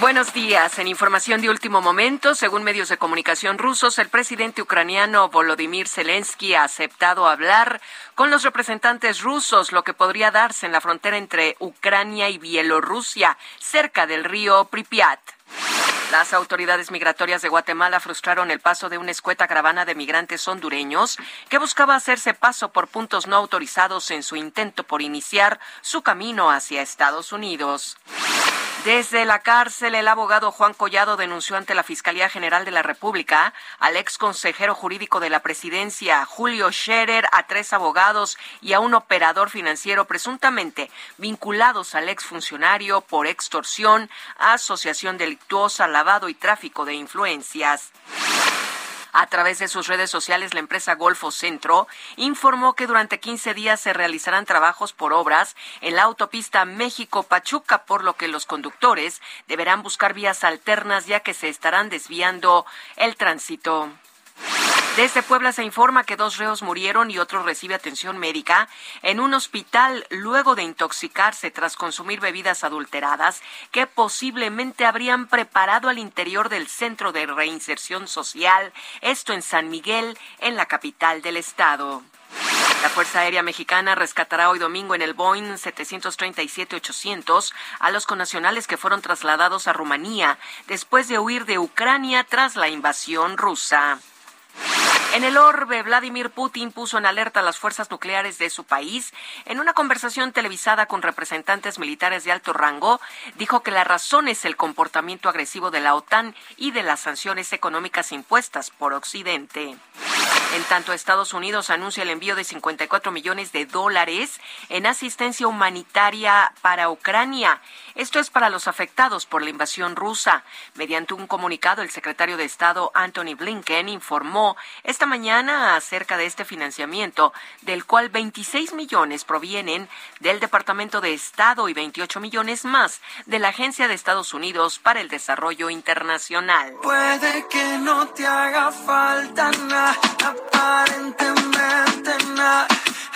[0.00, 0.78] Buenos días.
[0.78, 6.54] En información de último momento, según medios de comunicación rusos, el presidente ucraniano Volodymyr Zelensky
[6.54, 7.80] ha aceptado hablar
[8.14, 13.36] con los representantes rusos, lo que podría darse en la frontera entre Ucrania y Bielorrusia,
[13.58, 15.18] cerca del río Pripyat.
[16.12, 21.18] Las autoridades migratorias de Guatemala frustraron el paso de una escueta caravana de migrantes hondureños
[21.48, 26.52] que buscaba hacerse paso por puntos no autorizados en su intento por iniciar su camino
[26.52, 27.98] hacia Estados Unidos.
[28.84, 33.52] Desde la cárcel, el abogado Juan Collado denunció ante la Fiscalía General de la República
[33.80, 38.94] al ex consejero jurídico de la presidencia, Julio Scherer, a tres abogados y a un
[38.94, 47.92] operador financiero presuntamente vinculados al exfuncionario por extorsión, asociación delictuosa, lavado y tráfico de influencias.
[49.20, 53.80] A través de sus redes sociales, la empresa Golfo Centro informó que durante 15 días
[53.80, 59.82] se realizarán trabajos por obras en la autopista México-Pachuca, por lo que los conductores deberán
[59.82, 62.64] buscar vías alternas ya que se estarán desviando
[62.94, 63.90] el tránsito.
[64.98, 68.68] Desde Puebla se informa que dos reos murieron y otro recibe atención médica
[69.02, 76.00] en un hospital luego de intoxicarse tras consumir bebidas adulteradas que posiblemente habrían preparado al
[76.00, 82.02] interior del Centro de Reinserción Social, esto en San Miguel, en la capital del estado.
[82.82, 88.76] La Fuerza Aérea Mexicana rescatará hoy domingo en el Boeing 737-800 a los connacionales que
[88.76, 94.00] fueron trasladados a Rumanía después de huir de Ucrania tras la invasión rusa.
[95.14, 99.14] En el orbe, Vladimir Putin puso en alerta a las fuerzas nucleares de su país.
[99.46, 103.00] En una conversación televisada con representantes militares de alto rango,
[103.36, 107.54] dijo que la razón es el comportamiento agresivo de la OTAN y de las sanciones
[107.54, 109.78] económicas impuestas por Occidente.
[110.54, 114.40] En tanto, Estados Unidos anuncia el envío de 54 millones de dólares
[114.70, 117.60] en asistencia humanitaria para Ucrania.
[117.94, 120.44] Esto es para los afectados por la invasión rusa.
[120.74, 124.56] Mediante un comunicado, el secretario de Estado Anthony Blinken informó
[124.98, 129.88] esta mañana acerca de este financiamiento, del cual 26 millones provienen
[130.18, 135.00] del Departamento de Estado y 28 millones más de la Agencia de Estados Unidos para
[135.00, 136.74] el Desarrollo Internacional.
[136.82, 142.66] Puede que no te haga falta nada, aparentemente nada.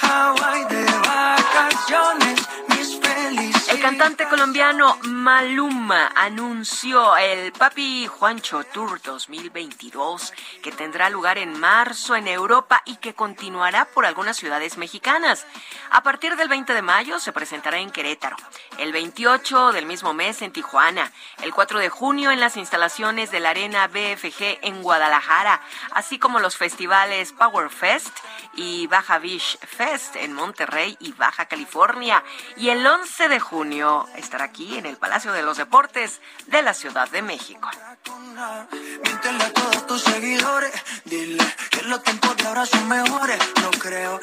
[0.03, 3.69] Hawaii de vacaciones, mis felices.
[3.69, 10.33] El cantante colombiano Maluma anunció el Papi Juancho Tour 2022
[10.63, 15.47] que tendrá lugar en marzo en Europa y que continuará por algunas ciudades mexicanas.
[15.91, 18.37] A partir del 20 de mayo se presentará en Querétaro,
[18.77, 21.11] el 28 del mismo mes en Tijuana,
[21.43, 25.63] el 4 de junio en las instalaciones de la Arena BFG en Guadalajara,
[25.93, 28.15] así como los festivales Power Fest
[28.55, 32.23] y Baja Beach Fest en Monterrey y Baja California.
[32.59, 36.75] Y el 11 de junio estará aquí en el Palacio de los Deportes de la
[36.75, 37.71] Ciudad de México.
[41.93, 43.39] Los tiempos de ahora son mejores.
[43.61, 44.19] No creo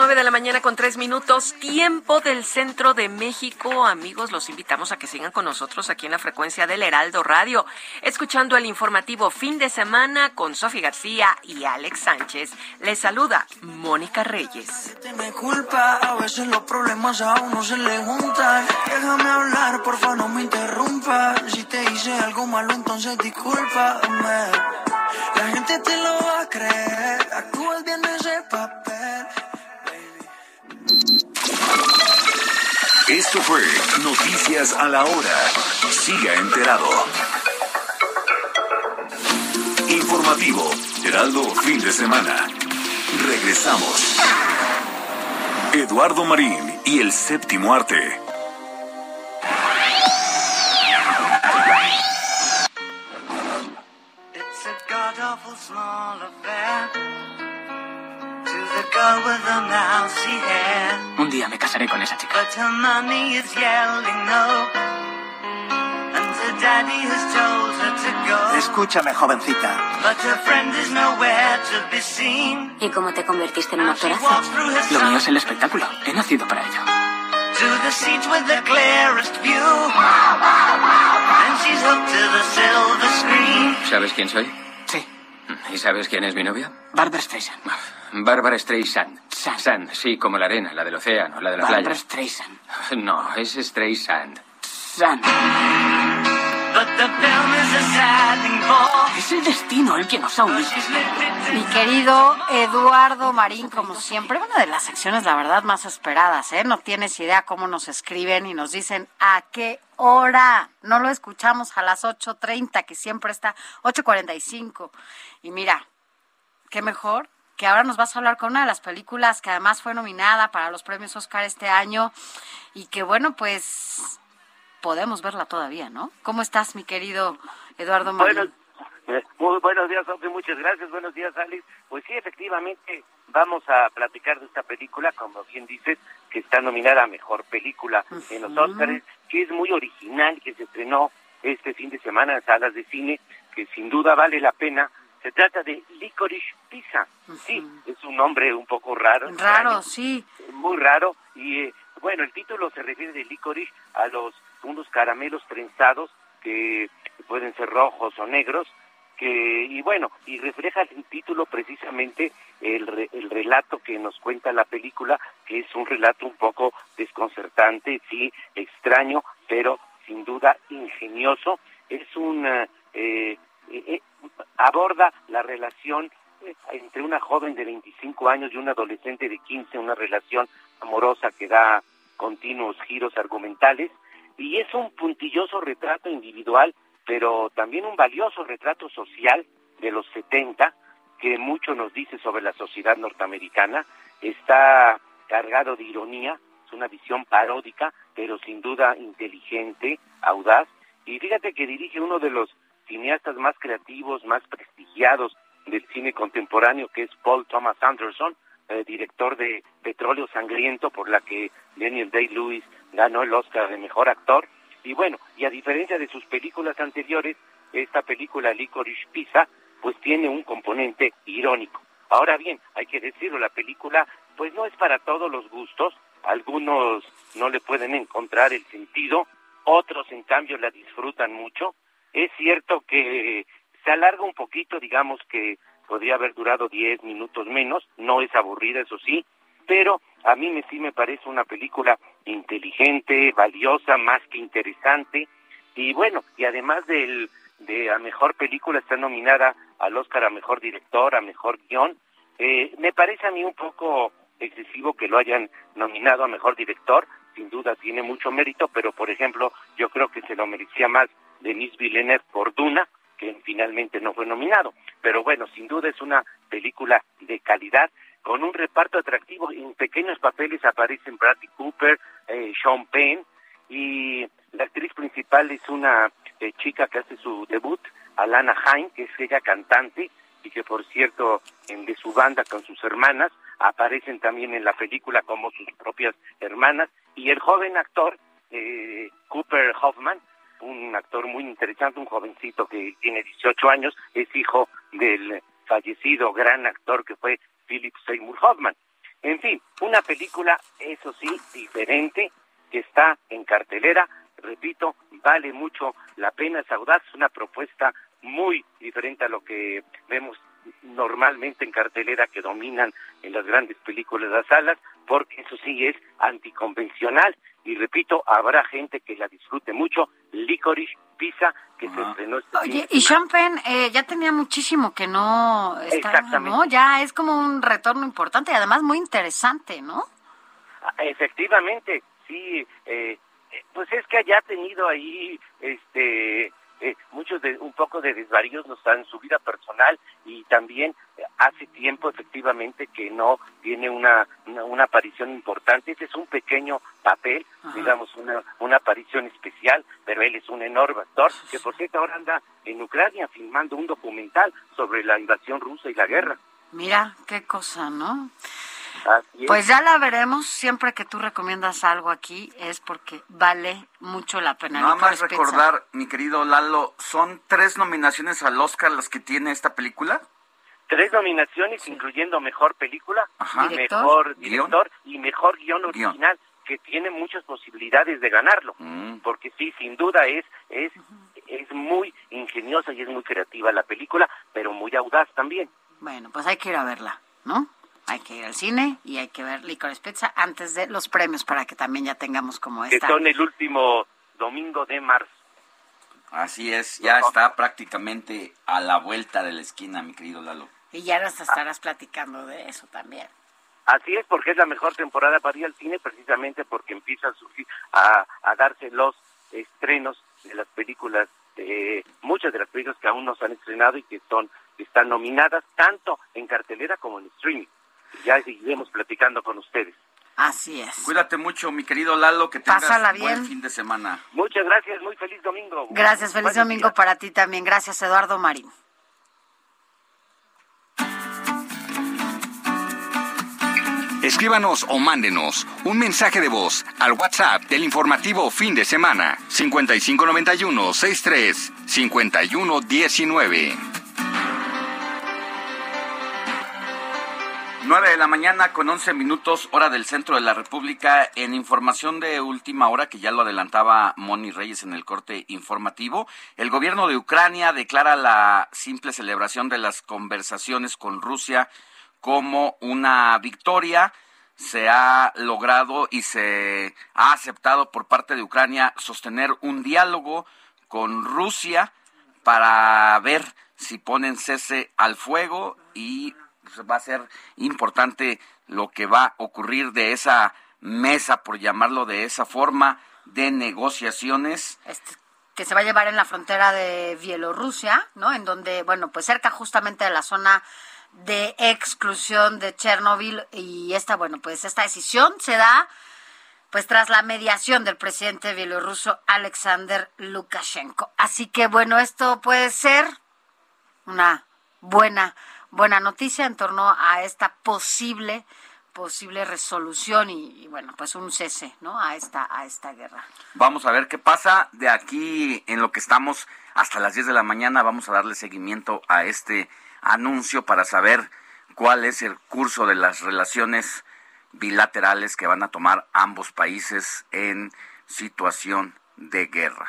[0.00, 3.84] 9 de la mañana con 3 minutos, tiempo del centro de México.
[3.84, 7.66] Amigos, los invitamos a que sigan con nosotros aquí en la frecuencia del Heraldo Radio,
[8.00, 12.52] escuchando el informativo fin de semana con Sofi García y Alex Sánchez.
[12.80, 14.96] Les saluda Mónica Reyes.
[15.02, 18.66] Tiene culpa, a veces los problemas a uno se le juntan.
[18.86, 21.34] Déjame hablar, porfa, no me interrumpa.
[21.46, 24.50] Si te hice algo malo, entonces discúlpame.
[25.34, 27.28] La gente te lo va a creer.
[27.34, 29.49] Actúas bien ese papel.
[33.10, 33.60] Esto fue
[34.04, 35.50] Noticias a la Hora.
[35.90, 36.88] Siga enterado.
[39.88, 40.70] Informativo,
[41.04, 42.46] Heraldo Fin de Semana.
[43.26, 44.16] Regresamos.
[45.72, 48.20] Eduardo Marín y el séptimo arte.
[61.18, 62.32] Un día me casaré con esa chica.
[62.34, 64.44] But her mommy is yelling no.
[66.16, 68.58] And her daddy has told her to go.
[68.58, 69.70] Escúchame, jovencita.
[70.02, 72.76] But her friend is nowhere to be seen.
[72.80, 74.22] ¿Y cómo te convertiste en un actorazo?
[74.22, 75.86] Walks through her Lo mío es el espectáculo.
[76.06, 76.80] He nacido para ello.
[77.60, 79.68] to the seat with the clearest view.
[81.44, 83.76] And she's hooked to the silver screen.
[83.90, 84.50] ¿Sabes quién soy?
[84.86, 85.06] Sí.
[85.72, 86.72] ¿Y sabes quién es mi novia?
[86.94, 87.60] Barbara Streisand.
[88.12, 89.18] Bárbara Streisand.
[89.30, 89.92] Sand.
[89.92, 91.98] sí, como la arena, la del océano, la de la Barbara playa.
[91.98, 92.58] Streisand.
[92.96, 94.40] No, es Streisand.
[94.62, 95.24] Sand.
[99.16, 100.70] Es el destino el que nos ha unido.
[101.52, 106.64] Mi querido Eduardo Marín, como siempre, una de las secciones, la verdad, más esperadas, ¿eh?
[106.64, 110.70] No tienes idea cómo nos escriben y nos dicen a qué hora.
[110.82, 114.90] No lo escuchamos a las 8.30, que siempre está 8.45.
[115.42, 115.86] Y mira,
[116.70, 117.28] qué mejor
[117.60, 120.50] que ahora nos vas a hablar con una de las películas que además fue nominada
[120.50, 122.10] para los premios Oscar este año
[122.72, 124.18] y que bueno, pues
[124.80, 126.10] podemos verla todavía, ¿no?
[126.22, 127.36] ¿Cómo estás, mi querido
[127.76, 128.34] Eduardo Marín?
[128.34, 128.52] Bueno,
[129.08, 130.90] eh, muy buenos días, Sofi, muchas gracias.
[130.90, 131.62] Buenos días, Alex.
[131.90, 135.98] Pues sí, efectivamente, vamos a platicar de esta película, como bien dices,
[136.30, 140.62] que está nominada a Mejor Película en los Oscars, que es muy original, que se
[140.62, 141.12] estrenó
[141.42, 143.20] este fin de semana en salas de cine,
[143.54, 144.90] que sin duda vale la pena.
[145.22, 147.06] Se trata de Licorice Pizza.
[147.46, 149.30] Sí, es un nombre un poco raro.
[149.36, 150.24] Raro, sí.
[150.52, 155.42] muy raro y eh, bueno el título se refiere de licorice a los unos caramelos
[155.46, 156.10] trenzados
[156.42, 156.88] que
[157.28, 158.66] pueden ser rojos o negros
[159.18, 162.32] que y bueno y refleja el título precisamente
[162.62, 166.72] el, re- el relato que nos cuenta la película que es un relato un poco
[166.96, 172.68] desconcertante sí extraño pero sin duda ingenioso es un eh,
[173.68, 174.00] eh,
[174.56, 176.10] aborda la relación
[176.42, 180.48] eh, entre una joven de 25 años y un adolescente de 15, una relación
[180.80, 181.82] amorosa que da
[182.16, 183.90] continuos giros argumentales
[184.36, 186.74] y es un puntilloso retrato individual,
[187.06, 189.44] pero también un valioso retrato social
[189.80, 190.74] de los 70
[191.18, 193.84] que mucho nos dice sobre la sociedad norteamericana,
[194.22, 194.98] está
[195.28, 200.66] cargado de ironía, es una visión paródica, pero sin duda inteligente, audaz,
[201.04, 202.50] y fíjate que dirige uno de los
[202.90, 205.36] cineastas más creativos, más prestigiados
[205.66, 208.34] del cine contemporáneo, que es Paul Thomas Anderson,
[208.68, 214.08] eh, director de Petróleo Sangriento, por la que Daniel Day-Lewis ganó el Oscar de Mejor
[214.08, 214.48] Actor.
[214.82, 217.36] Y bueno, y a diferencia de sus películas anteriores,
[217.72, 219.48] esta película Licorice Pizza,
[219.80, 221.80] pues tiene un componente irónico.
[222.08, 224.06] Ahora bien, hay que decirlo, la película
[224.36, 225.94] pues no es para todos los gustos,
[226.24, 227.04] algunos
[227.36, 229.28] no le pueden encontrar el sentido,
[229.64, 231.74] otros en cambio la disfrutan mucho.
[232.12, 233.46] Es cierto que
[233.84, 238.80] se alarga un poquito, digamos que podría haber durado 10 minutos menos, no es aburrida,
[238.80, 239.24] eso sí,
[239.66, 245.28] pero a mí me, sí me parece una película inteligente, valiosa, más que interesante,
[245.74, 247.28] y bueno, y además del,
[247.60, 251.96] de a mejor película está nominada al Oscar a mejor director, a mejor guion,
[252.38, 257.06] eh, me parece a mí un poco excesivo que lo hayan nominado a mejor director,
[257.34, 261.08] sin duda tiene mucho mérito, pero por ejemplo, yo creo que se lo merecía más
[261.40, 264.72] Denis Villeneuve por Duna, que finalmente no fue nominado.
[265.02, 267.90] Pero bueno, sin duda es una película de calidad,
[268.22, 269.50] con un reparto atractivo.
[269.50, 271.98] En pequeños papeles aparecen Bradley Cooper,
[272.28, 273.24] eh, Sean Penn,
[273.68, 276.10] y la actriz principal es una
[276.40, 277.80] eh, chica que hace su debut,
[278.16, 280.10] Alana Haim, que es ella cantante,
[280.42, 284.72] y que por cierto, en de su banda con sus hermanas, aparecen también en la
[284.72, 288.18] película como sus propias hermanas, y el joven actor,
[288.50, 290.18] eh, Cooper Hoffman,
[290.60, 296.66] un actor muy interesante, un jovencito que tiene 18 años, es hijo del fallecido gran
[296.66, 298.74] actor que fue Philip Seymour Hoffman.
[299.22, 302.32] En fin, una película, eso sí, diferente,
[302.70, 304.08] que está en cartelera,
[304.38, 307.92] repito, vale mucho la pena, es audaz, es una propuesta
[308.22, 310.38] muy diferente a lo que vemos
[310.82, 312.92] normalmente en cartelera que dominan
[313.22, 319.00] en las grandes películas las salas, porque eso sí es anticonvencional y repito, habrá gente
[319.00, 320.08] que la disfrute mucho.
[320.32, 325.78] Licorice Pizza, que se estrenó este Oye, y Champagne eh, ya tenía muchísimo que no
[325.82, 326.64] estaba, ¿no?
[326.64, 330.04] Ya es como un retorno importante y además muy interesante, ¿no?
[330.82, 333.18] Ah, Efectivamente, sí, eh,
[333.52, 338.66] eh, pues es que haya tenido ahí, este, eh, muchos de un poco de desvaríos
[338.66, 344.26] nos en su vida personal y también eh, hace tiempo efectivamente que no tiene una,
[344.46, 345.92] una, una aparición importante.
[345.92, 347.76] Ese es un pequeño papel, Ajá.
[347.76, 352.16] digamos, una, una aparición especial, pero él es un enorme actor que por cierto ahora
[352.16, 356.38] anda en Ucrania filmando un documental sobre la invasión rusa y la guerra.
[356.72, 358.30] Mira, qué cosa, ¿no?
[359.06, 359.46] Así es.
[359.46, 360.46] Pues ya la veremos.
[360.46, 364.80] Siempre que tú recomiendas algo aquí es porque vale mucho la pena.
[364.80, 369.74] Nada más recordar, mi querido Lalo, ¿son tres nominaciones al Oscar las que tiene esta
[369.74, 370.20] película?
[370.88, 373.68] Tres nominaciones, incluyendo mejor película, Ajá.
[373.68, 374.36] mejor Director.
[374.38, 379.18] director y mejor guion original, que tiene muchas posibilidades de ganarlo, Mm.
[379.20, 380.92] porque sí, sin duda es es
[381.46, 385.68] es muy ingeniosa y es muy creativa la película, pero muy audaz también.
[386.00, 387.66] Bueno, pues hay que ir a verla, ¿no?
[388.10, 391.44] Hay que ir al cine y hay que ver Licorice Pizza antes de los premios
[391.44, 393.06] para que también ya tengamos como que esta.
[393.06, 394.04] son el último
[394.38, 395.30] domingo de marzo.
[396.32, 400.68] Así es, ya está prácticamente a la vuelta de la esquina, mi querido Lalo.
[400.92, 403.28] Y ya nos estarás platicando de eso también.
[403.86, 407.34] Así es, porque es la mejor temporada para ir al cine, precisamente porque empiezan a,
[407.34, 409.14] surgir- a, a darse los
[409.52, 413.96] estrenos de las películas, eh, muchas de las películas que aún no se han estrenado
[413.98, 417.66] y que son que están nominadas tanto en cartelera como en streaming.
[418.24, 419.94] Ya seguiremos platicando con ustedes.
[420.36, 420.94] Así es.
[421.04, 423.46] Cuídate mucho, mi querido Lalo, que tengas Pásala buen bien.
[423.46, 424.18] fin de semana.
[424.32, 425.86] Muchas gracias, muy feliz domingo.
[425.90, 426.94] Gracias, feliz Buenos domingo días.
[426.94, 427.62] para ti también.
[427.64, 428.70] Gracias, Eduardo Marín.
[434.22, 440.92] Escríbanos o mándenos un mensaje de voz al WhatsApp del informativo fin de semana 5591
[440.92, 442.80] 63 51
[447.90, 451.28] 9 de la mañana con 11 minutos, hora del centro de la República.
[451.34, 456.28] En información de última hora, que ya lo adelantaba Moni Reyes en el corte informativo,
[456.56, 461.68] el gobierno de Ucrania declara la simple celebración de las conversaciones con Rusia
[462.20, 464.12] como una victoria.
[464.54, 470.46] Se ha logrado y se ha aceptado por parte de Ucrania sostener un diálogo
[470.86, 471.92] con Rusia
[472.44, 473.44] para ver
[473.74, 476.36] si ponen cese al fuego y
[476.74, 482.06] pues, va a ser importante lo que va a ocurrir de esa mesa, por llamarlo
[482.06, 484.78] de esa forma, de negociaciones.
[485.54, 488.32] que se va a llevar en la frontera de Bielorrusia, ¿no?
[488.32, 490.62] En donde, bueno, pues cerca justamente de la zona
[491.12, 495.88] de exclusión de Chernobyl y esta, bueno, pues esta decisión se da
[496.70, 501.12] pues tras la mediación del presidente bielorruso Alexander Lukashenko.
[501.16, 503.06] Así que bueno, esto puede ser
[504.06, 504.46] una
[504.80, 505.34] buena
[505.70, 508.44] buena noticia en torno a esta posible
[508.92, 513.24] posible resolución y, y, bueno pues un cese no a esta a esta guerra.
[513.54, 517.32] Vamos a ver qué pasa de aquí en lo que estamos hasta las 10 de
[517.32, 517.82] la mañana.
[517.82, 519.68] Vamos a darle seguimiento a este
[520.02, 521.30] anuncio para saber
[521.74, 524.04] cuál es el curso de las relaciones
[524.52, 527.72] bilaterales que van a tomar ambos países en
[528.06, 529.88] situación de guerra.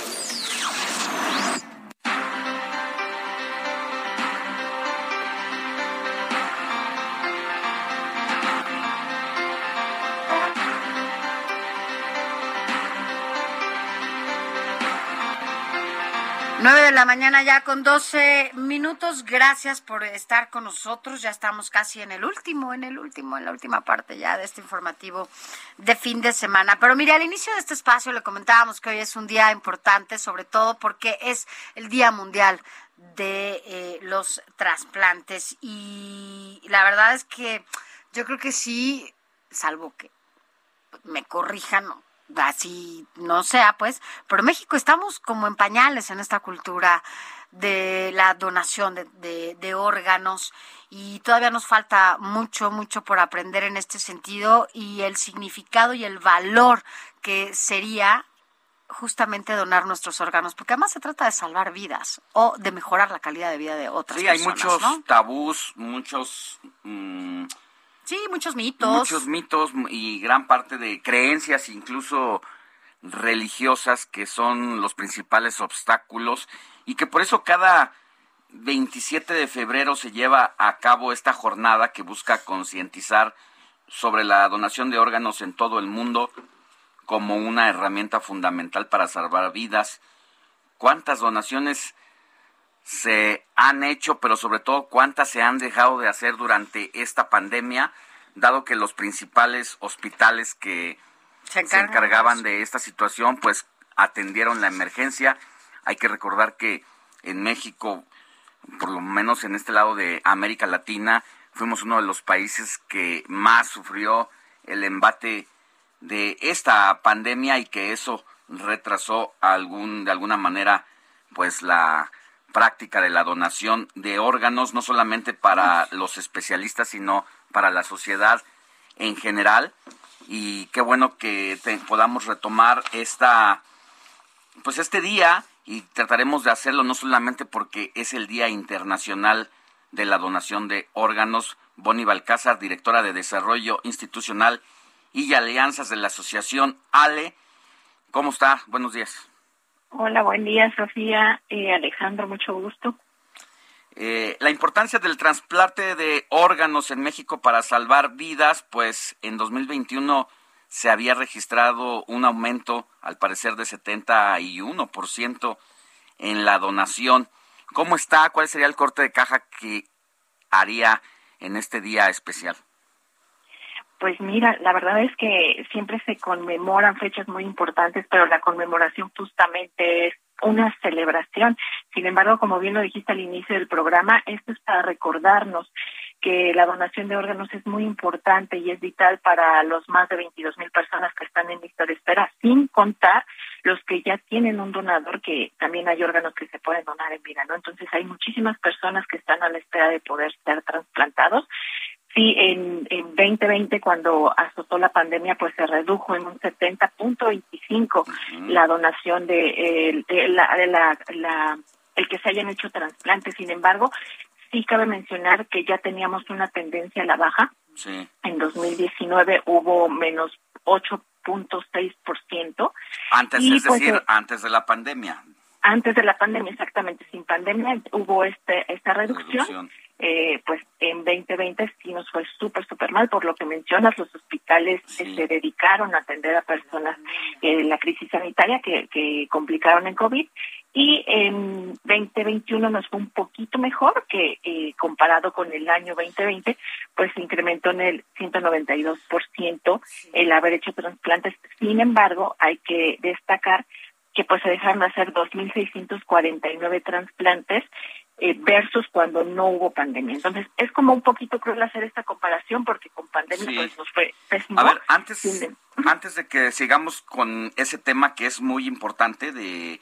[16.91, 19.23] De la mañana ya con 12 minutos.
[19.23, 21.21] Gracias por estar con nosotros.
[21.21, 24.43] Ya estamos casi en el último, en el último, en la última parte ya de
[24.43, 25.29] este informativo
[25.77, 26.79] de fin de semana.
[26.81, 30.17] Pero mire, al inicio de este espacio le comentábamos que hoy es un día importante,
[30.17, 32.59] sobre todo porque es el Día Mundial
[33.15, 35.55] de eh, los trasplantes.
[35.61, 37.63] Y la verdad es que
[38.11, 39.13] yo creo que sí,
[39.49, 40.11] salvo que
[41.05, 41.85] me corrijan,
[42.37, 47.03] así no sea, pues, pero México estamos como en pañales en esta cultura
[47.51, 50.53] de la donación de, de, órganos
[50.89, 56.05] y todavía nos falta mucho, mucho por aprender en este sentido y el significado y
[56.05, 56.83] el valor
[57.21, 58.25] que sería
[58.87, 63.19] justamente donar nuestros órganos, porque además se trata de salvar vidas o de mejorar la
[63.19, 64.59] calidad de vida de otras sí, personas.
[64.59, 66.59] Sí, hay muchos tabús, muchos...
[66.83, 67.45] Mmm
[68.11, 68.89] Sí, muchos mitos.
[68.89, 72.41] Muchos mitos y gran parte de creencias, incluso
[73.01, 76.49] religiosas, que son los principales obstáculos
[76.85, 77.93] y que por eso cada
[78.49, 83.33] 27 de febrero se lleva a cabo esta jornada que busca concientizar
[83.87, 86.31] sobre la donación de órganos en todo el mundo
[87.05, 90.01] como una herramienta fundamental para salvar vidas.
[90.77, 91.95] ¿Cuántas donaciones
[92.91, 97.93] se han hecho, pero sobre todo cuántas se han dejado de hacer durante esta pandemia,
[98.35, 100.99] dado que los principales hospitales que
[101.45, 103.65] se, se encargaban de esta situación, pues
[103.95, 105.37] atendieron la emergencia.
[105.85, 106.83] Hay que recordar que
[107.23, 108.03] en México,
[108.77, 111.23] por lo menos en este lado de América Latina,
[111.53, 114.29] fuimos uno de los países que más sufrió
[114.65, 115.47] el embate
[116.01, 120.85] de esta pandemia y que eso retrasó algún de alguna manera
[121.33, 122.11] pues la
[122.51, 128.41] práctica de la donación de órganos, no solamente para los especialistas, sino para la sociedad
[128.97, 129.73] en general.
[130.27, 133.61] Y qué bueno que podamos retomar esta,
[134.63, 139.49] pues este día y trataremos de hacerlo no solamente porque es el Día Internacional
[139.91, 141.57] de la Donación de Órganos.
[141.77, 144.61] Bonnie Balcázar, directora de Desarrollo Institucional
[145.13, 147.35] y Alianzas de la Asociación ALE.
[148.11, 148.63] ¿Cómo está?
[148.67, 149.30] Buenos días.
[149.93, 151.41] Hola, buen día, Sofía.
[151.49, 152.95] Eh, Alejandro, mucho gusto.
[153.95, 160.29] Eh, la importancia del trasplante de órganos en México para salvar vidas, pues en 2021
[160.69, 165.57] se había registrado un aumento, al parecer, de 71%
[166.19, 167.27] en la donación.
[167.73, 168.29] ¿Cómo está?
[168.29, 169.83] ¿Cuál sería el corte de caja que
[170.49, 171.01] haría
[171.39, 172.55] en este día especial?
[174.01, 179.11] Pues mira, la verdad es que siempre se conmemoran fechas muy importantes, pero la conmemoración
[179.15, 181.55] justamente es una celebración.
[181.93, 185.71] Sin embargo, como bien lo dijiste al inicio del programa, esto es para recordarnos
[186.19, 190.15] que la donación de órganos es muy importante y es vital para los más de
[190.15, 193.23] 22 mil personas que están en lista de espera, sin contar
[193.61, 197.21] los que ya tienen un donador, que también hay órganos que se pueden donar en
[197.21, 197.53] vida, ¿no?
[197.53, 201.47] Entonces hay muchísimas personas que están a la espera de poder ser trasplantados
[202.13, 208.03] Sí, en, en 2020, cuando azotó la pandemia, pues se redujo en un 70.25
[208.49, 211.57] la donación de, la, de la, la,
[211.95, 213.33] el que se hayan hecho trasplantes.
[213.35, 213.89] Sin embargo,
[214.51, 217.53] sí cabe mencionar que ya teníamos una tendencia a la baja.
[217.75, 218.05] Sí.
[218.23, 222.71] En 2019 hubo menos 8.6%.
[223.11, 225.23] Antes, y, es pues, decir, eh, antes de la pandemia.
[225.61, 227.05] Antes de la pandemia, exactamente.
[227.09, 229.47] Sin pandemia hubo este esta reducción.
[229.47, 229.69] reducción
[230.03, 234.13] eh, pues en 2020 sí nos fue súper, súper mal, por lo que mencionas, los
[234.15, 236.97] hospitales se dedicaron a atender a personas
[237.43, 240.27] en la crisis sanitaria que, que complicaron en COVID.
[240.73, 246.57] Y en 2021 nos fue un poquito mejor que eh, comparado con el año 2020,
[246.95, 249.81] pues se incrementó en el 192%
[250.13, 251.35] el haber hecho trasplantes.
[251.59, 253.65] Sin embargo, hay que destacar
[254.13, 257.63] que pues se dejaron de hacer 2.649 trasplantes
[258.23, 260.15] eh, versus cuando no hubo pandemia.
[260.15, 263.55] Entonces, es como un poquito cruel hacer esta comparación porque con pandemia Sí.
[263.55, 264.59] pues, nos fue pésimo.
[264.59, 265.49] A ver, antes,
[265.85, 269.81] antes de que sigamos con ese tema que es muy importante de,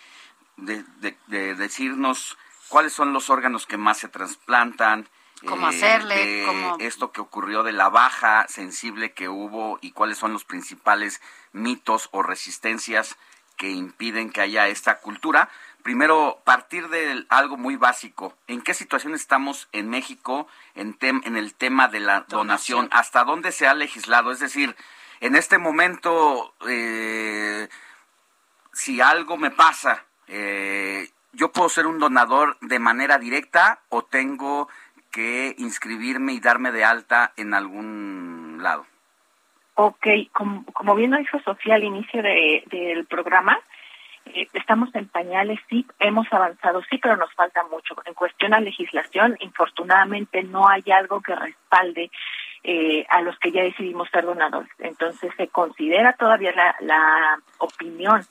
[0.58, 2.38] de, de- de decirnos
[2.70, 5.08] cuáles son los órganos que más se trasplantan,
[5.46, 10.18] Cómo hacerle, de cómo- esto que ocurrió de la baja sensible que hubo y cuáles
[10.18, 11.22] son los principales
[11.54, 13.18] mitos o resistencias
[13.58, 15.50] que impiden que haya esta cultura.
[15.84, 18.34] Primero, partir de algo muy básico.
[18.48, 22.90] ¿En qué situación estamos en México en, tem- en el tema de la donación?
[22.92, 24.32] ¿Hasta dónde se ha legislado?
[24.32, 24.76] Es decir,
[25.22, 27.70] en este momento, eh,
[28.74, 34.70] si algo me pasa, eh, ¿yo puedo ser un donador de manera directa o tengo
[35.12, 38.86] que inscribirme y darme de alta en algún lado?
[39.76, 43.58] Ok, como, como bien lo dijo Sofía al inicio de- del programa,
[44.34, 47.96] eh, estamos en pañales, sí, hemos avanzado, sí, pero nos falta mucho.
[48.06, 52.12] En cuestión a legislación, infortunadamente no hay algo que respalde
[52.64, 54.72] eh, a los que ya decidimos ser donadores.
[54.80, 58.22] Entonces se considera todavía la, la opinión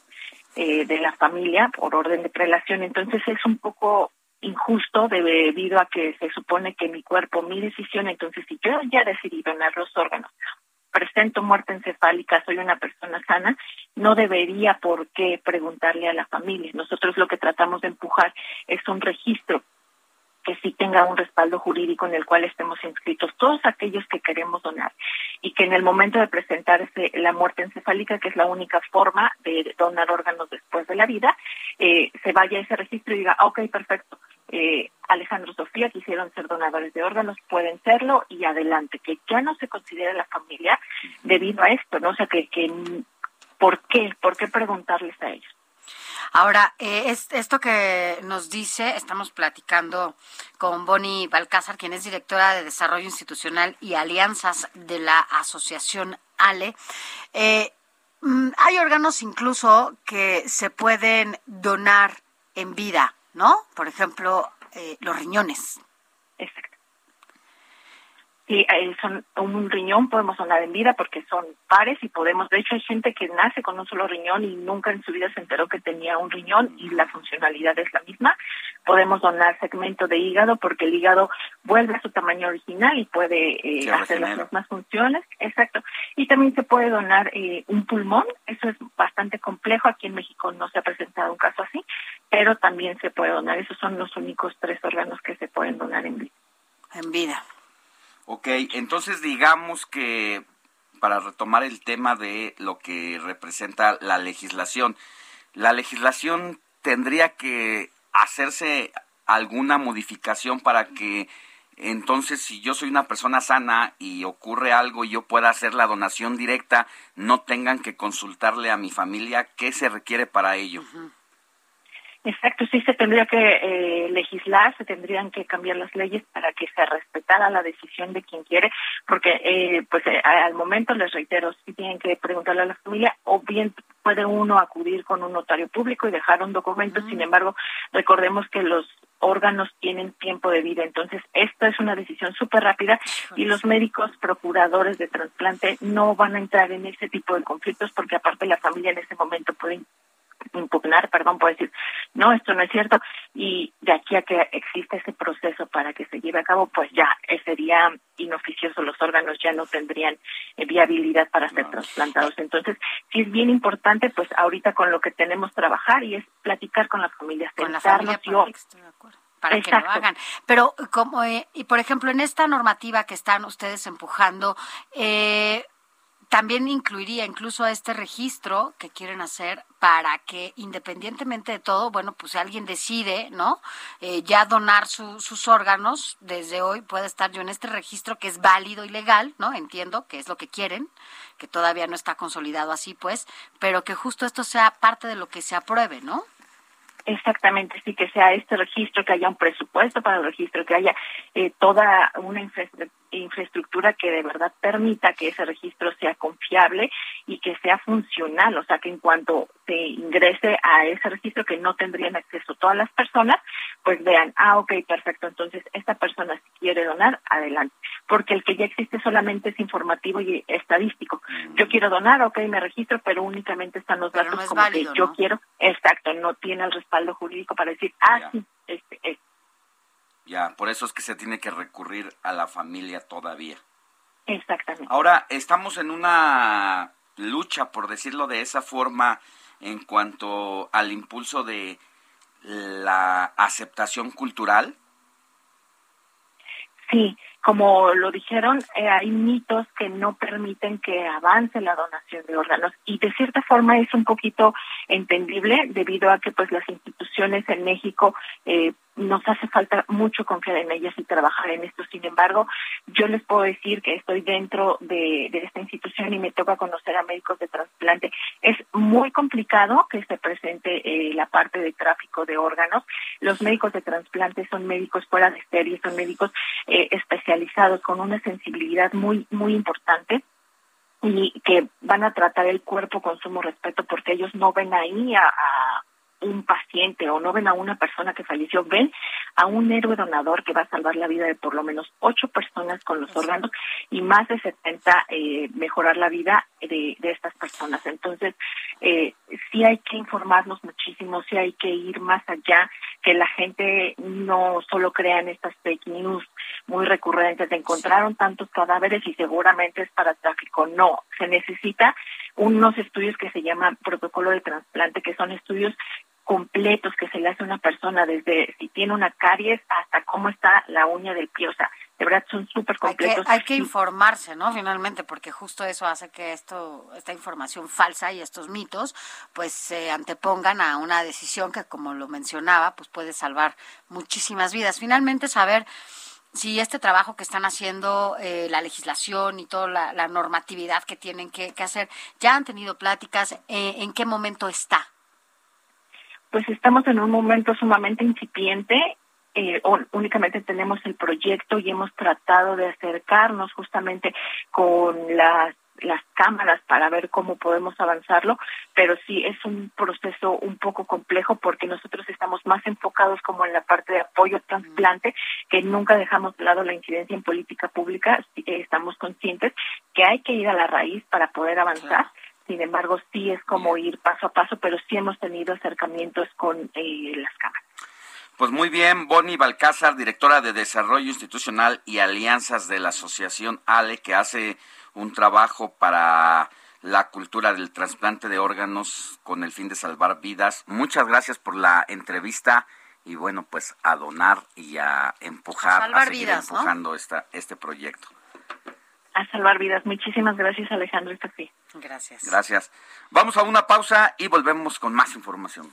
[0.56, 2.82] eh, de la familia por orden de prelación.
[2.82, 8.08] Entonces es un poco injusto debido a que se supone que mi cuerpo, mi decisión,
[8.08, 10.30] entonces si yo ya decidí donar los órganos,
[10.98, 13.56] presento muerte encefálica, soy una persona sana,
[13.94, 16.72] no debería por qué preguntarle a la familia.
[16.74, 18.34] Nosotros lo que tratamos de empujar
[18.66, 19.62] es un registro
[20.48, 24.62] que sí tenga un respaldo jurídico en el cual estemos inscritos todos aquellos que queremos
[24.62, 24.94] donar
[25.42, 29.30] y que en el momento de presentarse la muerte encefálica, que es la única forma
[29.40, 31.36] de donar órganos después de la vida,
[31.78, 34.18] eh, se vaya a ese registro y diga, "Ah, ok, perfecto,
[34.50, 39.54] eh, Alejandro Sofía quisieron ser donadores de órganos, pueden serlo y adelante, que ya no
[39.56, 40.80] se considere la familia
[41.24, 42.08] debido a esto, ¿no?
[42.08, 42.72] O sea, que, que
[43.58, 44.14] ¿por qué?
[44.18, 45.57] ¿Por qué preguntarles a ellos?
[46.32, 50.14] Ahora, eh, es, esto que nos dice, estamos platicando
[50.58, 56.76] con Bonnie Balcázar, quien es directora de Desarrollo Institucional y Alianzas de la Asociación ALE.
[57.32, 57.72] Eh,
[58.20, 62.22] mm, hay órganos incluso que se pueden donar
[62.54, 63.66] en vida, ¿no?
[63.74, 65.80] Por ejemplo, eh, los riñones.
[68.48, 72.60] Sí, eh, son un riñón podemos donar en vida porque son pares y podemos, de
[72.60, 75.40] hecho hay gente que nace con un solo riñón y nunca en su vida se
[75.40, 78.38] enteró que tenía un riñón y la funcionalidad es la misma.
[78.86, 81.28] Podemos donar segmento de hígado porque el hígado
[81.62, 85.24] vuelve a su tamaño original y puede eh, hacer las mismas funciones.
[85.40, 85.82] Exacto.
[86.16, 90.52] Y también se puede donar eh, un pulmón, eso es bastante complejo, aquí en México
[90.52, 91.84] no se ha presentado un caso así,
[92.30, 96.06] pero también se puede donar, esos son los únicos tres órganos que se pueden donar
[96.06, 96.32] en vida.
[96.94, 97.44] En vida.
[98.30, 100.44] Ok, entonces digamos que
[101.00, 104.98] para retomar el tema de lo que representa la legislación,
[105.54, 108.92] la legislación tendría que hacerse
[109.24, 111.26] alguna modificación para que
[111.78, 115.86] entonces si yo soy una persona sana y ocurre algo y yo pueda hacer la
[115.86, 120.84] donación directa, no tengan que consultarle a mi familia qué se requiere para ello.
[122.28, 126.66] Exacto, sí se tendría que eh, legislar, se tendrían que cambiar las leyes para que
[126.76, 128.70] se respetara la decisión de quien quiere,
[129.06, 133.16] porque eh, pues eh, al momento les reitero, sí tienen que preguntarle a la familia
[133.24, 133.72] o bien
[134.02, 137.56] puede uno acudir con un notario público y dejar un documento, sin embargo,
[137.92, 138.86] recordemos que los
[139.20, 143.00] órganos tienen tiempo de vida, entonces esta es una decisión súper rápida
[143.36, 147.90] y los médicos procuradores de trasplante no van a entrar en ese tipo de conflictos
[147.92, 149.80] porque aparte la familia en ese momento puede
[150.54, 151.72] impugnar, perdón, puede decir,
[152.14, 152.98] no, esto no es cierto,
[153.34, 156.90] y de aquí a que exista ese proceso para que se lleve a cabo, pues
[156.92, 160.18] ya sería inoficioso, los órganos ya no tendrían
[160.56, 162.34] eh, viabilidad para ser trasplantados.
[162.36, 162.76] Entonces,
[163.12, 167.00] sí es bien importante, pues ahorita con lo que tenemos trabajar y es platicar con
[167.00, 170.16] las familias, Con la familia y para que esté de acuerdo, para que lo hagan.
[170.46, 174.56] Pero como eh, y por ejemplo en esta normativa que están ustedes empujando,
[174.94, 175.64] eh,
[176.28, 182.12] también incluiría incluso a este registro que quieren hacer para que independientemente de todo, bueno,
[182.12, 183.60] pues si alguien decide, ¿no?
[184.00, 188.28] Eh, ya donar su- sus órganos, desde hoy puede estar yo en este registro que
[188.28, 189.54] es válido y legal, ¿no?
[189.54, 190.88] Entiendo que es lo que quieren,
[191.38, 193.26] que todavía no está consolidado así, pues,
[193.58, 196.22] pero que justo esto sea parte de lo que se apruebe, ¿no?
[197.06, 200.94] Exactamente, sí, que sea este registro, que haya un presupuesto para el registro, que haya
[201.34, 202.68] eh, toda una infra-
[203.10, 206.90] infraestructura que de verdad permita que ese registro sea confiable
[207.26, 211.56] y que sea funcional, o sea, que en cuanto se ingrese a ese registro que
[211.56, 213.36] no tendrían acceso todas las personas,
[213.82, 217.74] pues vean, ah, ok, perfecto, entonces esta persona si quiere donar, adelante,
[218.06, 221.22] porque el que ya existe solamente es informativo y estadístico.
[221.54, 224.60] Yo quiero donar, ok, me registro, pero únicamente están los Pero datos no es como
[224.62, 228.98] válido, que yo quiero, exacto, no tiene el respaldo jurídico para decir, ah, sí, este,
[229.02, 229.28] este.
[230.28, 233.56] Ya, por eso es que se tiene que recurrir a la familia todavía.
[234.26, 234.86] Exactamente.
[234.90, 239.20] Ahora, estamos en una lucha, por decirlo de esa forma,
[239.60, 241.78] en cuanto al impulso de
[242.42, 244.76] la aceptación cultural.
[246.90, 252.36] Sí, como lo dijeron, eh, hay mitos que no permiten que avance la donación de
[252.36, 254.54] órganos y de cierta forma es un poquito
[254.88, 260.56] entendible debido a que pues las instituciones en México eh, nos hace falta mucho confiar
[260.56, 261.84] en ellas y trabajar en esto.
[261.90, 262.46] Sin embargo,
[262.88, 266.96] yo les puedo decir que estoy dentro de, de, esta institución y me toca conocer
[266.96, 268.10] a médicos de trasplante.
[268.48, 272.82] Es muy complicado que se presente eh, la parte de tráfico de órganos.
[273.20, 276.32] Los médicos de trasplante son médicos fuera de serie, son médicos
[276.66, 280.24] eh, especializados con una sensibilidad muy, muy importante
[281.02, 285.14] y que van a tratar el cuerpo con sumo respeto porque ellos no ven ahí
[285.14, 285.84] a, a
[286.28, 288.92] un paciente o no ven a una persona que falleció, ven
[289.36, 292.28] a un héroe donador que va a salvar la vida de por lo menos ocho
[292.28, 293.50] personas con los órganos
[293.90, 297.84] y más de 70 eh, mejorar la vida de, de estas personas.
[297.86, 298.34] Entonces,
[298.80, 299.14] eh,
[299.50, 302.70] sí hay que informarnos muchísimo, sí hay que ir más allá,
[303.02, 306.24] que la gente no solo crea en estas fake news
[306.66, 310.66] muy recurrentes, encontraron tantos cadáveres y seguramente es para tráfico.
[310.66, 311.94] No, se necesita
[312.36, 315.74] unos estudios que se llaman protocolo de trasplante, que son estudios
[316.28, 320.28] completos que se le hace a una persona, desde si tiene una caries hasta cómo
[320.28, 321.48] está la uña del pie.
[321.48, 323.20] O sea, de verdad son súper completos.
[323.20, 324.52] Hay que, hay que informarse, ¿no?
[324.52, 328.94] Finalmente, porque justo eso hace que esto, esta información falsa y estos mitos,
[329.32, 333.56] pues se antepongan a una decisión que, como lo mencionaba, pues puede salvar
[333.88, 334.78] muchísimas vidas.
[334.78, 335.64] Finalmente, saber
[336.34, 340.96] si este trabajo que están haciendo, eh, la legislación y toda la, la normatividad que
[340.96, 341.88] tienen que, que, hacer,
[342.20, 344.88] ya han tenido pláticas, eh, ¿en qué momento está?
[346.30, 348.96] Pues estamos en un momento sumamente incipiente
[349.34, 354.12] eh, únicamente tenemos el proyecto y hemos tratado de acercarnos justamente
[354.50, 358.36] con las las cámaras para ver cómo podemos avanzarlo,
[358.74, 363.52] pero sí es un proceso un poco complejo porque nosotros estamos más enfocados como en
[363.52, 365.14] la parte de apoyo trasplante,
[365.48, 369.52] que nunca dejamos de lado la incidencia en política pública, estamos conscientes
[369.94, 372.06] que hay que ir a la raíz para poder avanzar.
[372.48, 376.70] Sin embargo, sí es como ir paso a paso, pero sí hemos tenido acercamientos con
[376.74, 377.62] eh, las cámaras.
[378.38, 383.98] Pues muy bien, Bonnie Balcázar, directora de Desarrollo Institucional y Alianzas de la Asociación ALE,
[383.98, 384.56] que hace
[384.94, 386.48] un trabajo para
[386.80, 390.64] la cultura del trasplante de órganos con el fin de salvar vidas.
[390.66, 392.66] Muchas gracias por la entrevista
[393.04, 396.94] y bueno, pues a donar y a empujar, a, a seguir vidas, empujando ¿no?
[396.94, 398.08] esta, este proyecto.
[399.14, 399.84] A salvar vidas.
[399.84, 401.50] Muchísimas gracias, Alejandro Estafí.
[401.74, 402.24] Gracias.
[402.24, 402.70] Gracias.
[403.10, 405.72] Vamos a una pausa y volvemos con más información.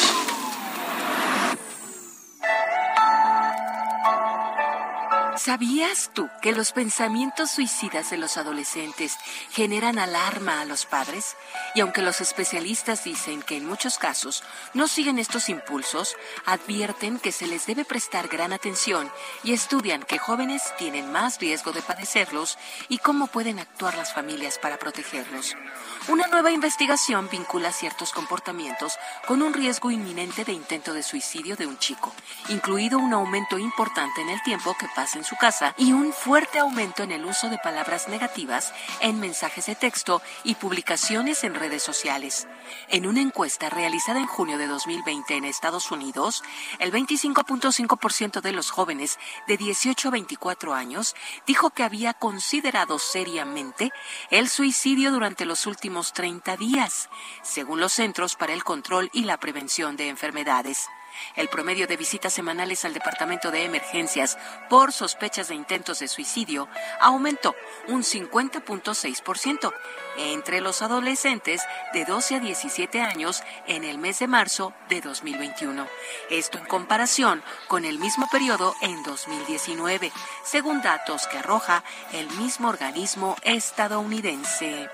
[5.43, 9.17] ¿Sabías tú que los pensamientos suicidas de los adolescentes
[9.49, 11.35] generan alarma a los padres?
[11.73, 14.43] Y aunque los especialistas dicen que en muchos casos
[14.75, 16.15] no siguen estos impulsos,
[16.45, 19.11] advierten que se les debe prestar gran atención
[19.43, 24.59] y estudian que jóvenes tienen más riesgo de padecerlos y cómo pueden actuar las familias
[24.59, 25.55] para protegerlos.
[26.07, 31.65] Una nueva investigación vincula ciertos comportamientos con un riesgo inminente de intento de suicidio de
[31.65, 32.13] un chico,
[32.49, 36.59] incluido un aumento importante en el tiempo que pasa en su casa y un fuerte
[36.59, 41.83] aumento en el uso de palabras negativas en mensajes de texto y publicaciones en redes
[41.83, 42.47] sociales.
[42.89, 46.43] En una encuesta realizada en junio de 2020 en Estados Unidos,
[46.79, 53.91] el 25.5% de los jóvenes de 18 a 24 años dijo que había considerado seriamente
[54.29, 57.09] el suicidio durante los últimos 30 días,
[57.41, 60.87] según los Centros para el Control y la Prevención de Enfermedades.
[61.35, 64.37] El promedio de visitas semanales al Departamento de Emergencias
[64.69, 66.67] por sospechas de intentos de suicidio
[66.99, 67.55] aumentó
[67.87, 69.73] un 50.6%
[70.17, 71.61] entre los adolescentes
[71.93, 75.87] de 12 a 17 años en el mes de marzo de 2021.
[76.29, 80.11] Esto en comparación con el mismo periodo en 2019,
[80.43, 81.83] según datos que arroja
[82.13, 84.89] el mismo organismo estadounidense.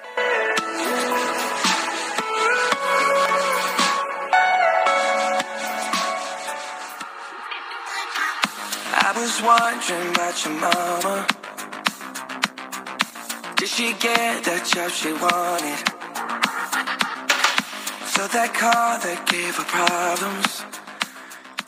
[9.19, 11.25] Was wondering about your mama.
[13.57, 15.79] Did she get that job she wanted?
[18.13, 20.65] So that car that gave her problems.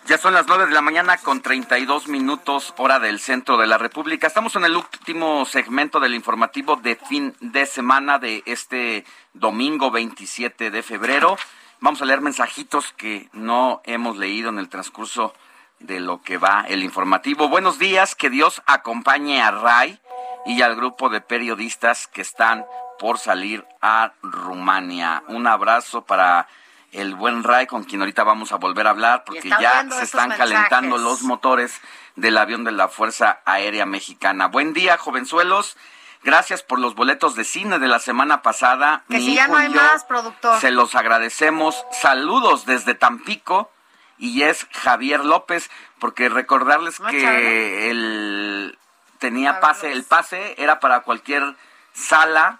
[0.07, 3.77] Ya son las 9 de la mañana con 32 minutos hora del centro de la
[3.77, 4.27] República.
[4.27, 10.71] Estamos en el último segmento del informativo de fin de semana de este domingo 27
[10.71, 11.37] de febrero.
[11.79, 15.33] Vamos a leer mensajitos que no hemos leído en el transcurso
[15.79, 17.49] lo que va el informativo.
[17.49, 19.99] Buenos días, que Dios acompañe a Ray
[20.45, 22.65] y al grupo de periodistas que están
[22.99, 25.23] por salir a Rumania.
[25.27, 26.47] Un abrazo para
[26.91, 30.31] el buen Ray, con quien ahorita vamos a volver a hablar, porque ya se están
[30.31, 31.79] calentando los motores
[32.15, 34.47] del avión de la Fuerza Aérea Mexicana.
[34.47, 35.77] Buen día, jovenzuelos.
[36.21, 39.03] Gracias por los boletos de cine de la semana pasada.
[39.09, 40.59] Que si ya no hay más, productor.
[40.59, 41.85] Se los agradecemos.
[41.91, 43.71] Saludos desde Tampico.
[44.19, 48.77] Y es Javier López, porque recordarles que el
[49.17, 51.55] tenía pase, el pase era para cualquier
[51.93, 52.59] sala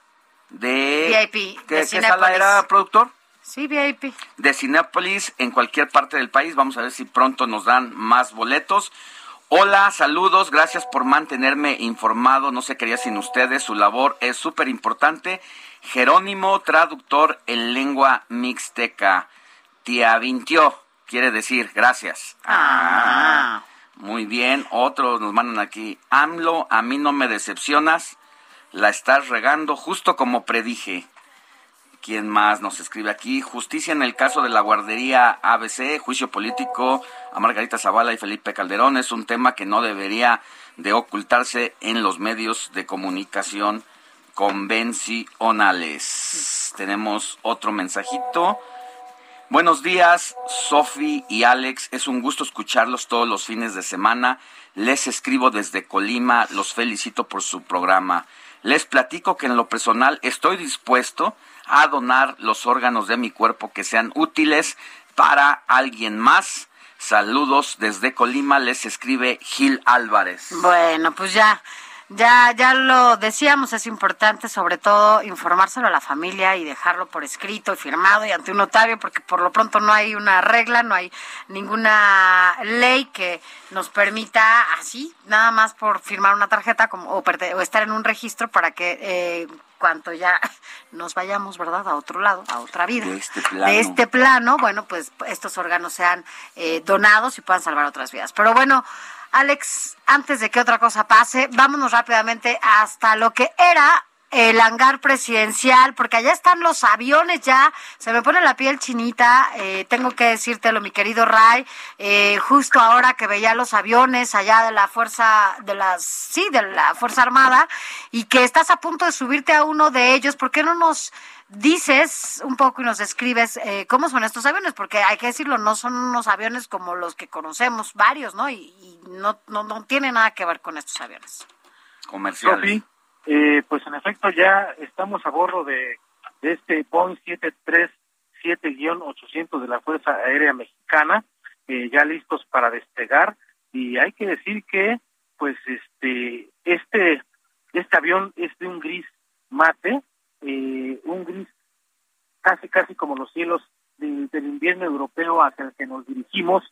[0.49, 1.29] de...
[1.31, 1.59] VIP.
[1.67, 3.09] ¿Qué, ¿qué sala era, productor?
[3.41, 4.13] Sí, VIP.
[4.37, 6.55] de Cinépolis en cualquier parte del país.
[6.55, 8.91] Vamos a ver si pronto nos dan más boletos.
[9.47, 12.51] Hola, saludos, gracias por mantenerme informado.
[12.51, 15.41] No se quería sin ustedes, su labor es súper importante.
[15.81, 19.27] Jerónimo, traductor en lengua mixteca.
[19.81, 20.79] Tía Vintió,
[21.09, 22.37] quiere decir gracias.
[22.45, 23.63] Ah.
[23.95, 25.99] Muy bien, otros nos mandan aquí.
[26.09, 28.15] AMLO, a mí no me decepcionas.
[28.71, 31.05] La estás regando justo como predije.
[32.01, 33.41] ¿Quién más nos escribe aquí?
[33.41, 37.03] Justicia en el caso de la guardería ABC, juicio político
[37.33, 38.95] a Margarita Zavala y Felipe Calderón.
[38.95, 40.41] Es un tema que no debería
[40.77, 43.83] de ocultarse en los medios de comunicación
[44.33, 46.73] convencionales.
[46.77, 48.57] Tenemos otro mensajito.
[49.51, 51.89] Buenos días, Sofi y Alex.
[51.91, 54.39] Es un gusto escucharlos todos los fines de semana.
[54.75, 56.47] Les escribo desde Colima.
[56.51, 58.27] Los felicito por su programa.
[58.61, 61.35] Les platico que en lo personal estoy dispuesto
[61.65, 64.77] a donar los órganos de mi cuerpo que sean útiles
[65.15, 66.67] para alguien más.
[66.99, 70.49] Saludos desde Colima, les escribe Gil Álvarez.
[70.61, 71.63] Bueno, pues ya,
[72.09, 77.23] ya, ya lo decíamos, es importante sobre todo informárselo a la familia y dejarlo por
[77.23, 80.81] escrito y firmado y ante un notario, porque por lo pronto no hay una regla,
[80.81, 81.11] no hay
[81.47, 83.41] ninguna ley que
[83.71, 88.03] nos permita así, nada más por firmar una tarjeta como, o, o estar en un
[88.03, 89.47] registro para que eh,
[89.79, 90.39] cuanto ya
[90.91, 93.05] nos vayamos, ¿verdad?, a otro lado, a otra vida.
[93.05, 93.65] De este plano.
[93.65, 96.23] De este plano, bueno, pues estos órganos sean
[96.55, 98.33] eh, donados y puedan salvar otras vidas.
[98.33, 98.83] Pero bueno,
[99.31, 104.99] Alex, antes de que otra cosa pase, vámonos rápidamente hasta lo que era el hangar
[105.01, 110.11] presidencial, porque allá están los aviones ya, se me pone la piel chinita, eh, tengo
[110.11, 111.65] que decírtelo, mi querido Ray,
[111.97, 116.61] eh, justo ahora que veía los aviones allá de la fuerza, de las, sí, de
[116.61, 117.67] la Fuerza Armada,
[118.11, 121.11] y que estás a punto de subirte a uno de ellos, ¿por qué no nos
[121.49, 124.73] dices un poco y nos describes eh, cómo son estos aviones?
[124.73, 128.49] Porque hay que decirlo, no son unos aviones como los que conocemos, varios, ¿no?
[128.49, 131.47] Y, y no, no, no tiene nada que ver con estos aviones.
[132.07, 132.81] Comerciales.
[133.25, 135.97] Eh, pues en efecto ya estamos a bordo de,
[136.41, 137.17] de este Boeing
[138.43, 141.23] 737-800 de la Fuerza Aérea Mexicana,
[141.67, 143.35] eh, ya listos para despegar
[143.71, 144.99] y hay que decir que
[145.37, 147.21] pues este este
[147.73, 149.05] este avión es de un gris
[149.49, 150.01] mate,
[150.41, 151.47] eh, un gris
[152.41, 153.61] casi casi como los cielos
[153.97, 156.63] de- del invierno europeo hacia el que nos dirigimos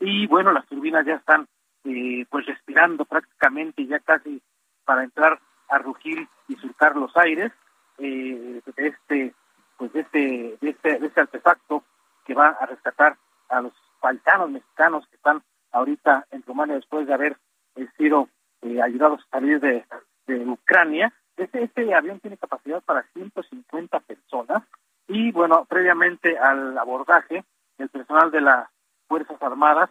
[0.00, 1.46] y bueno las turbinas ya están
[1.84, 4.42] eh, pues respirando prácticamente ya casi
[4.84, 7.52] para entrar a rugir y surcar los aires
[7.98, 9.34] eh, de este
[9.76, 11.84] pues de este, de este de este artefacto
[12.24, 13.16] que va a rescatar
[13.48, 15.42] a los paisanos mexicanos que están
[15.72, 17.36] ahorita en Rumania después de haber
[17.96, 18.28] sido
[18.62, 19.84] eh, ayudados a salir de
[20.46, 21.12] Ucrania.
[21.36, 24.62] Este, este avión tiene capacidad para 150 personas
[25.08, 27.44] y bueno, previamente al abordaje,
[27.78, 28.68] el personal de las
[29.08, 29.90] Fuerzas Armadas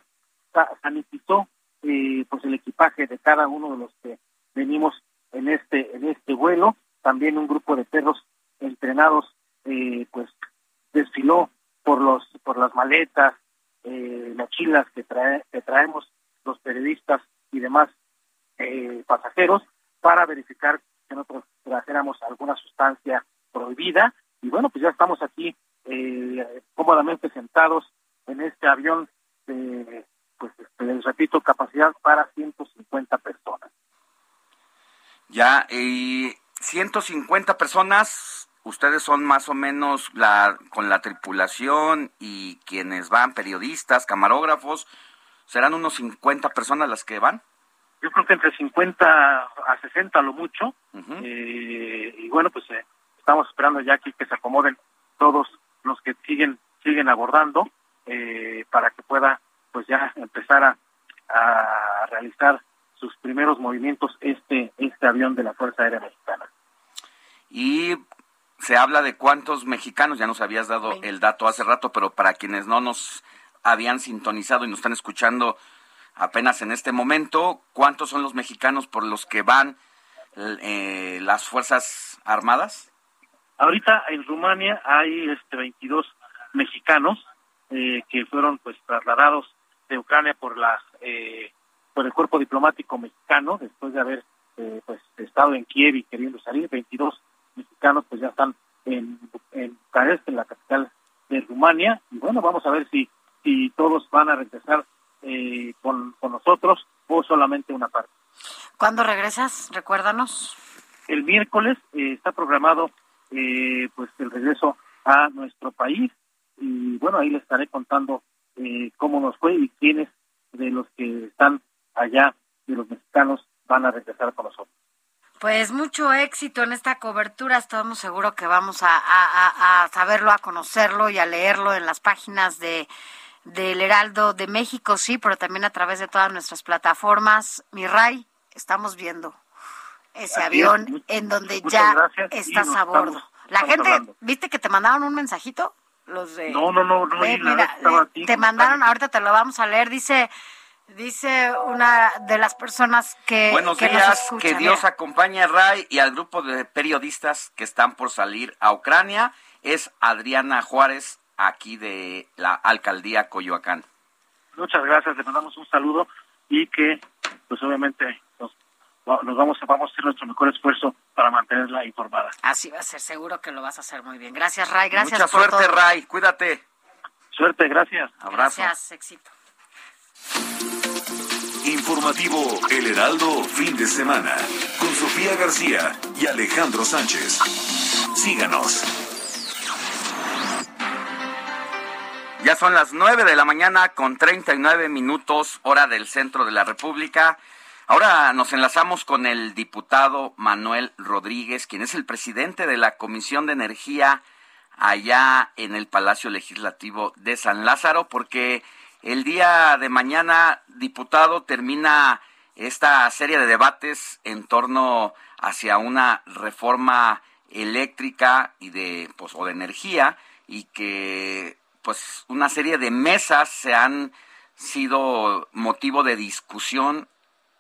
[0.53, 1.47] sa- sanitizó
[1.84, 4.19] eh, pues el equipaje de cada uno de los que
[4.53, 4.93] venimos
[5.31, 6.76] en este en este vuelo.
[7.01, 8.23] También un grupo de perros
[8.59, 9.26] entrenados
[9.65, 10.30] eh, pues
[10.93, 11.49] desfiló
[11.84, 13.34] por los por las maletas,
[13.84, 16.11] eh, mochilas que trae, que traemos
[16.45, 17.89] los periodistas y demás
[18.59, 19.63] eh, pasajeros
[20.01, 20.80] para verificar
[21.12, 25.54] que nosotros trajéramos alguna sustancia prohibida y bueno pues ya estamos aquí
[25.86, 27.86] eh, cómodamente sentados
[28.28, 29.10] en este avión
[29.46, 30.06] de
[30.38, 33.70] pues este, les repito capacidad para 150 personas
[35.28, 43.10] Ya, y 150 personas, ustedes son más o menos la con la tripulación y quienes
[43.10, 44.88] van, periodistas, camarógrafos,
[45.46, 47.42] ¿serán unos 50 personas las que van?
[48.02, 50.73] Yo creo que entre 50 a 60 a lo mucho.
[51.23, 52.84] Eh, y bueno, pues eh,
[53.18, 54.78] estamos esperando ya aquí que se acomoden
[55.18, 55.48] todos
[55.84, 57.69] los que siguen siguen abordando
[58.07, 59.40] eh, para que pueda
[59.72, 60.78] pues ya empezar a,
[61.30, 62.61] a realizar
[62.95, 66.45] sus primeros movimientos este este avión de la Fuerza Aérea Mexicana.
[67.49, 67.95] Y
[68.57, 72.34] se habla de cuántos mexicanos, ya nos habías dado el dato hace rato, pero para
[72.34, 73.23] quienes no nos
[73.64, 75.57] habían sintonizado y nos están escuchando
[76.22, 79.77] apenas en este momento, ¿cuántos son los mexicanos por los que van
[80.38, 82.91] eh, las Fuerzas Armadas?
[83.57, 86.06] Ahorita en Rumania hay este 22
[86.53, 87.18] mexicanos
[87.72, 89.48] eh, que fueron pues trasladados
[89.89, 91.52] de Ucrania por las eh,
[91.93, 94.23] por el cuerpo diplomático mexicano después de haber
[94.57, 97.19] eh, pues estado en Kiev y queriendo salir 22
[97.56, 99.19] mexicanos pues ya están en
[99.53, 100.91] en en la capital
[101.30, 103.10] de Rumania y bueno vamos a ver si
[103.43, 104.85] si todos van a regresar
[105.22, 108.10] eh, con, con nosotros o solamente una parte.
[108.77, 109.69] ¿Cuándo regresas?
[109.73, 110.56] Recuérdanos.
[111.07, 112.89] El miércoles eh, está programado
[113.31, 116.11] eh, pues el regreso a nuestro país
[116.57, 118.23] y bueno ahí les estaré contando
[118.56, 120.10] eh, cómo nos fue y quiénes
[120.52, 121.61] de los que están
[121.95, 122.35] allá
[122.68, 124.76] de los mexicanos van a regresar con nosotros.
[125.39, 127.57] Pues mucho éxito en esta cobertura.
[127.57, 131.99] Estamos seguros que vamos a, a, a, saberlo, a conocerlo y a leerlo en las
[131.99, 132.88] páginas de
[133.43, 137.63] del Heraldo de México, sí, pero también a través de todas nuestras plataformas.
[137.72, 139.35] Mi Ray, estamos viendo
[140.13, 143.22] ese avión en donde ya estás a bordo.
[143.47, 145.73] La gente, ¿viste que te mandaron un mensajito?
[146.05, 147.77] Los de No, no, no, no, mira,
[148.26, 150.30] te mandaron, ahorita te lo vamos a leer, dice
[150.95, 153.51] Dice una de las personas que.
[153.51, 154.89] Buenos que días, nos escucha, que Dios mira.
[154.89, 159.34] acompañe a Ray y al grupo de periodistas que están por salir a Ucrania.
[159.61, 163.84] Es Adriana Juárez, aquí de la alcaldía Coyoacán.
[164.58, 166.08] Muchas gracias, le mandamos un saludo
[166.49, 166.99] y que,
[167.48, 168.52] pues obviamente, nos,
[169.06, 172.30] nos vamos, vamos a hacer nuestro mejor esfuerzo para mantenerla informada.
[172.44, 174.34] Así va a ser, seguro que lo vas a hacer muy bien.
[174.34, 175.76] Gracias, Ray, gracias Mucha por suerte, todo.
[175.76, 176.64] Ray, cuídate.
[177.32, 178.12] Suerte, gracias.
[178.20, 178.62] Abrazo.
[178.62, 179.32] Gracias, éxito.
[181.66, 184.36] Informativo El Heraldo fin de semana
[184.80, 187.40] con Sofía García y Alejandro Sánchez.
[188.16, 189.11] Síganos.
[192.43, 196.63] Ya son las 9 de la mañana con 39 minutos hora del centro de la
[196.63, 197.38] República.
[197.85, 203.45] Ahora nos enlazamos con el diputado Manuel Rodríguez, quien es el presidente de la Comisión
[203.45, 204.23] de Energía
[204.76, 208.63] allá en el Palacio Legislativo de San Lázaro, porque
[209.03, 212.22] el día de mañana, diputado, termina
[212.55, 219.51] esta serie de debates en torno hacia una reforma eléctrica y de pues o de
[219.51, 224.12] energía y que pues una serie de mesas se han
[224.56, 227.08] sido motivo de discusión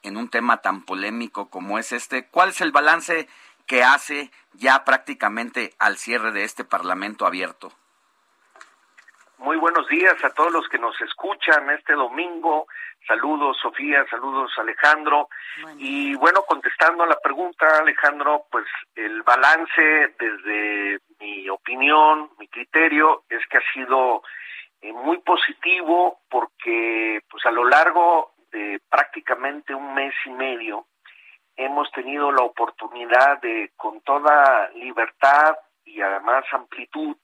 [0.03, 2.27] en un tema tan polémico como es este.
[2.27, 3.27] ¿Cuál es el balance
[3.65, 7.71] que hace ya prácticamente al cierre de este Parlamento abierto?
[9.41, 12.67] Muy buenos días a todos los que nos escuchan este domingo.
[13.07, 15.29] Saludos Sofía, saludos Alejandro.
[15.79, 23.23] Y bueno, contestando a la pregunta, Alejandro, pues el balance desde mi opinión, mi criterio,
[23.29, 24.21] es que ha sido
[24.79, 30.85] eh, muy positivo porque pues a lo largo de prácticamente un mes y medio
[31.55, 37.17] hemos tenido la oportunidad de con toda libertad y además amplitud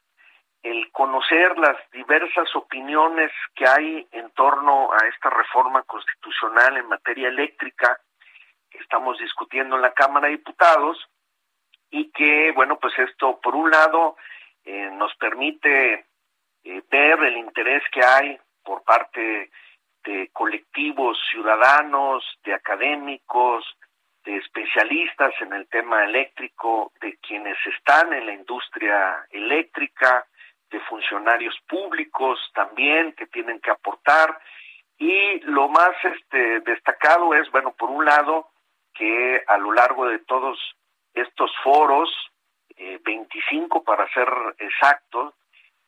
[0.64, 7.30] el conocer las diversas opiniones que hay en torno a esta reforma constitucional en materia
[7.30, 8.00] eléctrica
[8.70, 10.98] que estamos discutiendo en la Cámara de Diputados
[11.90, 14.18] y que, bueno, pues esto, por un lado,
[14.66, 16.06] eh, nos permite
[16.64, 19.50] eh, ver el interés que hay por parte
[20.04, 23.66] de colectivos ciudadanos, de académicos,
[24.26, 30.26] de especialistas en el tema eléctrico, de quienes están en la industria eléctrica,
[30.70, 34.40] de funcionarios públicos también que tienen que aportar.
[34.98, 38.50] Y lo más este destacado es bueno por un lado
[38.94, 40.60] que a lo largo de todos
[41.14, 42.10] estos foros
[42.76, 45.34] eh, 25 para ser exactos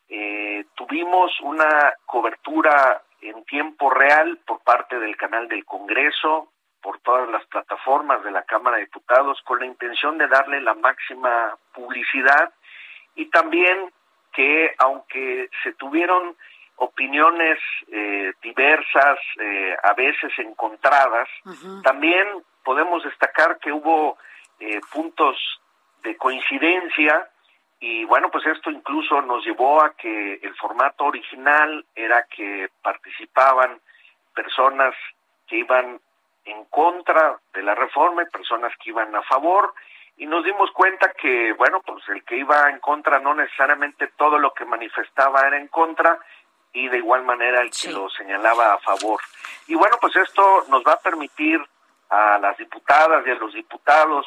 [0.08, 6.52] eh, tuvimos una cobertura en tiempo real por parte del canal del Congreso
[6.82, 10.74] por todas las plataformas de la Cámara de Diputados con la intención de darle la
[10.74, 12.54] máxima publicidad
[13.16, 13.92] y también
[14.40, 16.38] que aunque se tuvieron
[16.78, 17.60] opiniones
[17.92, 21.28] eh, diversas, eh, a veces encontradas,
[21.84, 22.26] también
[22.64, 24.18] podemos destacar que hubo
[24.62, 25.36] eh, puntos
[26.04, 27.28] de coincidencia
[27.82, 33.78] y bueno, pues esto incluso nos llevó a que el formato original era que participaban
[34.34, 34.96] personas
[35.48, 36.00] que iban
[36.46, 39.74] en contra de la reforma y personas que iban a favor
[40.20, 44.38] y nos dimos cuenta que, bueno, pues el que iba en contra no necesariamente todo
[44.38, 46.20] lo que manifestaba era en contra
[46.74, 49.22] y de igual manera el que lo señalaba a favor.
[49.68, 51.62] Y bueno, pues esto nos va a permitir
[52.10, 54.26] a las diputadas y a los diputados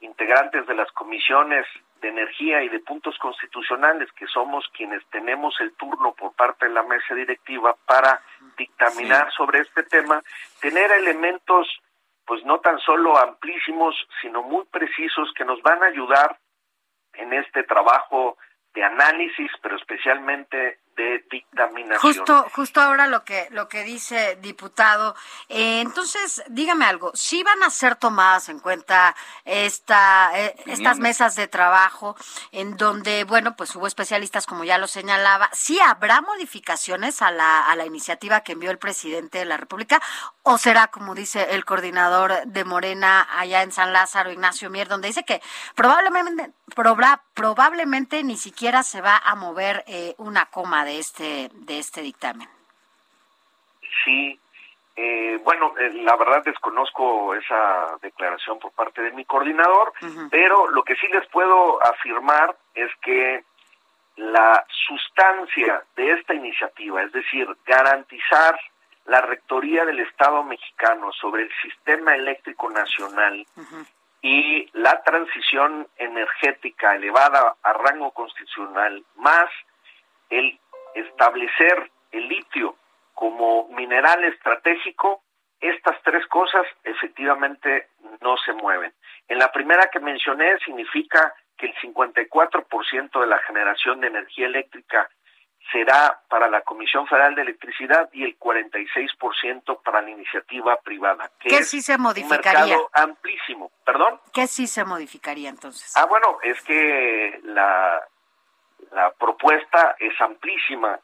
[0.00, 1.66] integrantes de las comisiones
[2.02, 6.74] de energía y de puntos constitucionales, que somos quienes tenemos el turno por parte de
[6.74, 8.20] la mesa directiva para
[8.58, 10.22] dictaminar sobre este tema,
[10.60, 11.66] tener elementos
[12.30, 16.38] pues no tan solo amplísimos, sino muy precisos que nos van a ayudar
[17.14, 18.38] en este trabajo
[18.72, 22.00] de análisis, pero especialmente de dictaminación.
[22.00, 25.14] Justo, justo ahora lo que lo que dice diputado.
[25.48, 27.10] Eh, entonces, dígame algo.
[27.14, 29.14] Si van a ser tomadas en cuenta
[29.44, 32.16] esta eh, estas mesas de trabajo
[32.52, 35.50] en donde, bueno, pues hubo especialistas como ya lo señalaba.
[35.52, 40.00] ¿Sí habrá modificaciones a la a la iniciativa que envió el presidente de la República
[40.42, 45.08] o será como dice el coordinador de Morena allá en San Lázaro, Ignacio Mier, donde
[45.08, 45.42] dice que
[45.74, 46.52] probablemente
[47.34, 52.48] probablemente ni siquiera se va a mover eh, una coma de este de este dictamen.
[54.04, 54.38] Sí,
[54.96, 59.92] eh, bueno, eh, la verdad desconozco esa declaración por parte de mi coordinador,
[60.30, 63.44] pero lo que sí les puedo afirmar es que
[64.16, 68.60] la sustancia de esta iniciativa, es decir, garantizar
[69.06, 73.46] la rectoría del Estado mexicano sobre el sistema eléctrico nacional
[74.20, 79.48] y la transición energética elevada a rango constitucional, más
[80.28, 80.58] el
[80.94, 82.76] establecer el litio
[83.14, 85.22] como mineral estratégico,
[85.60, 87.88] estas tres cosas efectivamente
[88.20, 88.92] no se mueven.
[89.28, 95.08] En la primera que mencioné significa que el 54% de la generación de energía eléctrica
[95.70, 101.30] será para la Comisión Federal de Electricidad y el 46% para la iniciativa privada.
[101.38, 102.62] Que ¿Qué sí se modificaría?
[102.62, 103.70] Un mercado amplísimo.
[103.84, 104.20] ¿Perdón?
[104.32, 105.94] ¿Qué sí se modificaría entonces?
[105.96, 108.02] Ah, bueno, es que la,
[108.92, 110.98] la propuesta es amplísima.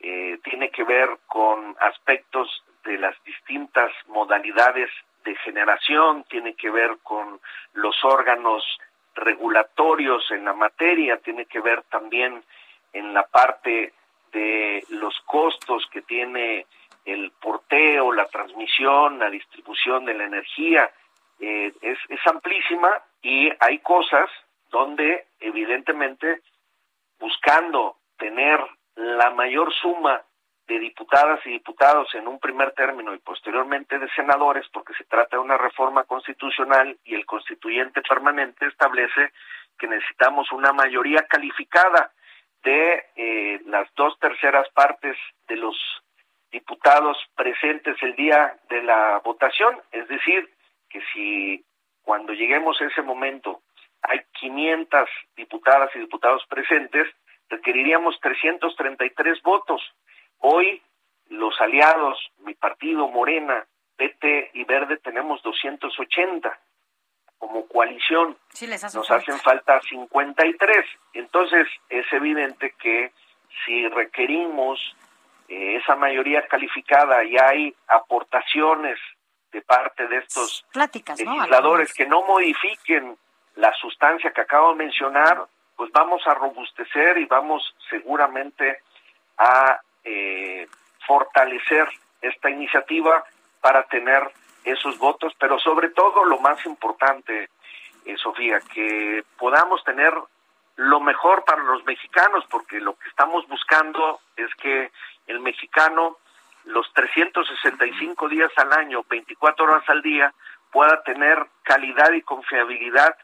[0.00, 4.90] Eh, tiene que ver con aspectos de las distintas modalidades
[5.24, 7.40] de generación, tiene que ver con
[7.74, 8.64] los órganos
[9.14, 12.42] regulatorios en la materia, tiene que ver también
[12.92, 13.92] en la parte
[14.32, 16.66] de los costos que tiene
[17.04, 20.90] el porteo, la transmisión, la distribución de la energía,
[21.40, 24.30] eh, es, es amplísima y hay cosas
[24.70, 26.40] donde evidentemente
[27.22, 28.58] buscando tener
[28.96, 30.20] la mayor suma
[30.66, 35.36] de diputadas y diputados en un primer término y posteriormente de senadores, porque se trata
[35.36, 39.32] de una reforma constitucional y el constituyente permanente establece
[39.78, 42.12] que necesitamos una mayoría calificada
[42.64, 45.76] de eh, las dos terceras partes de los
[46.50, 50.50] diputados presentes el día de la votación, es decir,
[50.88, 51.64] que si
[52.02, 53.62] cuando lleguemos a ese momento
[54.02, 57.06] hay 500 diputadas y diputados presentes,
[57.48, 59.80] requeriríamos 333 votos.
[60.38, 60.82] Hoy
[61.28, 63.64] los aliados, mi partido Morena,
[63.96, 66.58] PT y Verde tenemos 280
[67.38, 68.36] como coalición.
[68.94, 70.86] Nos hacen falta 53.
[71.14, 73.12] Entonces es evidente que
[73.64, 74.80] si requerimos
[75.48, 78.98] eh, esa mayoría calificada y hay aportaciones
[79.52, 80.64] de parte de estos
[81.18, 83.16] legisladores que no modifiquen
[83.56, 85.44] la sustancia que acabo de mencionar,
[85.76, 88.82] pues vamos a robustecer y vamos seguramente
[89.38, 90.66] a eh,
[91.06, 91.88] fortalecer
[92.20, 93.24] esta iniciativa
[93.60, 94.22] para tener
[94.64, 97.48] esos votos, pero sobre todo lo más importante,
[98.04, 100.12] eh, Sofía, que podamos tener
[100.76, 104.90] lo mejor para los mexicanos, porque lo que estamos buscando es que
[105.26, 106.16] el mexicano
[106.64, 110.32] los 365 días al año, 24 horas al día,
[110.70, 113.16] pueda tener calidad y confiabilidad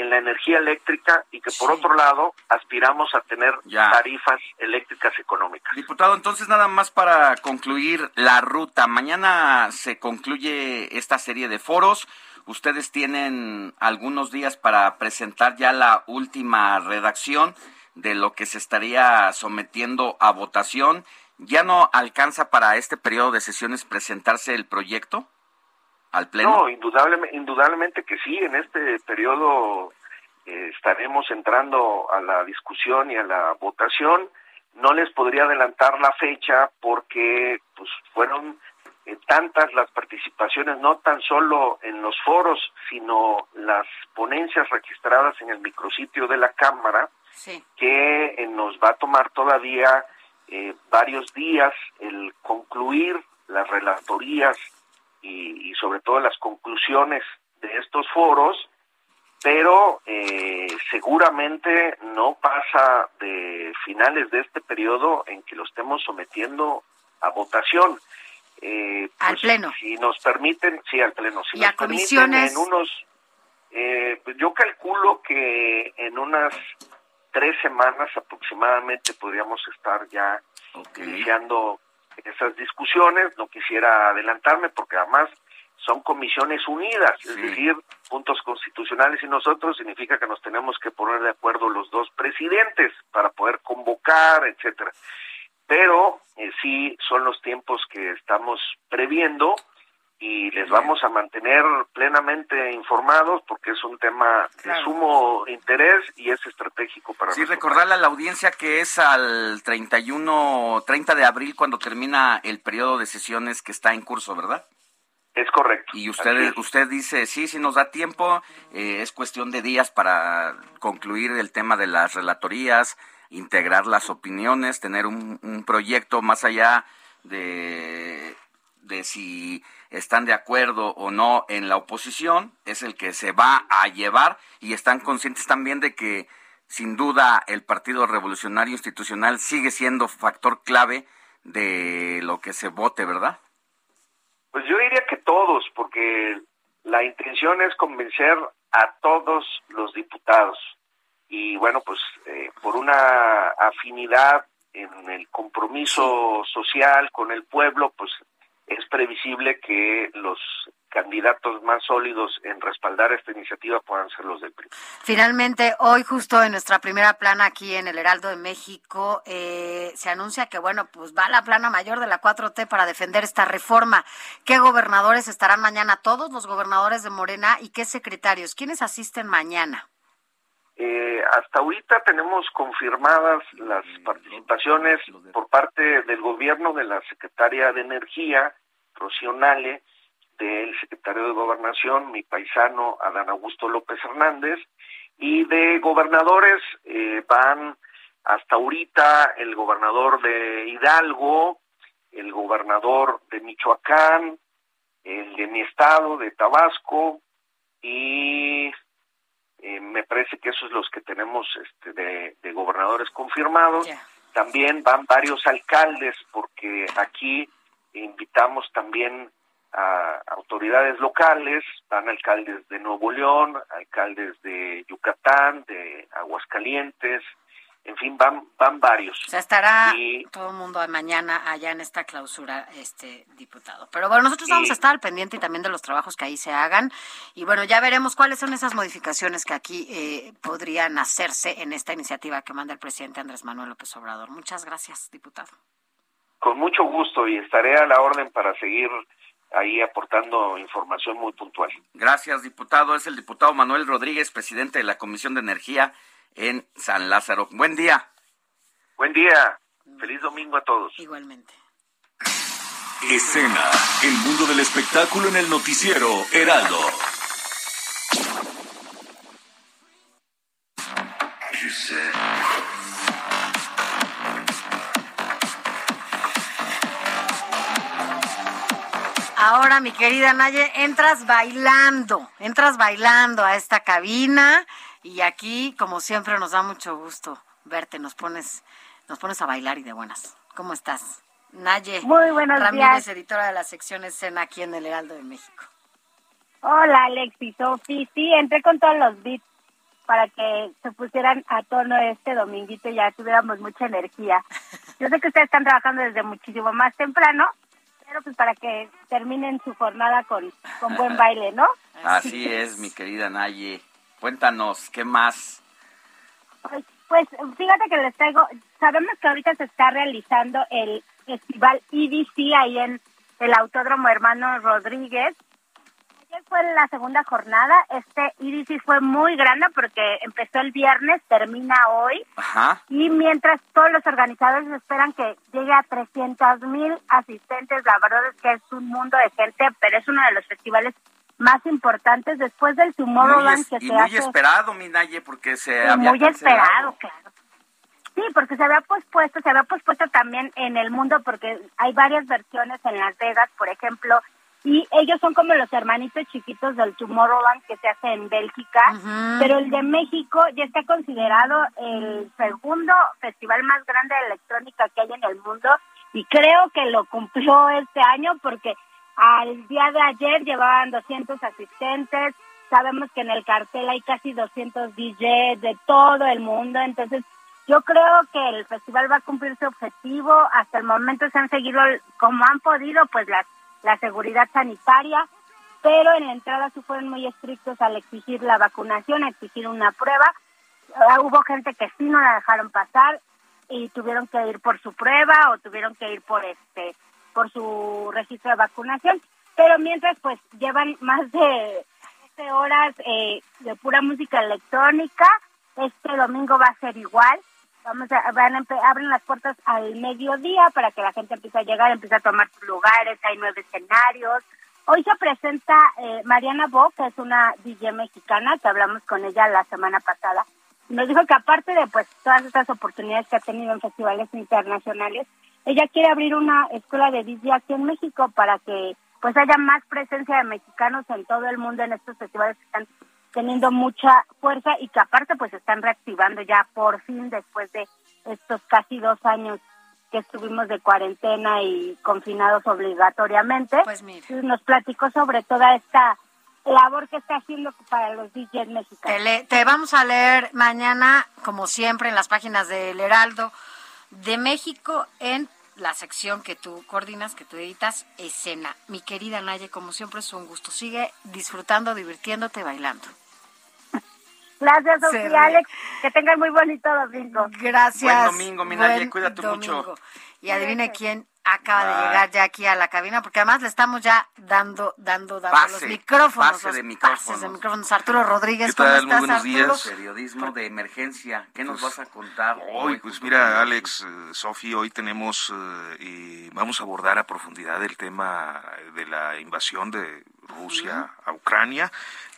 [0.00, 5.74] en la energía eléctrica y que por otro lado aspiramos a tener tarifas eléctricas económicas.
[5.76, 8.86] Diputado, entonces nada más para concluir la ruta.
[8.86, 12.08] Mañana se concluye esta serie de foros.
[12.46, 17.54] Ustedes tienen algunos días para presentar ya la última redacción
[17.94, 21.04] de lo que se estaría sometiendo a votación.
[21.38, 25.26] ¿Ya no alcanza para este periodo de sesiones presentarse el proyecto?
[26.12, 26.50] Al Pleno?
[26.50, 29.92] No, indudablemente, indudablemente que sí, en este periodo
[30.46, 34.28] eh, estaremos entrando a la discusión y a la votación.
[34.74, 38.58] No les podría adelantar la fecha porque pues fueron
[39.06, 42.58] eh, tantas las participaciones, no tan solo en los foros,
[42.88, 47.08] sino las ponencias registradas en el micrositio de la Cámara,
[47.76, 50.04] que eh, nos va a tomar todavía
[50.90, 53.16] varios días el concluir
[53.46, 54.58] las relatorías
[55.22, 57.22] y, sobre todo las conclusiones
[57.60, 58.56] de estos foros,
[59.42, 66.82] pero eh, seguramente no pasa de finales de este periodo en que lo estemos sometiendo
[67.20, 67.98] a votación.
[68.60, 69.72] Eh, al pues, pleno.
[69.78, 71.42] Si nos permiten, sí, al pleno.
[71.44, 72.52] Si y a comisiones.
[72.52, 73.06] en unos,
[73.70, 76.54] eh, pues yo calculo que en unas
[77.32, 80.40] tres semanas aproximadamente podríamos estar ya
[80.96, 81.80] iniciando
[82.24, 83.36] esas discusiones.
[83.36, 85.30] No quisiera adelantarme porque además
[85.76, 87.74] son comisiones unidas, es decir,
[88.08, 92.92] puntos constitucionales y nosotros significa que nos tenemos que poner de acuerdo los dos presidentes
[93.10, 94.92] para poder convocar, etcétera
[95.70, 99.54] pero eh, sí son los tiempos que estamos previendo
[100.22, 106.30] y les vamos a mantener plenamente informados porque es un tema de sumo interés y
[106.30, 111.56] es estratégico para Sí, recordarle a la audiencia que es al 31, 30 de abril
[111.56, 114.66] cuando termina el periodo de sesiones que está en curso, ¿verdad?
[115.34, 115.92] Es correcto.
[115.94, 118.42] Y usted, usted dice, sí, sí nos da tiempo,
[118.74, 122.98] eh, es cuestión de días para concluir el tema de las relatorías,
[123.30, 126.84] integrar las opiniones, tener un, un proyecto más allá
[127.22, 128.36] de,
[128.82, 133.66] de si están de acuerdo o no en la oposición, es el que se va
[133.68, 136.28] a llevar y están conscientes también de que
[136.66, 141.06] sin duda el Partido Revolucionario Institucional sigue siendo factor clave
[141.42, 143.40] de lo que se vote, ¿verdad?
[144.52, 146.40] Pues yo diría que todos, porque
[146.84, 148.36] la intención es convencer
[148.72, 150.58] a todos los diputados
[151.28, 158.10] y bueno, pues eh, por una afinidad en el compromiso social con el pueblo, pues
[158.70, 160.38] es previsible que los
[160.88, 164.68] candidatos más sólidos en respaldar esta iniciativa puedan ser los del PRI.
[165.02, 170.10] Finalmente, hoy justo en nuestra primera plana aquí en el Heraldo de México, eh, se
[170.10, 174.04] anuncia que, bueno, pues va la plana mayor de la 4T para defender esta reforma.
[174.44, 176.00] ¿Qué gobernadores estarán mañana?
[176.02, 178.54] Todos los gobernadores de Morena y qué secretarios.
[178.54, 179.88] ¿Quiénes asisten mañana?
[180.82, 184.98] Eh, hasta ahorita tenemos confirmadas las participaciones
[185.30, 188.54] por parte del gobierno de la secretaria de Energía,
[189.34, 189.82] Nale,
[190.38, 194.58] del secretario de Gobernación, mi paisano Adán Augusto López Hernández,
[195.18, 197.76] y de gobernadores eh, van
[198.24, 201.60] hasta ahorita el gobernador de Hidalgo,
[202.12, 204.38] el gobernador de Michoacán,
[205.04, 207.20] el de mi estado, de Tabasco,
[207.82, 208.70] y
[209.58, 213.88] eh, me parece que esos los que tenemos este, de, gobernadores confirmados.
[214.32, 217.48] También van varios alcaldes, porque aquí
[217.92, 219.30] invitamos también
[219.72, 227.22] a autoridades locales, van alcaldes de Nuevo León, alcaldes de Yucatán, de Aguascalientes,
[227.84, 229.18] en fin, van, van varios.
[229.26, 229.94] O sea, estará
[230.30, 233.88] todo el mundo mañana allá en esta clausura, este diputado.
[233.90, 236.36] Pero bueno, nosotros vamos a estar al pendiente y también de los trabajos que ahí
[236.36, 236.90] se hagan.
[237.34, 241.94] Y bueno, ya veremos cuáles son esas modificaciones que aquí eh, podrían hacerse en esta
[241.94, 244.30] iniciativa que manda el presidente Andrés Manuel López Obrador.
[244.30, 245.50] Muchas gracias, diputado.
[246.40, 248.88] Con mucho gusto y estaré a la orden para seguir
[249.52, 251.70] ahí aportando información muy puntual.
[251.94, 252.94] Gracias, diputado.
[252.94, 255.92] Es el diputado Manuel Rodríguez, presidente de la Comisión de Energía
[256.34, 257.48] en San Lázaro.
[257.52, 258.08] Buen día.
[258.96, 259.58] Buen día.
[259.98, 260.92] Feliz domingo a todos.
[260.98, 261.52] Igualmente.
[263.10, 263.70] Escena,
[264.04, 266.78] el mundo del espectáculo en el noticiero Heraldo.
[279.70, 284.66] Ahora, mi querida Naye, entras bailando, entras bailando a esta cabina
[285.04, 288.00] y aquí, como siempre, nos da mucho gusto verte.
[288.00, 288.64] Nos pones,
[289.08, 290.36] nos pones a bailar y de buenas.
[290.56, 291.22] ¿Cómo estás?
[291.52, 295.62] Naye Muy buenos Ramírez, editora de la sección escena aquí en el Heraldo de México.
[296.62, 298.08] Hola, Alexi, Sofi.
[298.12, 299.44] Sí, entré con todos los beats
[300.04, 304.44] para que se pusieran a tono este dominguito y ya tuviéramos mucha energía.
[304.98, 307.46] Yo sé que ustedes están trabajando desde muchísimo más temprano,
[308.22, 311.66] pues para que terminen su jornada con, con buen baile, ¿no?
[312.04, 313.80] Así es, mi querida Naye.
[314.20, 315.62] Cuéntanos, ¿qué más?
[316.62, 318.46] Pues, pues, fíjate que les traigo,
[318.78, 323.00] sabemos que ahorita se está realizando el festival EDC ahí en
[323.40, 325.34] el Autódromo Hermano Rodríguez.
[326.40, 331.74] Ayer fue la segunda jornada, este EDC fue muy grande porque empezó el viernes, termina
[331.88, 332.24] hoy.
[332.36, 332.82] Ajá.
[332.88, 338.40] Y mientras todos los organizadores esperan que llegue a 300 mil asistentes, la verdad es
[338.40, 340.94] que es un mundo de gente, pero es uno de los festivales
[341.38, 344.18] más importantes después del Tomorrowland que y se muy hace.
[344.18, 346.60] esperado, mi Naye, porque se había muy cancelado.
[346.60, 347.30] esperado, claro.
[348.14, 352.26] Sí, porque se había pospuesto, se había pospuesto también en el mundo porque hay varias
[352.26, 354.20] versiones en Las Vegas, por ejemplo,
[354.62, 358.82] y ellos son como los hermanitos chiquitos del Tomorrowland que se hace en Bélgica,
[359.38, 365.00] pero el de México ya está considerado el segundo festival más grande de electrónica que
[365.00, 365.68] hay en el mundo
[366.12, 368.74] y creo que lo cumplió este año porque
[369.16, 372.34] al día de ayer llevaban 200 asistentes,
[372.68, 377.24] sabemos que en el cartel hay casi 200 DJs de todo el mundo, entonces
[377.66, 381.48] yo creo que el festival va a cumplir su objetivo, hasta el momento se han
[381.48, 381.80] seguido
[382.18, 383.46] como han podido pues las
[383.82, 385.26] la seguridad sanitaria,
[385.82, 390.32] pero en la entrada sí fueron muy estrictos al exigir la vacunación, exigir una prueba.
[390.94, 393.20] Ah, hubo gente que sí no la dejaron pasar
[393.68, 396.94] y tuvieron que ir por su prueba o tuvieron que ir por este
[397.32, 399.20] por su registro de vacunación,
[399.54, 401.86] pero mientras pues llevan más de
[402.36, 405.28] 12 horas eh, de pura música electrónica,
[405.76, 407.38] este domingo va a ser igual,
[407.84, 411.90] vamos a, van abren las puertas al mediodía para que la gente empiece a llegar,
[411.90, 414.42] empiece a tomar sus lugares, hay nueve escenarios.
[414.86, 419.48] Hoy se presenta eh, Mariana Bo, que es una DJ mexicana, que hablamos con ella
[419.48, 420.44] la semana pasada.
[420.88, 425.26] Nos dijo que aparte de pues todas estas oportunidades que ha tenido en festivales internacionales,
[425.64, 429.84] ella quiere abrir una escuela de DJ aquí en México para que pues haya más
[429.86, 432.88] presencia de mexicanos en todo el mundo en estos festivales que están
[433.32, 437.86] teniendo mucha fuerza y que aparte pues están reactivando ya por fin después de
[438.24, 439.60] estos casi dos años
[440.10, 443.80] que estuvimos de cuarentena y confinados obligatoriamente.
[443.84, 444.02] Pues
[444.42, 446.18] Nos platicó sobre toda esta
[446.64, 449.24] labor que está haciendo para los DJs mexicanos.
[449.24, 453.52] Te, te vamos a leer mañana, como siempre, en las páginas del Heraldo
[454.10, 455.48] de México en
[455.80, 458.76] la sección que tú coordinas, que tú editas, escena.
[458.86, 460.70] Mi querida Naye, como siempre es un gusto.
[460.70, 463.06] Sigue disfrutando, divirtiéndote, bailando.
[464.60, 465.70] Gracias, Sofía, Alex.
[466.02, 467.46] Que tengan muy bonito domingo.
[467.60, 468.02] Gracias.
[468.02, 469.94] Buen domingo, mi Naye, cuídate mucho.
[470.42, 474.00] Y adivine quién acaba de llegar ya aquí a la cabina, porque además le estamos
[474.02, 476.52] ya dando, dando, dando Pase, los micrófonos.
[476.52, 477.24] pase los de micrófonos.
[477.24, 477.92] pases de micrófonos.
[477.92, 479.00] Arturo Rodríguez, ¿Qué tal?
[479.00, 479.74] ¿cómo Muy estás, buenos Arturo?
[479.74, 479.82] días.
[479.96, 481.48] Periodismo de emergencia.
[481.54, 486.50] ¿Qué nos vas a contar Hoy, pues mira, Alex, eh, Sofi, hoy tenemos, eh, y
[486.50, 488.62] vamos a abordar a profundidad el tema
[488.94, 491.90] de la invasión de Rusia a Ucrania.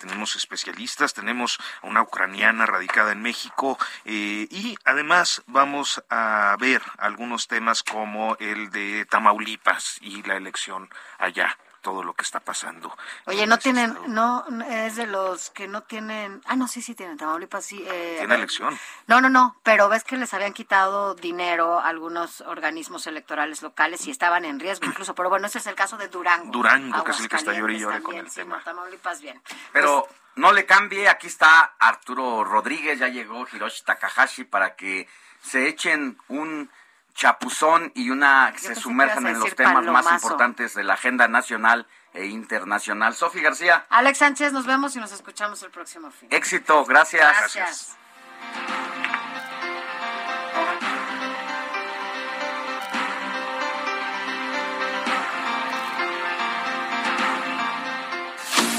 [0.02, 7.46] Tenemos especialistas, tenemos una ucraniana radicada en México eh, y además vamos a ver algunos
[7.46, 12.96] temas como el de Tamaulipas y la elección allá todo lo que está pasando.
[13.26, 16.94] Oye, no tienen, no, no, es de los que no tienen, ah, no, sí, sí
[16.94, 17.84] tienen, Tamaulipas, sí.
[17.86, 18.78] Eh, Tiene elección.
[19.08, 24.06] No, no, no, pero ves que les habían quitado dinero a algunos organismos electorales locales
[24.06, 26.50] y estaban en riesgo incluso, pero bueno, ese es el caso de Durango.
[26.52, 28.58] Durango, que es el que está y llore con el sí, tema.
[28.58, 29.42] no, Tamaulipas bien.
[29.72, 35.08] Pero no le cambie, aquí está Arturo Rodríguez, ya llegó Hiroshi Takahashi para que
[35.42, 36.70] se echen un
[37.14, 40.94] chapuzón y una se que sumerjan ibas a en los temas más importantes de la
[40.94, 43.14] agenda nacional e internacional.
[43.14, 46.28] Sofi García, Alex Sánchez, nos vemos y nos escuchamos el próximo fin.
[46.30, 47.36] éxito, gracias.
[47.38, 47.96] Gracias.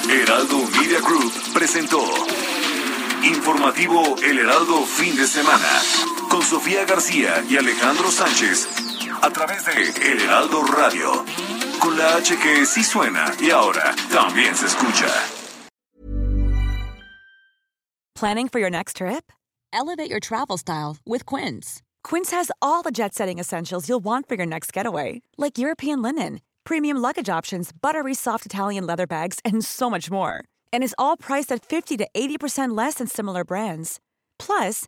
[0.09, 2.03] Heraldo Media Group presentó
[3.23, 8.67] Informativo El Heraldo Fin de Semana con Sofía García y Alejandro Sánchez
[9.21, 11.23] a través de El Heraldo Radio
[11.79, 15.05] con la H que sí suena y ahora también se escucha.
[18.15, 19.31] Planning for your next trip?
[19.71, 21.83] Elevate your travel style with Quince.
[22.03, 26.01] Quince has all the jet setting essentials you'll want for your next getaway, like European
[26.01, 30.43] linen, premium luggage options, buttery soft Italian leather bags, and so much more.
[30.71, 33.99] And is all priced at 50 to 80% less than similar brands.
[34.39, 34.87] Plus,